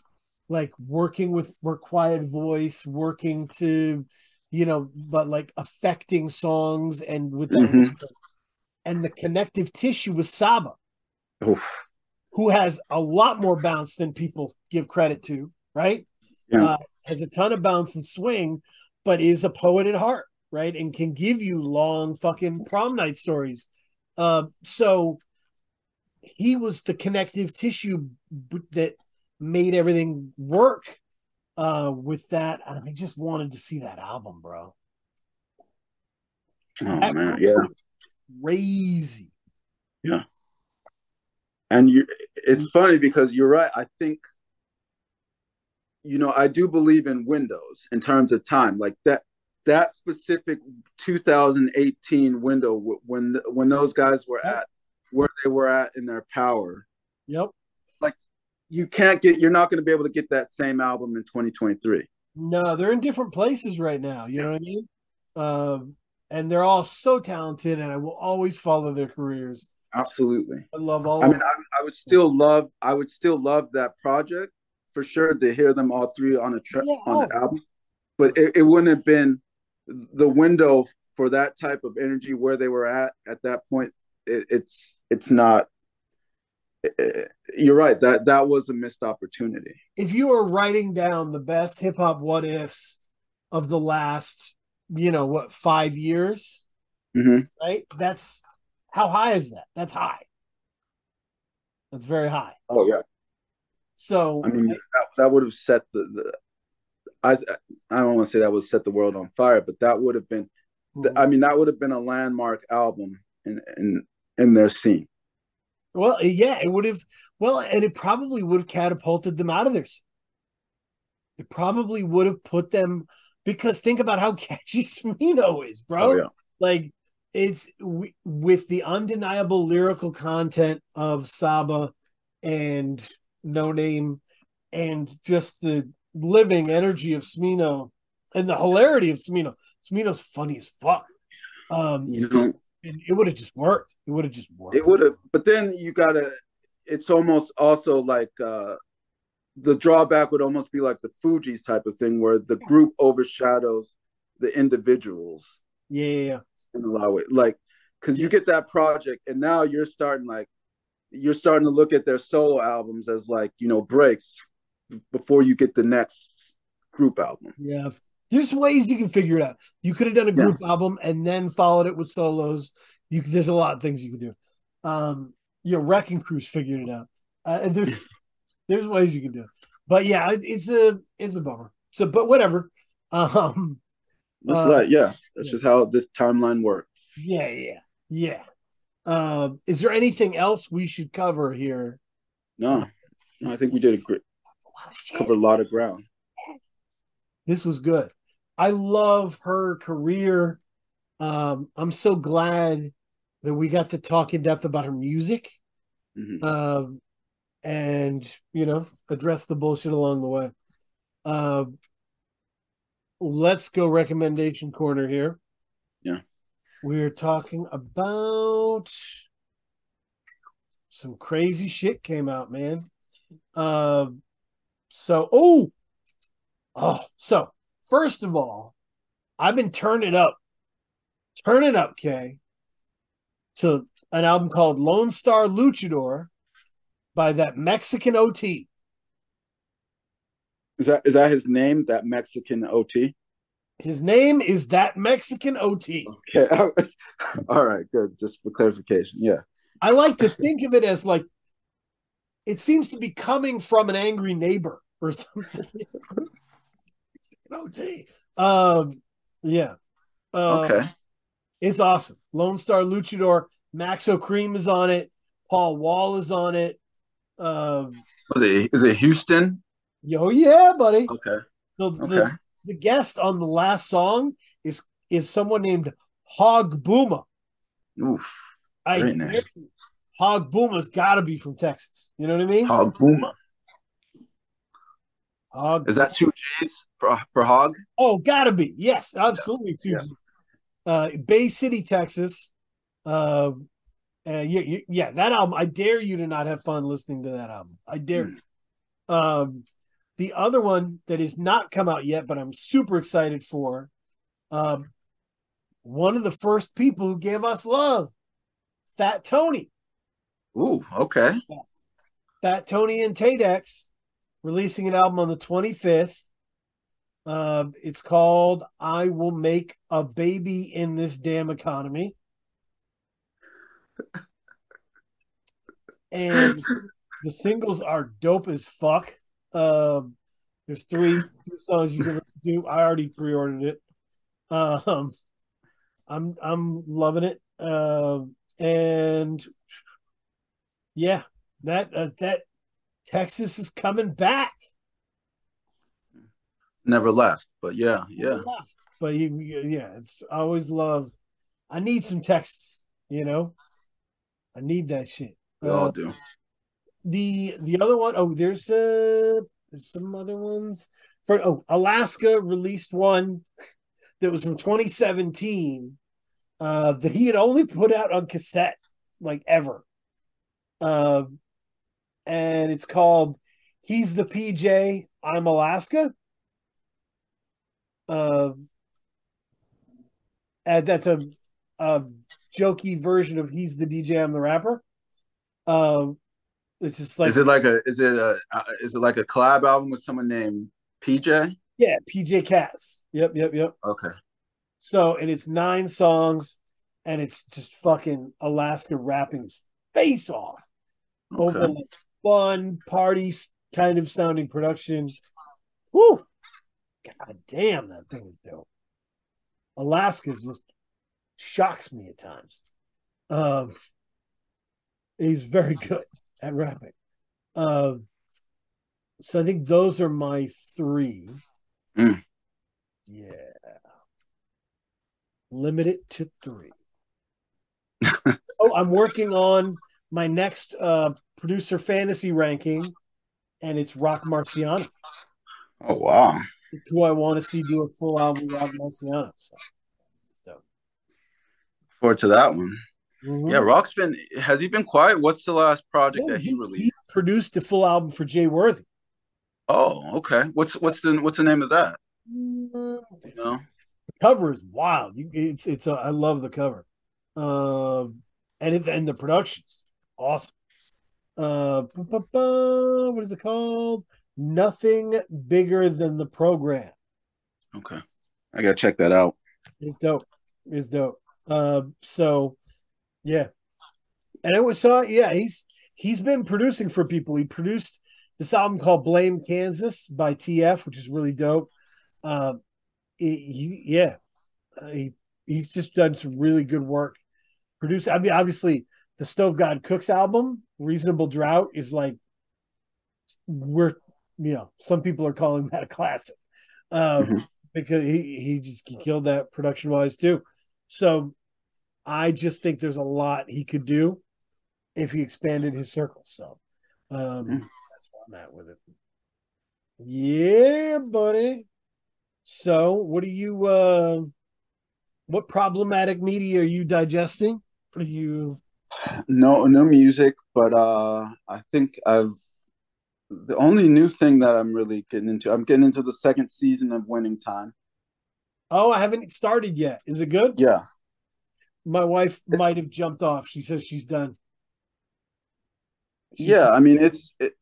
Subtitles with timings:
[0.50, 4.06] like working with more quiet voice, working to,
[4.52, 7.60] you know, but like affecting songs and with that.
[7.60, 7.96] Mhm.
[8.86, 10.74] And the connective tissue was Saba,
[11.48, 11.64] Oof.
[12.32, 16.06] who has a lot more bounce than people give credit to, right?
[16.50, 16.66] Yeah.
[16.66, 18.62] Uh, has a ton of bounce and swing,
[19.06, 20.76] but is a poet at heart, right?
[20.76, 23.68] And can give you long fucking prom night stories.
[24.18, 25.18] Um, so
[26.22, 28.10] he was the connective tissue
[28.50, 28.96] b- that
[29.40, 31.00] made everything work
[31.62, 32.62] uh, with that.
[32.68, 34.74] I just wanted to see that album, bro.
[36.82, 37.54] oh That man yeah
[38.42, 39.28] Crazy.
[40.04, 40.24] Yeah,
[41.70, 44.20] and you it's funny because you're right I think
[46.04, 49.22] you know I do believe in windows in terms of time like that
[49.66, 50.58] that specific
[50.98, 54.66] 2018 window when when those guys were at
[55.12, 56.88] where they were at in their power
[57.28, 57.50] Yep.
[58.72, 61.24] You can't get you're not going to be able to get that same album in
[61.24, 64.26] 2023 No, they're in different places right now.
[64.28, 64.88] You know what I mean?
[65.36, 65.96] Um,
[66.30, 69.68] and they're all so talented, and I will always follow their careers.
[69.94, 71.22] absolutely I love all.
[71.22, 74.54] i of mean I, I would still love i would still love that project
[74.94, 77.62] for sure to hear them all three on a tra- Yeah, on the album
[78.18, 79.42] but it, it wouldn't have been
[79.88, 80.86] the window
[81.18, 83.92] for that type of energy where they were at at that point
[84.26, 85.68] it, it's it's not
[87.58, 91.80] you're right that that was a missed opportunity if you were writing down the best
[91.80, 92.98] hip hop what ifs
[93.52, 94.56] of the last,
[94.90, 96.66] you know, what five years,
[97.14, 97.86] hmm right?
[97.98, 98.42] That's
[98.92, 99.66] how high is that?
[99.76, 100.20] That's high.
[101.92, 102.54] That's very high.
[102.70, 103.02] Oh yeah.
[103.96, 106.34] So I mean, that, that would have set the, the
[107.24, 107.38] I
[107.90, 110.16] I don't want to say that would set the world on fire, but that would
[110.16, 110.50] have been,
[110.96, 111.18] Mm-hmm.
[111.18, 114.04] I mean, that would have been a landmark album in in
[114.38, 115.08] in their scene.
[115.94, 117.00] Well, yeah, it would have
[117.40, 119.86] well, and it probably would have catapulted them out of there.
[121.38, 123.08] It probably would have put them
[123.46, 126.12] because think about how catchy Smino is, bro.
[126.12, 126.28] Oh yeah.
[126.60, 126.92] like
[127.34, 131.92] it's w- with the undeniable lyrical content of Saba
[132.44, 133.08] and
[133.46, 134.20] Noname
[134.74, 137.90] and just the living energy of Smino
[138.36, 139.54] and the hilarity of Smino.
[139.90, 141.06] Smino's funny as fuck.
[141.70, 142.54] Um, You know,
[142.84, 143.96] and it would have just worked.
[144.08, 144.76] It would have just worked.
[144.76, 146.30] it would have, but then you gotta.
[146.86, 148.76] It's almost also like uh
[149.56, 153.96] the drawback would almost be like the Fugees type of thing, where the group overshadows
[154.40, 155.60] the individuals.
[155.90, 156.40] yeah, yeah, yeah.
[156.74, 157.26] in a lot of ways.
[157.30, 157.58] Like,
[158.00, 160.48] because you get that project, and now you're starting like
[161.12, 164.42] you're starting to look at their solo albums as like you know breaks
[165.12, 166.54] before you get the next
[166.92, 167.54] group album.
[167.58, 167.90] Yeah.
[168.32, 169.58] There's ways you can figure it out.
[169.82, 172.74] You could have done a group album and then followed it with solos.
[173.10, 174.34] You there's a lot of things you can do.
[174.90, 175.34] Um,
[175.64, 177.08] your Wrecking Crew's figured it out.
[177.46, 178.08] Uh, and there's
[178.70, 179.50] there's ways you can do it.
[179.88, 181.72] But yeah, it, it's a it's a bummer.
[181.92, 182.72] So, but whatever.
[183.14, 183.82] Um,
[184.44, 185.52] That's Uh, yeah, that's yeah.
[185.52, 186.88] just how this timeline worked.
[187.18, 187.80] yeah, yeah,
[188.10, 188.44] yeah.
[189.06, 192.00] Um, is there anything else we should cover here?
[192.58, 192.88] No,
[193.42, 194.22] no, I think we did a great
[195.18, 196.06] cover a lot of ground.
[197.46, 198.10] This was good.
[198.62, 200.60] I love her career.
[201.20, 202.94] Um, I'm so glad
[203.42, 205.50] that we got to talk in depth about her music.
[206.16, 206.44] Mhm.
[206.44, 207.02] um,
[207.64, 210.52] and you know address the bullshit along the way.
[211.26, 211.80] Um,
[213.20, 215.40] let's go recommendation corner here.
[216.04, 216.22] Yeah.
[216.84, 218.92] we're talking about
[220.90, 222.84] some crazy shit came out, man.
[223.56, 224.22] Um,
[224.88, 225.72] so oh,
[226.76, 227.52] oh, so
[227.92, 228.74] first of all,
[229.38, 230.38] I've been turning up,
[231.46, 232.38] turn it up, Kay,
[233.58, 236.28] to an album called Lone Star Luchador
[237.14, 238.68] by that Mexican OT.
[240.80, 241.86] Is that is that his name?
[241.88, 243.16] That Mexican OT?
[243.78, 246.08] His name is that Mexican OT.
[246.36, 246.72] Okay.
[247.50, 248.16] All right, good.
[248.20, 249.20] Just for clarification.
[249.22, 249.42] Yeah.
[249.82, 251.26] I like to think of it as like
[252.46, 255.66] it seems to be coming from an angry neighbor or something.
[257.52, 258.08] OT.
[258.38, 259.02] Um,
[259.44, 259.76] yeah.
[260.34, 260.90] Uh, Okay.
[261.60, 262.18] It's awesome.
[262.34, 263.46] Lone Star Luchador,
[263.76, 265.12] Maxo Kream is on it,
[265.50, 266.80] Paul Wall is on it.
[267.38, 268.02] Um,
[268.34, 269.62] Was it is it Houston?
[270.04, 271.08] yo, yeah, buddy.
[271.10, 271.44] Okay.
[271.78, 272.08] So Okay.
[272.08, 274.34] the, the guest on the last song
[274.64, 277.24] is is someone named Hogg Booma.
[278.02, 278.28] Oof.
[278.86, 279.42] I.
[280.20, 282.14] Hogg Booma's got to be from Texas.
[282.18, 282.66] You know what I mean?
[282.66, 283.34] Hogg Booma.
[285.54, 285.90] Hog.
[285.90, 287.76] Is that two G's for for Hog?
[287.98, 288.74] Oh, gotta be.
[288.78, 289.78] Yes, absolutely.
[289.84, 290.00] Yeah.
[290.86, 292.54] Uh, Bay City, Texas.
[293.06, 293.52] Uh,
[294.28, 295.54] uh, yeah, yeah, yeah, that album.
[295.56, 297.78] I dare you to not have fun listening to that album.
[297.88, 298.36] I dare Mm.
[299.10, 299.16] you.
[299.16, 299.64] Um,
[300.18, 303.90] the other one that is not come out yet, but I'm super excited for.
[304.52, 304.86] Um,
[305.84, 308.10] one of the first people who gave us love,
[308.98, 309.72] Fat Tony.
[310.56, 311.42] Ooh, okay.
[312.42, 313.88] Fat Tony and Taydex
[314.44, 316.16] releasing an album on the 25th.
[317.26, 322.16] Um, it's called I Will Make a Baby in This Damn Economy.
[326.12, 326.64] And
[327.24, 329.14] the singles are dope as fuck.
[329.54, 330.16] Um,
[330.68, 331.22] there's three
[331.58, 332.68] songs you can listen to.
[332.68, 333.82] I already pre-ordered it.
[334.50, 335.12] Um,
[336.08, 337.42] I'm I'm loving it.
[337.60, 339.44] Um, and
[340.94, 341.24] yeah,
[341.64, 342.42] that uh, that
[343.06, 344.54] Texas is coming back.
[346.86, 348.40] Never left, but yeah, yeah.
[349.00, 351.10] But you, you- yeah, it's I always love.
[351.70, 353.54] I need some Texas, you know.
[354.56, 355.38] I need that shit.
[355.62, 356.14] We Uh, all do.
[357.06, 360.90] the the other one, oh, there's uh there's some other ones.
[361.26, 363.42] For oh, Alaska released one
[364.22, 365.98] that was from 2017
[366.60, 368.78] uh that he had only put out on cassette
[369.20, 369.86] like ever.
[370.82, 371.40] Um
[372.26, 373.38] and it's called
[373.84, 376.14] He's the PJ, I'm Alaska.
[378.08, 378.68] And
[380.66, 381.20] that's a
[381.80, 382.04] a
[382.58, 384.84] jokey version of He's the DJ, I'm the rapper.
[385.68, 386.18] Um
[386.80, 389.24] it's just like is it like a is it a uh, is it like a
[389.24, 390.70] collab album with someone named
[391.02, 391.56] PJ?
[391.78, 393.06] Yeah, PJ Cass.
[393.14, 393.74] Yep, yep, yep.
[393.84, 394.10] Okay.
[394.80, 396.58] So, and it's nine songs.
[397.06, 400.62] and it's just fucking Alaska rapping his face off
[401.36, 401.86] over like
[402.24, 403.34] fun party
[403.76, 405.12] kind of sounding production.
[405.92, 406.24] Whew.
[407.06, 408.68] God damn, that thing is dope.
[409.78, 410.64] Alaska just
[411.38, 412.62] shocks me at times.
[413.30, 413.76] Um,
[415.18, 416.04] he's very good
[416.42, 416.92] at rapping.
[417.56, 418.04] Um,
[419.22, 421.30] so I think those are my three.
[421.98, 422.24] Mm.
[423.06, 423.32] Yeah.
[425.52, 426.72] Limit it to three.
[428.60, 429.78] oh, I'm working on
[430.12, 432.94] my next uh producer fantasy ranking,
[433.62, 434.88] and it's Rock Marciano,
[435.82, 436.40] Oh wow.
[436.90, 439.32] who I want to see do a full album with Rock Marciano.
[439.36, 439.56] So,
[440.46, 440.62] so.
[442.00, 442.78] Forward to that one.
[443.26, 443.52] Mhm.
[443.52, 445.20] Yeah, Rock's been has he been quiet?
[445.22, 446.84] What's the last project that he he, released?
[446.84, 448.84] he produced a full album for Jay Worthy.
[449.68, 450.44] Oh, okay.
[450.54, 451.98] What's what's the what's the name of that?
[452.34, 452.72] You
[453.38, 453.60] know?
[454.08, 455.16] The cover is wild.
[455.16, 456.86] You, it's it's a, I love the cover,
[457.36, 458.24] um,
[458.60, 459.81] and it, and the production's
[460.22, 460.56] awesome.
[461.38, 464.06] Uh, what is it called?
[464.38, 466.90] Nothing bigger than the program.
[467.76, 468.00] Okay.
[468.54, 469.36] I gotta check that out.
[469.80, 470.24] It's dope.
[470.66, 471.20] It's dope.
[471.48, 472.58] Um, so
[473.24, 473.48] yeah,
[474.44, 475.66] and I was saw yeah he's
[475.96, 477.36] he's been producing for people.
[477.36, 478.00] He produced
[478.40, 481.70] this album called Blame Kansas by TF, which is really dope.
[482.24, 482.62] Um,
[483.18, 484.16] he, he- yeah,
[484.82, 485.14] uh, he
[485.46, 487.16] he's just done some really good work.
[487.80, 488.08] Produce.
[488.08, 488.86] I mean, obviously,
[489.22, 492.16] the Stove God Cooks album, Reasonable Drought, is like
[493.46, 493.94] we're
[494.40, 496.36] you know some people are calling that a classic.
[496.90, 497.48] Um, Mhm.
[497.72, 500.42] because he he just he killed that production wise too.
[500.88, 501.36] So
[502.04, 504.20] I just think there's a lot he could do
[504.96, 506.24] if he expanded his circle.
[506.26, 506.58] So
[507.12, 507.60] um Mm.
[507.92, 508.80] that's where I'm at with it.
[510.00, 511.68] Yeah, buddy.
[512.44, 514.22] So what are you uh
[515.28, 517.62] what problematic media are you digesting?
[517.94, 518.60] What are you
[519.28, 522.34] No, no music, but uh I think I've
[523.30, 526.92] the only new thing that I'm really getting into, I'm getting into the second season
[526.92, 527.74] of Winning Time.
[528.70, 530.02] Oh, I haven't started yet.
[530.06, 530.56] Is it good?
[530.58, 530.84] Yeah.
[531.86, 533.48] My wife might have jumped off.
[533.48, 534.36] She says she's done.
[536.38, 537.54] Yeah, I mean it's it,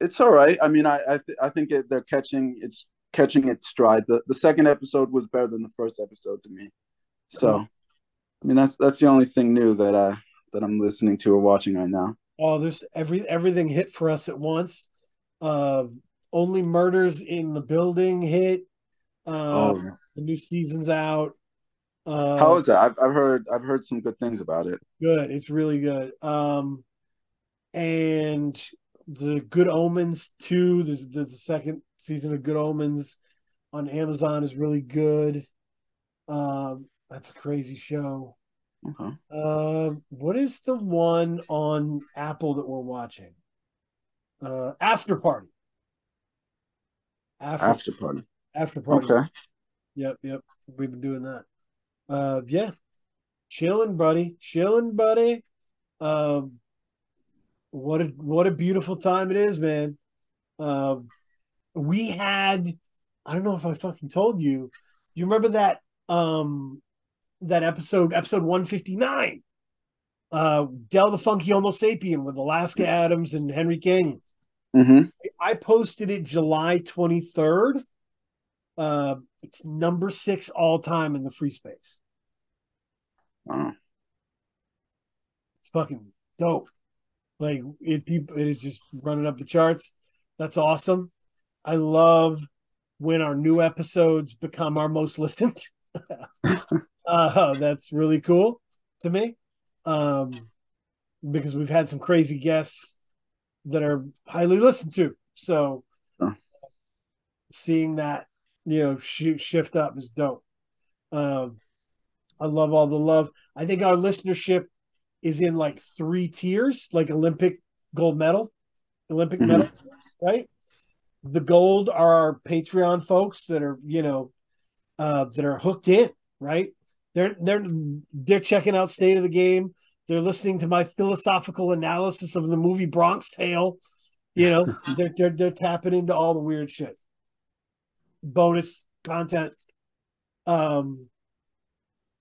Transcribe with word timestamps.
it's 0.00 0.20
all 0.20 0.30
right. 0.30 0.58
I 0.60 0.68
mean 0.68 0.86
I 0.86 0.98
I, 1.08 1.18
th- 1.18 1.38
I 1.40 1.48
think 1.48 1.70
it, 1.70 1.88
they're 1.88 2.02
catching 2.02 2.56
it's 2.60 2.86
catching 3.12 3.48
its 3.48 3.68
stride. 3.68 4.04
The 4.06 4.22
the 4.26 4.34
second 4.34 4.68
episode 4.68 5.10
was 5.10 5.26
better 5.26 5.48
than 5.48 5.62
the 5.62 5.72
first 5.76 6.00
episode 6.00 6.42
to 6.42 6.50
me. 6.50 6.70
So 7.28 7.66
I 8.42 8.46
mean 8.46 8.56
that's 8.56 8.76
that's 8.76 8.98
the 8.98 9.06
only 9.06 9.26
thing 9.26 9.54
new 9.54 9.74
that 9.76 9.94
I 9.94 10.18
that 10.54 10.62
I'm 10.62 10.78
listening 10.78 11.18
to 11.18 11.34
or 11.34 11.38
watching 11.38 11.74
right 11.74 11.88
now. 11.88 12.16
Oh, 12.38 12.58
there's 12.58 12.82
every 12.94 13.28
everything 13.28 13.68
hit 13.68 13.92
for 13.92 14.08
us 14.08 14.28
at 14.28 14.38
once. 14.38 14.88
Uh, 15.40 15.84
only 16.32 16.62
murders 16.62 17.20
in 17.20 17.52
the 17.52 17.60
building 17.60 18.22
hit. 18.22 18.62
Uh, 19.26 19.30
oh, 19.30 19.82
the 20.16 20.22
new 20.22 20.36
season's 20.36 20.88
out. 20.88 21.32
Uh, 22.06 22.36
how 22.38 22.56
is 22.56 22.66
that? 22.66 22.78
I've 22.78 22.94
I've 23.02 23.14
heard 23.14 23.46
I've 23.52 23.62
heard 23.62 23.84
some 23.84 24.00
good 24.00 24.18
things 24.18 24.40
about 24.40 24.66
it. 24.66 24.80
good? 25.00 25.30
It's 25.30 25.50
really 25.50 25.80
good. 25.80 26.12
Um, 26.22 26.84
and 27.72 28.62
the 29.06 29.40
Good 29.40 29.68
Omens 29.68 30.30
too. 30.38 30.82
There's 30.82 31.06
the, 31.06 31.24
the 31.24 31.32
second 31.32 31.82
season 31.98 32.32
of 32.32 32.42
Good 32.42 32.56
Omens 32.56 33.18
on 33.72 33.88
Amazon 33.88 34.44
is 34.44 34.56
really 34.56 34.80
good. 34.80 35.42
Um, 36.28 36.86
that's 37.10 37.30
a 37.30 37.34
crazy 37.34 37.76
show. 37.76 38.36
Okay. 38.90 39.16
Uh, 39.30 39.90
what 40.10 40.36
is 40.36 40.60
the 40.60 40.74
one 40.74 41.40
on 41.48 42.02
Apple 42.14 42.54
that 42.54 42.68
we're 42.68 42.80
watching? 42.80 43.34
Uh, 44.44 44.72
After 44.80 45.16
Party. 45.16 45.48
After 47.40 47.66
After 47.66 47.92
party. 47.92 48.22
After 48.54 48.80
Party. 48.80 49.12
Okay. 49.12 49.28
Yep, 49.96 50.16
yep. 50.22 50.40
We've 50.76 50.90
been 50.90 51.00
doing 51.00 51.22
that. 51.22 51.44
Uh, 52.08 52.40
yeah. 52.46 52.70
Chilling, 53.48 53.96
buddy. 53.96 54.36
Chilling, 54.40 54.96
buddy. 54.96 55.44
Um, 56.00 56.60
what 57.70 58.00
a 58.00 58.04
what 58.04 58.46
a 58.46 58.50
beautiful 58.50 58.96
time 58.96 59.30
it 59.30 59.36
is, 59.36 59.58
man. 59.58 59.98
Um, 60.58 61.08
we 61.74 62.08
had. 62.08 62.78
I 63.26 63.32
don't 63.32 63.44
know 63.44 63.56
if 63.56 63.66
I 63.66 63.74
fucking 63.74 64.10
told 64.10 64.40
you. 64.40 64.70
You 65.14 65.24
remember 65.24 65.50
that 65.50 65.80
um 66.08 66.82
that 67.48 67.62
episode 67.62 68.12
episode 68.12 68.42
159 68.42 69.42
uh 70.32 70.66
Del 70.88 71.10
the 71.10 71.18
Funky 71.18 71.50
Homosapien 71.50 72.24
with 72.24 72.36
Alaska 72.36 72.86
Adams 72.86 73.34
and 73.34 73.50
Henry 73.50 73.78
Canyons. 73.78 74.34
hmm 74.74 75.02
I 75.40 75.54
posted 75.54 76.10
it 76.10 76.22
July 76.22 76.78
23rd. 76.78 77.80
Uh 78.76 79.16
it's 79.42 79.64
number 79.64 80.10
6 80.10 80.48
all 80.50 80.78
time 80.78 81.14
in 81.14 81.22
the 81.22 81.30
free 81.30 81.50
space. 81.50 82.00
Wow. 83.44 83.72
It's 85.60 85.68
fucking 85.68 86.06
dope. 86.38 86.68
Like 87.38 87.60
it 87.80 88.04
it 88.06 88.48
is 88.48 88.60
just 88.60 88.80
running 88.92 89.26
up 89.26 89.38
the 89.38 89.44
charts. 89.44 89.92
That's 90.38 90.56
awesome. 90.56 91.10
I 91.64 91.76
love 91.76 92.42
when 92.98 93.22
our 93.22 93.34
new 93.34 93.60
episodes 93.60 94.34
become 94.34 94.78
our 94.78 94.88
most 94.88 95.18
listened. 95.18 95.58
uh, 97.06 97.54
that's 97.58 97.92
really 97.92 98.20
cool 98.20 98.60
to 99.00 99.10
me. 99.10 99.36
Um, 99.84 100.46
because 101.28 101.56
we've 101.56 101.68
had 101.70 101.88
some 101.88 101.98
crazy 101.98 102.38
guests 102.38 102.96
that 103.66 103.82
are 103.82 104.04
highly 104.26 104.58
listened 104.58 104.94
to. 104.94 105.16
So 105.34 105.84
Sure. 106.18 106.36
seeing 107.52 107.96
that, 107.96 108.26
you 108.64 108.80
know, 108.82 108.98
sh- 108.98 109.38
shift 109.40 109.76
up 109.76 109.96
is 109.96 110.10
dope. 110.10 110.44
Um, 111.12 111.60
I 112.40 112.46
love 112.46 112.72
all 112.72 112.86
the 112.86 112.98
love. 112.98 113.30
I 113.56 113.64
think 113.66 113.82
our 113.82 113.94
listenership 113.96 114.64
is 115.22 115.40
in 115.40 115.54
like 115.56 115.78
three 115.80 116.28
tiers, 116.28 116.88
like 116.92 117.10
Olympic 117.10 117.58
gold 117.94 118.18
medal, 118.18 118.52
Olympic 119.10 119.40
Mhm. 119.40 119.46
medal, 119.46 119.70
right? 120.20 120.48
The 121.22 121.40
gold 121.40 121.88
are 121.88 122.14
our 122.14 122.40
Patreon 122.40 123.04
folks 123.06 123.46
that 123.46 123.62
are, 123.62 123.78
you 123.84 124.02
know, 124.02 124.32
uh, 124.98 125.24
that 125.24 125.44
are 125.44 125.58
hooked 125.58 125.88
in, 125.88 126.10
right? 126.40 126.74
They're 127.14 127.36
they're 127.40 127.64
they're 128.12 128.40
checking 128.40 128.76
out 128.76 128.90
State 128.90 129.16
of 129.16 129.22
the 129.22 129.28
Game. 129.28 129.74
They're 130.08 130.20
listening 130.20 130.58
to 130.60 130.66
my 130.66 130.84
philosophical 130.84 131.72
analysis 131.72 132.36
of 132.36 132.46
the 132.48 132.56
movie 132.56 132.86
Bronx 132.86 133.30
Tale. 133.30 133.78
You 134.34 134.50
know, 134.50 134.76
they're 134.96 135.12
they're 135.16 135.30
they're 135.30 135.50
tapping 135.50 135.94
into 135.94 136.14
all 136.14 136.34
the 136.34 136.40
weird 136.40 136.70
shit. 136.70 136.98
Bonus 138.22 138.84
content. 139.04 139.54
Um 140.46 141.08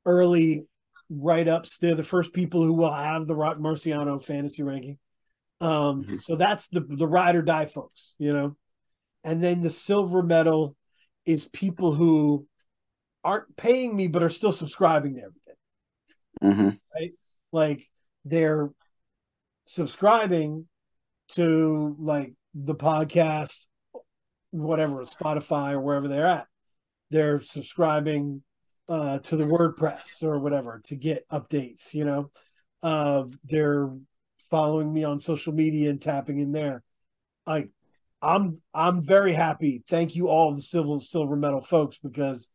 early 0.05 0.65
write-ups. 1.09 1.77
They're 1.77 1.95
the 1.95 2.03
first 2.03 2.33
people 2.33 2.63
who 2.63 2.73
will 2.73 2.91
have 2.91 3.25
the 3.27 3.35
Rock 3.35 3.57
Marciano 3.57 4.21
fantasy 4.23 4.63
ranking. 4.63 4.97
Um, 5.61 6.03
Mhm. 6.03 6.19
so 6.19 6.35
that's 6.35 6.67
the 6.67 6.81
the 6.81 7.07
ride 7.07 7.35
or 7.35 7.41
die 7.41 7.67
folks, 7.67 8.15
you 8.17 8.33
know. 8.33 8.57
And 9.23 9.41
then 9.41 9.61
the 9.61 9.69
silver 9.69 10.21
medal 10.21 10.75
is 11.25 11.47
people 11.47 11.93
who 11.93 12.45
aren't 13.23 13.55
paying 13.55 13.95
me 13.95 14.07
but 14.07 14.23
are 14.23 14.29
still 14.29 14.51
subscribing 14.51 15.15
to 15.15 15.21
everything. 15.21 15.55
hmm 16.41 17.07
Like 17.51 17.89
they're 18.25 18.69
subscribing 19.65 20.67
to 21.29 21.95
like 21.99 22.33
the 22.53 22.75
podcast, 22.75 23.67
whatever, 24.51 25.03
Spotify 25.03 25.73
or 25.73 25.79
wherever 25.79 26.07
they're 26.07 26.27
at. 26.27 26.47
They're 27.09 27.39
subscribing 27.39 28.43
uh, 28.89 29.19
to 29.19 29.35
the 29.35 29.45
WordPress 29.45 30.23
or 30.23 30.39
whatever 30.39 30.81
to 30.85 30.95
get 30.95 31.27
updates. 31.29 31.93
You 31.93 32.05
know, 32.05 32.31
uh, 32.81 33.23
they're 33.45 33.89
following 34.49 34.91
me 34.91 35.03
on 35.03 35.19
social 35.19 35.53
media 35.53 35.89
and 35.89 36.01
tapping 36.01 36.39
in 36.39 36.51
there. 36.51 36.83
Like, 37.45 37.69
I'm 38.21 38.55
I'm 38.73 39.01
very 39.01 39.33
happy. 39.33 39.83
Thank 39.87 40.15
you 40.15 40.29
all 40.29 40.53
the 40.53 40.61
silver 40.61 40.99
silver 40.99 41.35
medal 41.35 41.61
folks 41.61 41.97
because 41.97 42.49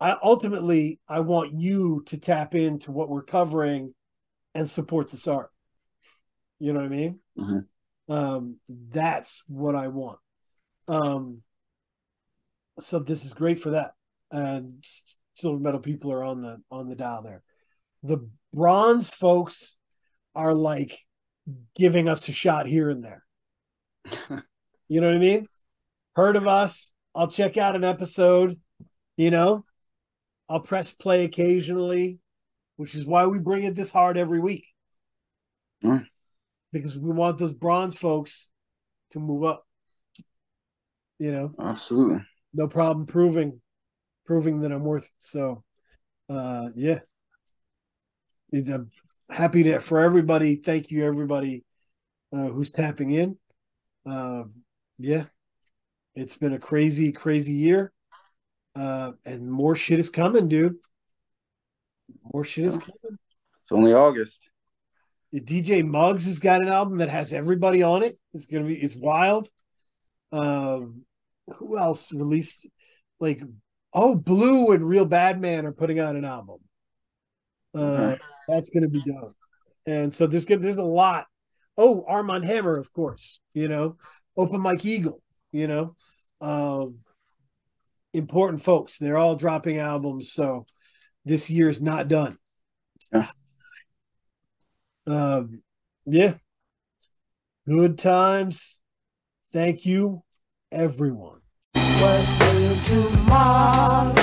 I 0.00 0.16
ultimately 0.22 1.00
I 1.08 1.20
want 1.20 1.54
you 1.54 2.02
to 2.06 2.18
tap 2.18 2.54
into 2.54 2.92
what 2.92 3.08
we're 3.08 3.22
covering 3.22 3.94
and 4.54 4.68
support 4.68 5.10
this 5.10 5.26
art. 5.26 5.50
You 6.58 6.72
know 6.72 6.80
what 6.80 6.86
I 6.86 6.88
mean? 6.88 7.20
Mhm. 7.38 7.66
Um, 8.08 8.60
that's 8.68 9.42
what 9.48 9.74
I 9.74 9.88
want. 9.88 10.18
Um, 10.88 11.42
so 12.80 12.98
this 12.98 13.24
is 13.24 13.32
great 13.32 13.58
for 13.58 13.70
that. 13.70 13.94
And 14.30 14.84
silver 15.34 15.58
medal 15.60 15.80
people 15.80 16.12
are 16.12 16.24
on 16.24 16.40
the 16.40 16.62
on 16.70 16.88
the 16.88 16.94
dial 16.94 17.22
there. 17.22 17.42
The 18.02 18.28
bronze 18.52 19.10
folks 19.10 19.76
are 20.34 20.54
like 20.54 20.98
giving 21.74 22.08
us 22.08 22.28
a 22.28 22.32
shot 22.32 22.66
here 22.66 22.90
and 22.90 23.04
there. 23.04 23.24
You 24.88 25.00
know 25.00 25.08
what 25.08 25.16
I 25.16 25.20
mean? 25.20 25.48
Heard 26.14 26.36
of 26.36 26.46
us? 26.46 26.94
I'll 27.12 27.26
check 27.26 27.56
out 27.56 27.74
an 27.74 27.82
episode. 27.82 28.56
You 29.16 29.32
know, 29.32 29.64
I'll 30.48 30.60
press 30.60 30.92
play 30.92 31.24
occasionally, 31.24 32.18
which 32.76 32.94
is 32.94 33.06
why 33.06 33.26
we 33.26 33.38
bring 33.38 33.64
it 33.64 33.74
this 33.74 33.92
hard 33.92 34.16
every 34.16 34.40
week. 34.40 34.66
Mm. 35.82 36.06
Because 36.72 36.96
we 36.96 37.10
want 37.10 37.38
those 37.38 37.52
bronze 37.52 37.96
folks 37.96 38.50
to 39.10 39.20
move 39.20 39.44
up. 39.44 39.64
You 41.18 41.32
know, 41.32 41.54
Absolutely. 41.58 42.22
no 42.52 42.68
problem 42.68 43.06
proving 43.06 43.60
proving 44.26 44.60
that 44.60 44.72
I'm 44.72 44.84
worth 44.84 45.04
it. 45.04 45.10
So 45.18 45.64
uh 46.28 46.70
yeah. 46.74 47.00
I'm 48.52 48.90
happy 49.30 49.62
to 49.64 49.80
for 49.80 50.00
everybody. 50.00 50.56
Thank 50.56 50.90
you 50.90 51.06
everybody 51.06 51.64
uh 52.32 52.48
who's 52.48 52.70
tapping 52.70 53.12
in. 53.12 53.38
Um 54.04 54.50
yeah. 54.98 55.24
It's 56.14 56.36
been 56.36 56.54
a 56.54 56.58
crazy, 56.58 57.12
crazy 57.12 57.52
year. 57.52 57.92
Uh 58.76 59.12
and 59.24 59.50
more 59.50 59.74
shit 59.74 59.98
is 59.98 60.10
coming, 60.10 60.48
dude. 60.48 60.76
More 62.32 62.44
shit 62.44 62.66
is 62.66 62.78
coming. 62.78 63.18
It's 63.62 63.72
only 63.72 63.94
August. 63.94 64.50
DJ 65.34 65.84
Muggs 65.84 66.24
has 66.26 66.38
got 66.38 66.62
an 66.62 66.68
album 66.68 66.98
that 66.98 67.08
has 67.08 67.32
everybody 67.32 67.82
on 67.82 68.02
it. 68.02 68.18
It's 68.32 68.46
gonna 68.46 68.64
be 68.64 68.76
it's 68.76 68.96
wild. 68.96 69.48
Um, 70.32 71.04
who 71.56 71.78
else 71.78 72.12
released? 72.12 72.68
Like, 73.20 73.42
oh, 73.92 74.14
Blu 74.14 74.72
and 74.72 74.84
Real 74.84 75.04
Bad 75.04 75.40
Man 75.40 75.66
are 75.66 75.72
putting 75.72 75.98
out 75.98 76.16
an 76.16 76.24
album. 76.24 76.58
Uh, 77.74 78.16
that's 78.48 78.70
gonna 78.70 78.88
be 78.88 79.02
dope. 79.02 79.32
And 79.86 80.12
so 80.12 80.26
there's 80.26 80.46
gonna 80.46 80.60
there's 80.60 80.76
a 80.76 80.82
lot. 80.82 81.26
Oh, 81.76 82.04
Armand 82.08 82.44
Hammer, 82.44 82.78
of 82.78 82.92
course. 82.92 83.40
You 83.52 83.68
know, 83.68 83.96
Open 84.36 84.60
Mike 84.60 84.84
Eagle. 84.84 85.22
You 85.52 85.66
know, 85.66 85.96
um, 86.40 86.98
important 88.16 88.62
folks. 88.62 88.98
They're 88.98 89.18
all 89.18 89.36
dropping 89.36 89.78
albums. 89.78 90.32
So 90.32 90.66
this 91.24 91.50
year's 91.50 91.80
not 91.80 92.08
done. 92.08 92.36
Yeah. 93.12 93.28
Um, 95.06 95.62
yeah. 96.06 96.34
Good 97.66 97.98
times. 97.98 98.80
Thank 99.52 99.86
you, 99.86 100.22
everyone. 100.70 101.40
Welcome 101.74 102.80
to 102.84 103.10
my 103.28 104.15